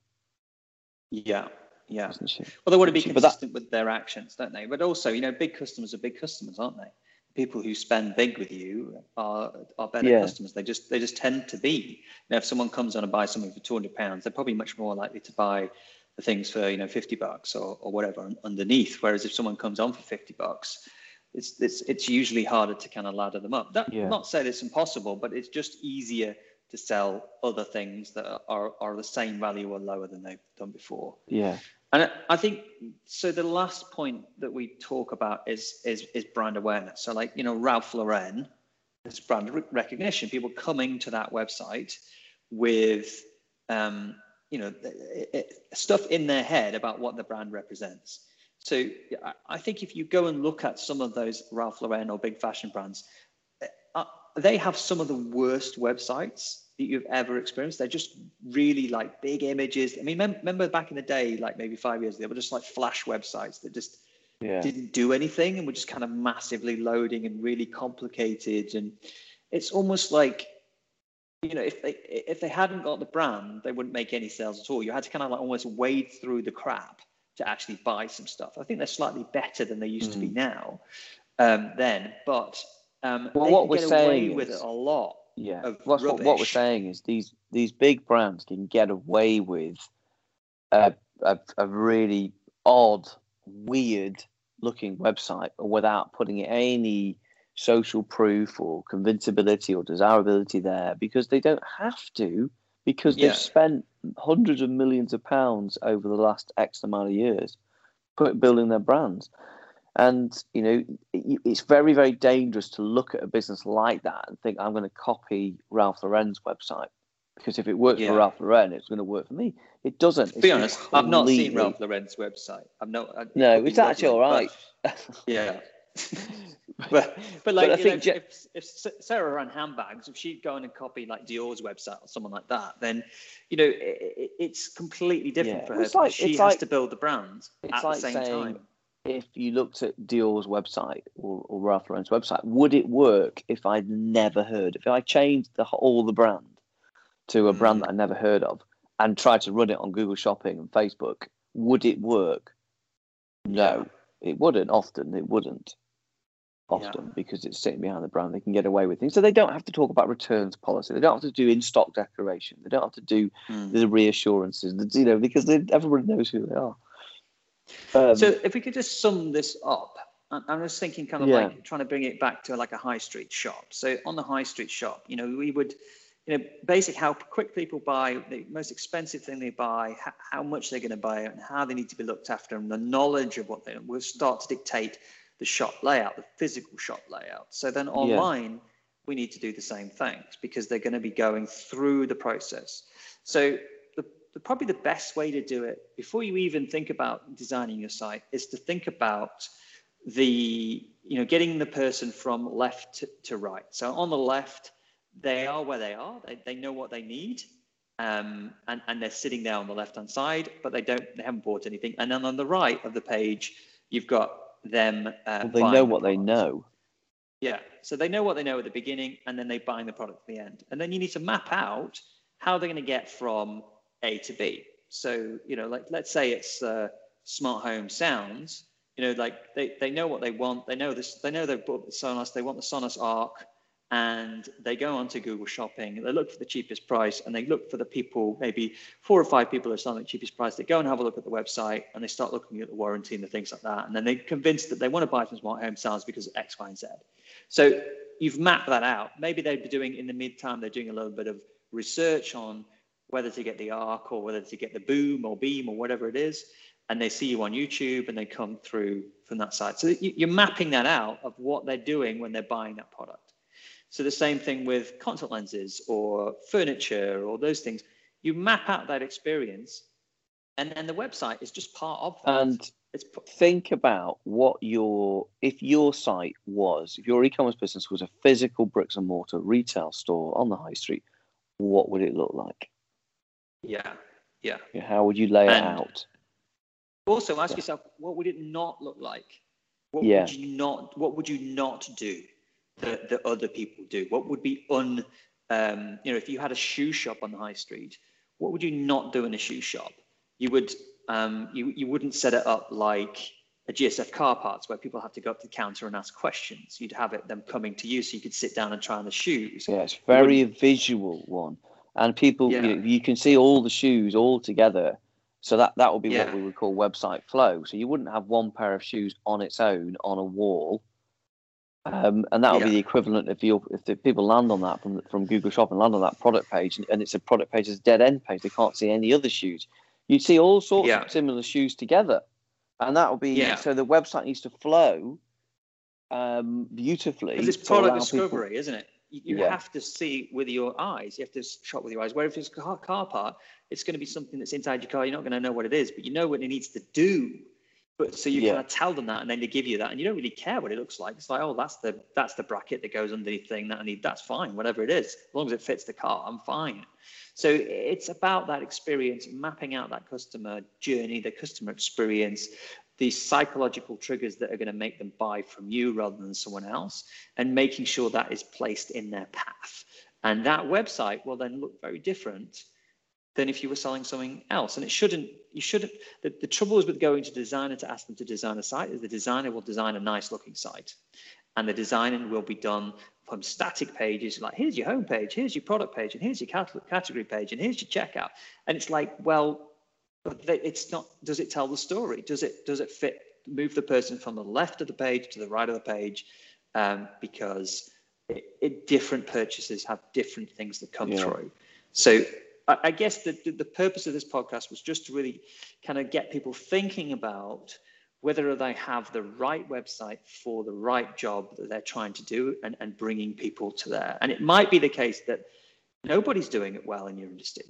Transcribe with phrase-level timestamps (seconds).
[1.11, 1.47] Yeah,
[1.87, 2.07] yeah.
[2.07, 4.65] Well, they want to be But that- consistent with their actions, don't they?
[4.65, 6.91] But also, you know, big customers are big customers, aren't they?
[7.35, 10.21] People who spend big with you are are better Yeah.
[10.21, 10.53] customers.
[10.53, 12.03] They just they just tend to be.
[12.29, 14.77] Now, if someone comes on and buys something for two hundred pounds, they're probably much
[14.77, 15.69] more likely to buy
[16.17, 19.01] the things for you know fifty bucks or, or whatever underneath.
[19.01, 20.87] Whereas if someone comes on for fifty bucks,
[21.33, 23.73] it's it's it's usually harder to kind of ladder them up.
[23.73, 24.09] That Yeah.
[24.09, 26.35] not say it's impossible, but it's just easier
[26.71, 30.71] to sell other things that are, are, the same value or lower than they've done
[30.71, 31.17] before.
[31.27, 31.57] Yeah,
[31.91, 32.61] And I think
[33.05, 33.31] so.
[33.31, 37.03] The last point that we talk about is is is brand awareness.
[37.03, 38.47] So, like you know, Ralph Lauren,
[39.05, 40.29] it's brand recognition.
[40.29, 41.93] People coming to that website
[42.51, 43.21] with,
[43.69, 44.15] um,
[44.49, 48.27] you know, it, it, stuff in their head about what the brand represents.
[48.59, 48.85] So,
[49.23, 52.19] I- I think if you go and look at some of those Ralph Lauren or
[52.19, 53.03] big fashion brands,
[53.95, 54.05] uh,
[54.37, 57.77] they have some of the worst websites that you've ever experienced.
[57.77, 58.15] They're just
[58.49, 59.95] really like big images.
[59.99, 62.35] I mean, mem- remember back in the day, like maybe five years ago, they were
[62.35, 63.97] just like flash websites that just
[64.39, 68.73] yeah, didn't do anything and were just kind of massively loading and really complicated.
[68.73, 68.93] And
[69.51, 70.47] it's almost like,
[71.43, 74.59] you know, if they if they hadn't got the brand, they wouldn't make any sales
[74.59, 74.81] at all.
[74.81, 77.01] You had to kind of like almost wade through the crap
[77.37, 78.57] to actually buy some stuff.
[78.59, 80.81] I think they're slightly better than they used to be now.
[81.39, 82.63] Um, then, but
[83.03, 85.15] um, Well, they what we're get away saying with is- it a lot.
[85.43, 85.71] Yeah.
[85.83, 89.77] what, what we're saying is these these big brands can get away with
[90.71, 92.33] a, a, a really
[92.65, 93.07] odd,
[93.45, 94.23] weird
[94.61, 97.17] looking website without putting any
[97.55, 102.49] social proof or convincibility or desirability there because they don't have to
[102.85, 103.27] because Yeah.
[103.27, 103.85] they've spent
[104.17, 107.57] hundreds of millions of pounds over the last X amount of years
[108.17, 109.29] put, building their brands.
[109.97, 114.39] And you know, it's very, very dangerous to look at a business like that and
[114.39, 116.87] think I'm going to copy Ralph Lauren's website
[117.35, 118.09] because if it works Yeah.
[118.09, 119.53] for Ralph Lauren, it's going to work for me.
[119.83, 120.33] It doesn't.
[120.33, 122.67] To be honest, I've not seen Ralph Lauren's website.
[122.79, 123.17] I'm not.
[123.17, 124.49] I- No, it's actually all right.
[124.83, 125.59] but- yeah.
[126.89, 128.63] but but like I think know, ju- if, if
[129.03, 132.47] Sarah Haran handbags, if she'd go in and copy like Dior's website or someone like
[132.47, 133.03] that, then
[133.49, 133.77] you know it,
[134.17, 135.65] it, it's completely different Yeah.
[135.67, 135.81] for her.
[135.81, 138.43] it's like- she it's has like- to build the brand at like the same saying-
[138.43, 138.59] time.
[139.05, 143.65] If you looked at Dior's website or, or Ralph Lauren's website, would it work if
[143.65, 144.75] I'd never heard?
[144.75, 146.45] If I changed the all the brand
[147.29, 147.85] to a brand Mm.
[147.85, 148.61] that I never heard of
[148.99, 152.51] and tried to run it on Google Shopping and Facebook, would it work?
[153.45, 153.87] No,
[154.21, 154.69] it wouldn't.
[154.69, 155.75] Often it wouldn't.
[156.69, 159.13] Often because it's sitting behind the brand, they can get away with things.
[159.13, 160.93] So they don't have to talk about returns policy.
[160.93, 162.59] They don't have to do in stock declaration.
[162.63, 163.73] They don't have to do Mm.
[163.73, 164.73] the reassurances.
[164.95, 166.75] You know, because they, everybody knows who they are.
[167.95, 169.95] Um, So if we could just sum this up,
[170.31, 171.47] I'm just thinking kind of Yeah.
[171.47, 173.65] like trying to bring it back to like a high street shop.
[173.71, 175.75] So on the high street shop, you know, we would,
[176.25, 180.43] you know, basic how quick people buy, the most expensive thing they buy, how, how
[180.43, 182.77] much they're going to buy and how they need to be looked after, and the
[182.77, 184.99] knowledge of what they will start to dictate
[185.39, 187.47] the shop layout, the physical shop layout.
[187.49, 188.61] So then online,
[189.07, 192.15] we need to do the same things because they're going to be going through the
[192.15, 192.83] process.
[193.23, 193.57] So
[194.33, 197.89] the, probably the best way to do it before you even think about designing your
[197.89, 199.47] site is to think about
[200.05, 203.65] the you know getting the person from left to, to right.
[203.71, 204.71] So on the left,
[205.19, 206.21] they are where they are.
[206.25, 207.41] They, they know what they need.
[207.99, 211.23] Um, and, and they're sitting there on the left hand side, but they don't they
[211.23, 211.93] haven't bought anything.
[211.99, 213.53] And then on the right of the page,
[213.89, 214.31] you've got
[214.63, 215.07] them.
[215.27, 216.65] Uh, well, they know the what they know.
[217.41, 217.59] Yeah.
[217.81, 220.21] So they know what they know at the beginning and then they buy the product
[220.21, 220.63] at the end.
[220.71, 221.99] And then you need to map out
[222.37, 223.63] how they're going to get from
[224.03, 224.65] A to B.
[224.89, 226.89] So, you know, like let's say it's uh,
[227.23, 228.65] smart home sounds,
[228.97, 230.67] you know, like they, they know what they want.
[230.67, 233.45] They know this, they know they've bought the Sonos, they want the Sonos Arc
[233.91, 236.01] and they go onto Google Shopping.
[236.01, 239.25] They look for the cheapest price and they look for the people, maybe four or
[239.25, 240.55] five people are selling the cheapest price.
[240.55, 242.75] They go and have a look at the website and they start looking at the
[242.75, 243.87] warranty and the things like that.
[243.87, 246.33] And then they're convinced that they want to buy from Smart Home Sounds because of
[246.37, 246.87] X, Y, and Z.
[247.49, 247.81] So
[248.19, 249.11] you've mapped that out.
[249.19, 251.41] Maybe they'd be doing in the meantime, they're doing a little bit of
[251.73, 252.63] research on
[253.11, 256.07] whether to get the arc or whether to get the boom or beam or whatever
[256.07, 256.45] it is.
[256.89, 259.79] And they see you on YouTube and they come through from that side.
[259.79, 263.33] So you- you're mapping that out of what they're doing when they're buying that product.
[263.89, 267.83] So the same thing with contact lenses or furniture or those things.
[268.23, 269.83] You map out that experience,
[270.57, 272.41] and then the website is just part of that.
[272.41, 277.89] And it's p- think about what your if your site was if your e-commerce business
[277.89, 281.03] was a physical bricks and mortar retail store on the high street
[281.57, 282.69] what would it look like
[283.63, 283.93] yeah,
[284.41, 284.57] yeah.
[284.81, 286.05] how would you lay it out
[287.07, 287.57] Also, ask Yeah.
[287.57, 289.41] yourself, what would it not look like?
[289.89, 290.21] What Yeah.
[290.21, 290.97] would you not?
[290.97, 292.23] What would you not do
[292.77, 294.05] that, that other people do?
[294.09, 295.03] What would be un
[295.49, 297.97] um, you know, if you had a shoe shop on the high street,
[298.37, 299.91] what would you not do in a shoe shop?
[300.37, 300.73] You would
[301.09, 303.17] um, you you wouldn't set it up like
[303.67, 306.15] a GSF car parts where people have to go up to the counter and ask
[306.15, 306.79] questions.
[306.79, 309.05] You'd have it them coming to you so you could sit down and try on
[309.05, 309.65] the shoes.
[309.67, 311.57] Yeah, it's very visual one,
[311.95, 312.61] and people Yeah.
[312.63, 314.97] you, know, you can see all the shoes all together.
[315.41, 316.25] So that that would be Yeah.
[316.25, 317.63] what we would call website flow.
[317.63, 320.81] So you wouldn't have one pair of shoes on its own on a wall.
[321.83, 324.83] Um, and that would be the equivalent if you if the people land on that
[324.83, 327.51] from from Google Shop and land on that product page, and, and it's a product
[327.51, 328.41] page, it's a dead end page.
[328.43, 329.65] They can't see any other shoes.
[330.07, 331.01] You'd see all sorts Yeah.
[331.01, 332.21] of similar shoes together,
[332.79, 333.55] and that would be Yeah.
[333.55, 335.17] so the website needs to flow
[336.11, 337.33] um, beautifully.
[337.33, 338.87] Because it's product allow people- discovery, isn't it?
[339.11, 339.49] You, Yeah.
[339.49, 341.19] have to see with your eyes.
[341.19, 342.13] You have to shop with your eyes.
[342.13, 343.35] Where if it's a car, car part,
[343.69, 345.05] it's going to be something that's inside your car.
[345.05, 346.79] You're not going to know what it is, but you know what it needs to
[346.93, 347.39] do.
[347.97, 348.53] But so you Yeah.
[348.53, 350.31] kind of tell them that, and then they give you that, and you don't really
[350.31, 351.15] care what it looks like.
[351.17, 354.01] It's like, oh, that's the that's the bracket that goes underneath thing that I need.
[354.01, 356.83] That's fine, whatever it is, as long as it fits the car, I'm fine.
[357.35, 362.47] So it's about that experience, mapping out that customer journey, the customer experience,
[363.01, 366.63] the psychological triggers that are going to make them buy from you rather than someone
[366.63, 369.85] else, and making sure that is placed in their path.
[370.21, 372.63] And that website will then look very different
[373.33, 374.77] than if you were selling something else.
[374.77, 375.91] And it shouldn't, you shouldn't,
[376.21, 378.91] the, the trouble is with going to designer to ask them to design a site
[378.91, 380.93] is the designer will design a nice looking site.
[381.57, 382.93] And the designing will be done
[383.27, 386.49] from static pages, like here's your home page, here's your product page, and here's your
[386.49, 388.29] cat- category page, and here's your checkout.
[388.67, 389.70] And it's like, well,
[390.23, 392.21] but it's not, does it tell the story?
[392.21, 395.39] Does it, does it fit, move the person from the left of the page to
[395.39, 396.25] the right of the page?
[396.75, 397.89] Um, because
[398.29, 401.23] it, it, different purchases have different things that come Yeah.
[401.23, 401.51] through.
[401.91, 402.23] So
[402.67, 405.41] I, I guess the, the, the purpose of this podcast was just to really
[405.85, 407.77] kind of get people thinking about
[408.21, 412.55] whether they have the right website for the right job that they're trying to do
[412.63, 414.17] and, and bringing people to there.
[414.21, 415.41] And it might be the case that
[416.03, 417.65] nobody's doing it well in your industry.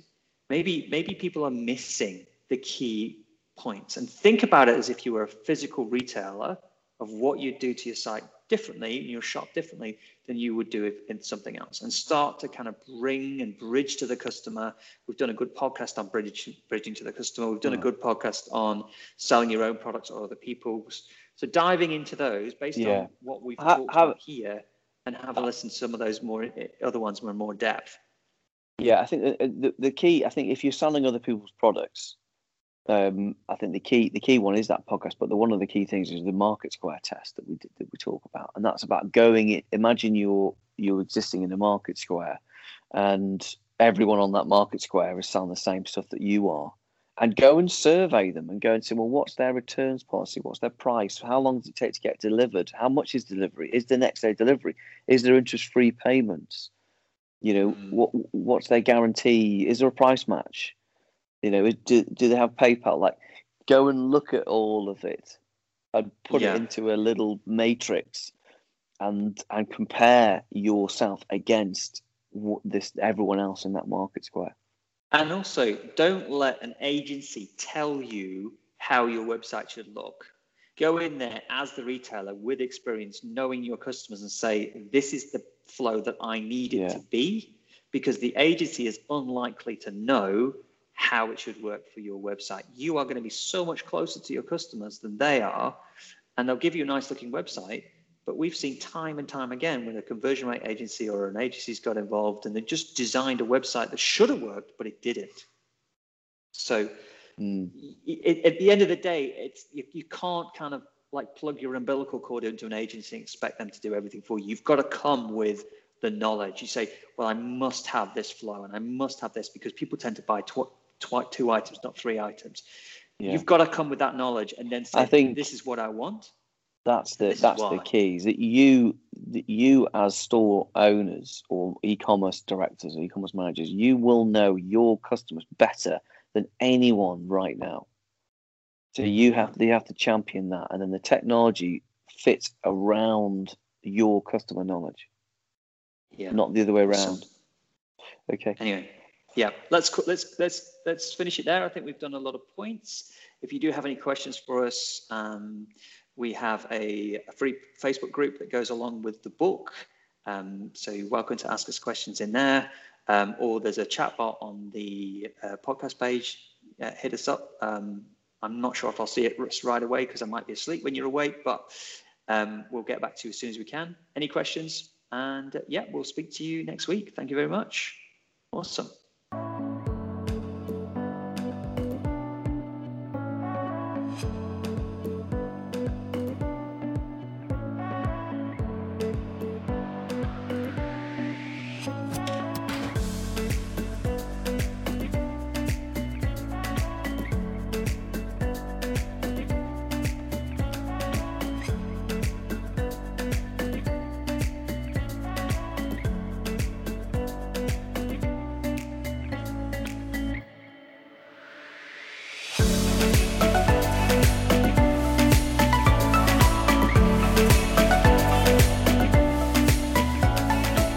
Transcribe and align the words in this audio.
Maybe, 0.49 0.87
maybe 0.91 1.15
people 1.15 1.45
are 1.45 1.51
missing 1.51 2.25
the 2.51 2.57
key 2.57 3.23
points. 3.57 3.95
And 3.95 4.07
think 4.07 4.43
about 4.43 4.67
it 4.67 4.77
as 4.77 4.89
if 4.89 5.05
you 5.05 5.13
were 5.13 5.23
a 5.23 5.27
physical 5.27 5.85
retailer 5.85 6.57
of 6.99 7.09
what 7.09 7.39
you'd 7.39 7.59
do 7.59 7.73
to 7.73 7.89
your 7.89 7.95
site 7.95 8.23
differently 8.49 8.99
in 8.99 9.05
your 9.05 9.21
shop 9.21 9.47
differently 9.53 9.97
than 10.27 10.35
you 10.35 10.53
would 10.53 10.69
do 10.69 10.83
it 10.83 10.97
in 11.07 11.23
something 11.23 11.57
else 11.57 11.81
and 11.81 11.91
start 11.91 12.39
to 12.39 12.49
kind 12.49 12.67
of 12.67 12.75
bring 12.99 13.41
and 13.41 13.57
bridge 13.57 13.95
to 13.95 14.05
the 14.05 14.17
customer. 14.17 14.75
We've 15.07 15.17
done 15.17 15.29
a 15.29 15.33
good 15.33 15.55
podcast 15.55 15.97
on 15.97 16.09
bridging, 16.09 16.53
bridging 16.67 16.93
to 16.95 17.05
the 17.05 17.13
customer. 17.13 17.49
We've 17.49 17.61
done 17.61 17.73
a 17.73 17.77
mm. 17.77 17.87
good 17.87 18.01
podcast 18.01 18.49
on 18.51 18.83
selling 19.15 19.49
your 19.49 19.63
own 19.63 19.77
products 19.77 20.09
or 20.09 20.21
other 20.21 20.35
people's. 20.35 21.03
So 21.37 21.47
diving 21.47 21.93
into 21.93 22.17
those 22.17 22.53
based 22.53 22.77
Yeah. 22.77 22.99
on 22.99 23.09
what 23.21 23.41
we've 23.41 23.57
Ha- 23.59 23.77
talked 23.77 23.93
have- 23.95 24.09
about 24.09 24.19
here 24.19 24.61
and 25.05 25.15
have 25.15 25.37
a 25.37 25.41
listen 25.41 25.69
to 25.69 25.75
some 25.75 25.93
of 25.93 26.01
those 26.01 26.21
more 26.21 26.43
eh, 26.43 26.67
other 26.83 26.99
ones 26.99 27.23
more 27.23 27.33
more 27.33 27.53
depth. 27.53 27.97
Yeah, 28.77 28.99
I 28.99 29.05
think 29.05 29.21
the, 29.23 29.47
the 29.47 29.73
the 29.79 29.91
key. 29.91 30.25
I 30.25 30.29
think 30.29 30.49
if 30.49 30.63
you're 30.63 30.73
selling 30.73 31.05
other 31.05 31.19
people's 31.19 31.53
products, 31.57 32.17
um, 32.87 33.35
I 33.47 33.55
think 33.55 33.73
the 33.73 33.79
key 33.79 34.09
the 34.09 34.19
key 34.19 34.39
one 34.39 34.55
is 34.55 34.67
that 34.67 34.85
podcast. 34.87 35.13
But 35.19 35.29
the 35.29 35.35
one 35.35 35.51
of 35.51 35.59
the 35.59 35.67
key 35.67 35.85
things 35.85 36.11
is 36.11 36.23
the 36.23 36.31
market 36.31 36.73
square 36.73 36.99
test 37.03 37.35
that 37.35 37.47
we 37.47 37.55
did- 37.55 37.71
that 37.77 37.91
we 37.91 37.97
talk 37.97 38.23
about, 38.25 38.51
and 38.55 38.65
that's 38.65 38.83
about 38.83 39.11
going 39.11 39.49
it. 39.49 39.65
Imagine 39.71 40.15
you're 40.15 40.55
you're 40.77 41.01
existing 41.01 41.43
in 41.43 41.51
a 41.51 41.57
market 41.57 41.97
square, 41.97 42.39
and 42.93 43.55
everyone 43.79 44.19
on 44.19 44.31
that 44.33 44.47
market 44.47 44.81
square 44.81 45.17
is 45.19 45.27
selling 45.27 45.49
the 45.49 45.55
same 45.55 45.85
stuff 45.85 46.09
that 46.09 46.21
you 46.21 46.49
are. 46.49 46.73
And 47.19 47.35
go 47.35 47.59
and 47.59 47.71
survey 47.71 48.31
them 48.31 48.49
and 48.49 48.59
go 48.61 48.73
and 48.73 48.83
say, 48.83 48.95
well, 48.95 49.07
what's 49.09 49.35
their 49.35 49.53
returns 49.53 50.01
policy? 50.03 50.39
What's 50.39 50.59
their 50.59 50.69
price? 50.71 51.19
How 51.21 51.39
long 51.39 51.59
does 51.59 51.67
it 51.67 51.75
take 51.75 51.93
to 51.93 52.01
get 52.01 52.19
delivered? 52.19 52.71
How 52.73 52.89
much 52.89 53.13
is 53.13 53.25
delivery? 53.25 53.69
Is 53.71 53.85
the 53.85 53.97
next 53.97 54.21
day 54.21 54.33
delivery? 54.33 54.75
Is 55.07 55.21
there 55.21 55.35
interest-free 55.35 55.91
payments? 55.91 56.71
You 57.41 57.53
know, 57.53 57.71
Mm. 57.73 57.91
what 57.91 58.09
what's 58.33 58.69
their 58.69 58.81
guarantee? 58.81 59.67
Is 59.67 59.79
there 59.79 59.89
a 59.89 59.91
price 59.91 60.27
match? 60.27 60.75
You 61.41 61.51
know, 61.51 61.71
do, 61.71 62.03
do 62.03 62.29
they 62.29 62.35
have 62.35 62.51
PayPal? 62.55 62.99
Like, 62.99 63.17
go 63.67 63.87
and 63.89 64.11
look 64.11 64.33
at 64.33 64.47
all 64.47 64.89
of 64.89 65.03
it 65.03 65.37
and 65.93 66.11
put 66.23 66.41
Yeah. 66.41 66.53
it 66.53 66.57
into 66.57 66.91
a 66.91 66.95
little 66.95 67.39
matrix 67.45 68.31
and 68.99 69.37
and 69.49 69.69
compare 69.69 70.43
yourself 70.51 71.23
against 71.29 72.03
what 72.31 72.61
this 72.63 72.93
everyone 73.01 73.39
else 73.39 73.65
in 73.65 73.73
that 73.73 73.87
market 73.87 74.25
square. 74.25 74.55
And 75.11 75.31
also, 75.31 75.73
don't 75.95 76.29
let 76.29 76.61
an 76.61 76.75
agency 76.79 77.49
tell 77.57 78.01
you 78.01 78.53
how 78.77 79.07
your 79.07 79.25
website 79.25 79.69
should 79.69 79.93
look. 79.93 80.25
Go 80.77 80.97
in 80.99 81.17
there 81.17 81.41
as 81.49 81.73
the 81.73 81.83
retailer 81.83 82.33
with 82.33 82.61
experience, 82.61 83.21
knowing 83.23 83.63
your 83.63 83.77
customers, 83.77 84.21
and 84.21 84.31
say, 84.31 84.87
This 84.91 85.13
is 85.13 85.31
the 85.31 85.43
flow 85.67 85.99
that 86.01 86.17
I 86.21 86.39
need 86.39 86.73
it 86.73 86.77
Yeah. 86.77 86.93
to 86.93 86.99
be, 87.09 87.55
because 87.91 88.19
the 88.19 88.33
agency 88.37 88.87
is 88.87 88.99
unlikely 89.09 89.75
to 89.77 89.91
know 89.91 90.53
how 91.01 91.31
it 91.31 91.39
should 91.39 91.61
work 91.61 91.91
for 91.91 91.99
your 91.99 92.19
website. 92.21 92.63
You 92.75 92.97
are 92.97 93.03
going 93.03 93.15
to 93.15 93.21
be 93.21 93.29
so 93.29 93.65
much 93.65 93.85
closer 93.85 94.19
to 94.19 94.33
your 94.33 94.43
customers 94.43 94.99
than 94.99 95.17
they 95.17 95.41
are, 95.41 95.75
and 96.37 96.47
they'll 96.47 96.55
give 96.55 96.75
you 96.75 96.83
a 96.83 96.87
nice 96.87 97.09
looking 97.09 97.31
website. 97.31 97.83
But 98.25 98.37
we've 98.37 98.55
seen 98.55 98.77
time 98.79 99.17
and 99.17 99.27
time 99.27 99.51
again 99.51 99.85
when 99.85 99.97
a 99.97 100.01
conversion 100.01 100.47
rate 100.47 100.61
agency 100.65 101.09
or 101.09 101.27
an 101.27 101.37
agency's 101.37 101.79
got 101.79 101.97
involved 101.97 102.45
and 102.45 102.55
they 102.55 102.61
just 102.61 102.95
designed 102.95 103.41
a 103.41 103.43
website 103.43 103.89
that 103.89 103.99
should 103.99 104.29
have 104.29 104.41
worked, 104.41 104.73
but 104.77 104.85
it 104.85 105.01
didn't. 105.01 105.45
So 106.51 106.87
Mm. 107.39 107.71
it, 108.05 108.45
at 108.45 108.59
the 108.59 108.69
end 108.69 108.81
of 108.81 108.89
the 108.89 108.95
day, 108.95 109.33
it's 109.37 109.65
you, 109.73 109.83
you 109.91 110.03
can't 110.03 110.53
kind 110.53 110.73
of 110.75 110.83
like 111.11 111.35
plug 111.35 111.59
your 111.59 111.73
umbilical 111.75 112.19
cord 112.19 112.43
into 112.43 112.65
an 112.65 112.73
agency 112.73 113.15
and 113.15 113.23
expect 113.23 113.57
them 113.57 113.69
to 113.69 113.81
do 113.81 113.95
everything 113.95 114.21
for 114.21 114.37
you. 114.37 114.45
You've 114.47 114.63
got 114.63 114.75
to 114.75 114.83
come 114.83 115.33
with 115.33 115.65
the 116.01 116.11
knowledge. 116.11 116.61
You 116.61 116.67
say, 116.67 116.89
well, 117.17 117.27
I 117.27 117.33
must 117.33 117.87
have 117.87 118.13
this 118.13 118.29
flow 118.29 118.63
and 118.63 118.75
I 118.75 118.79
must 118.79 119.19
have 119.21 119.33
this 119.33 119.49
because 119.49 119.73
people 119.73 119.97
tend 119.97 120.17
to 120.17 120.21
buy 120.21 120.41
tw- 120.41 120.69
tw- 121.01 121.29
two 121.31 121.51
items, 121.51 121.79
not 121.83 121.97
three 121.97 122.19
items. 122.19 122.63
Yeah. 123.19 123.33
You've 123.33 123.45
got 123.45 123.57
to 123.57 123.67
come 123.67 123.89
with 123.89 123.99
that 123.99 124.15
knowledge 124.15 124.53
and 124.57 124.69
then 124.71 124.85
say, 124.85 124.99
I 124.99 125.05
think- 125.05 125.35
this 125.35 125.53
is 125.53 125.65
what 125.65 125.79
I 125.79 125.89
want. 125.89 126.31
That's 126.83 127.17
the 127.17 127.25
This 127.27 127.41
that's 127.41 127.61
the 127.61 127.77
key. 127.77 128.15
Is 128.15 128.23
that 128.23 128.39
you 128.39 128.97
that 129.29 129.47
you 129.47 129.87
as 129.93 130.15
store 130.17 130.67
owners 130.73 131.43
or 131.47 131.75
e-commerce 131.83 132.41
directors 132.41 132.95
or 132.95 133.03
e-commerce 133.03 133.35
managers, 133.35 133.69
you 133.69 133.97
will 133.97 134.25
know 134.25 134.55
your 134.55 134.97
customers 134.97 135.45
better 135.59 135.99
than 136.33 136.47
anyone 136.59 137.27
right 137.27 137.55
now. 137.55 137.85
So 138.95 139.03
you 139.03 139.31
have 139.33 139.55
you 139.59 139.71
have 139.73 139.85
to 139.85 139.93
champion 139.93 140.49
that, 140.49 140.69
and 140.71 140.81
then 140.81 140.89
the 140.89 140.97
technology 140.97 141.83
fits 142.09 142.51
around 142.65 143.55
your 143.83 144.21
customer 144.23 144.63
knowledge, 144.63 145.07
Yeah. 146.17 146.31
not 146.31 146.53
the 146.55 146.61
other 146.61 146.73
way 146.73 146.81
So- 146.83 146.89
around. 146.89 147.25
Okay. 148.33 148.55
Anyway, 148.59 148.89
yeah, 149.35 149.51
let's 149.69 149.97
let's 150.07 150.39
let's 150.39 150.77
let's 150.85 151.13
finish 151.13 151.39
it 151.39 151.45
there. 151.45 151.63
I 151.63 151.69
think 151.69 151.85
we've 151.85 151.99
done 151.99 152.13
a 152.13 152.19
lot 152.19 152.35
of 152.35 152.41
points. 152.55 153.11
If 153.41 153.53
you 153.53 153.59
do 153.59 153.71
have 153.71 153.85
any 153.85 153.95
questions 153.95 154.37
for 154.37 154.65
us, 154.65 155.05
um, 155.09 155.67
we 156.15 156.33
have 156.33 156.67
a, 156.71 157.21
a 157.27 157.31
free 157.31 157.55
Facebook 157.81 158.11
group 158.11 158.39
that 158.39 158.51
goes 158.51 158.69
along 158.69 159.03
with 159.03 159.23
the 159.23 159.29
book. 159.29 159.71
Um, 160.25 160.71
so 160.73 160.91
you're 160.91 161.09
welcome 161.09 161.37
to 161.37 161.51
ask 161.51 161.67
us 161.69 161.79
questions 161.79 162.21
in 162.21 162.31
there, 162.31 162.69
um, 163.07 163.35
or 163.39 163.59
there's 163.59 163.79
a 163.79 163.85
chat 163.85 164.17
bot 164.17 164.37
on 164.41 164.69
the 164.73 165.31
uh, 165.41 165.55
podcast 165.65 165.99
page. 165.99 166.39
Uh, 166.81 166.91
hit 166.91 167.13
us 167.13 167.27
up. 167.27 167.51
Um, 167.61 168.03
I'm 168.43 168.61
not 168.61 168.75
sure 168.75 168.89
if 168.89 168.99
I'll 168.99 169.07
see 169.07 169.25
it 169.25 169.37
right 169.63 169.83
away 169.83 170.05
because 170.05 170.21
I 170.21 170.25
might 170.25 170.47
be 170.47 170.53
asleep 170.53 170.83
when 170.83 170.95
you're 170.95 171.05
awake, 171.05 171.43
but 171.43 171.71
um, 172.27 172.65
we'll 172.71 172.83
get 172.83 173.01
back 173.01 173.15
to 173.17 173.27
you 173.27 173.29
as 173.29 173.39
soon 173.39 173.49
as 173.49 173.57
we 173.57 173.63
can. 173.63 173.95
Any 174.15 174.27
questions? 174.27 174.89
And 175.11 175.55
uh, 175.55 175.59
yeah, 175.67 175.85
we'll 175.91 176.03
speak 176.03 176.31
to 176.35 176.43
you 176.43 176.63
next 176.65 176.87
week. 176.87 177.13
Thank 177.15 177.29
you 177.29 177.35
very 177.35 177.49
much. 177.49 177.97
Awesome. 178.51 178.89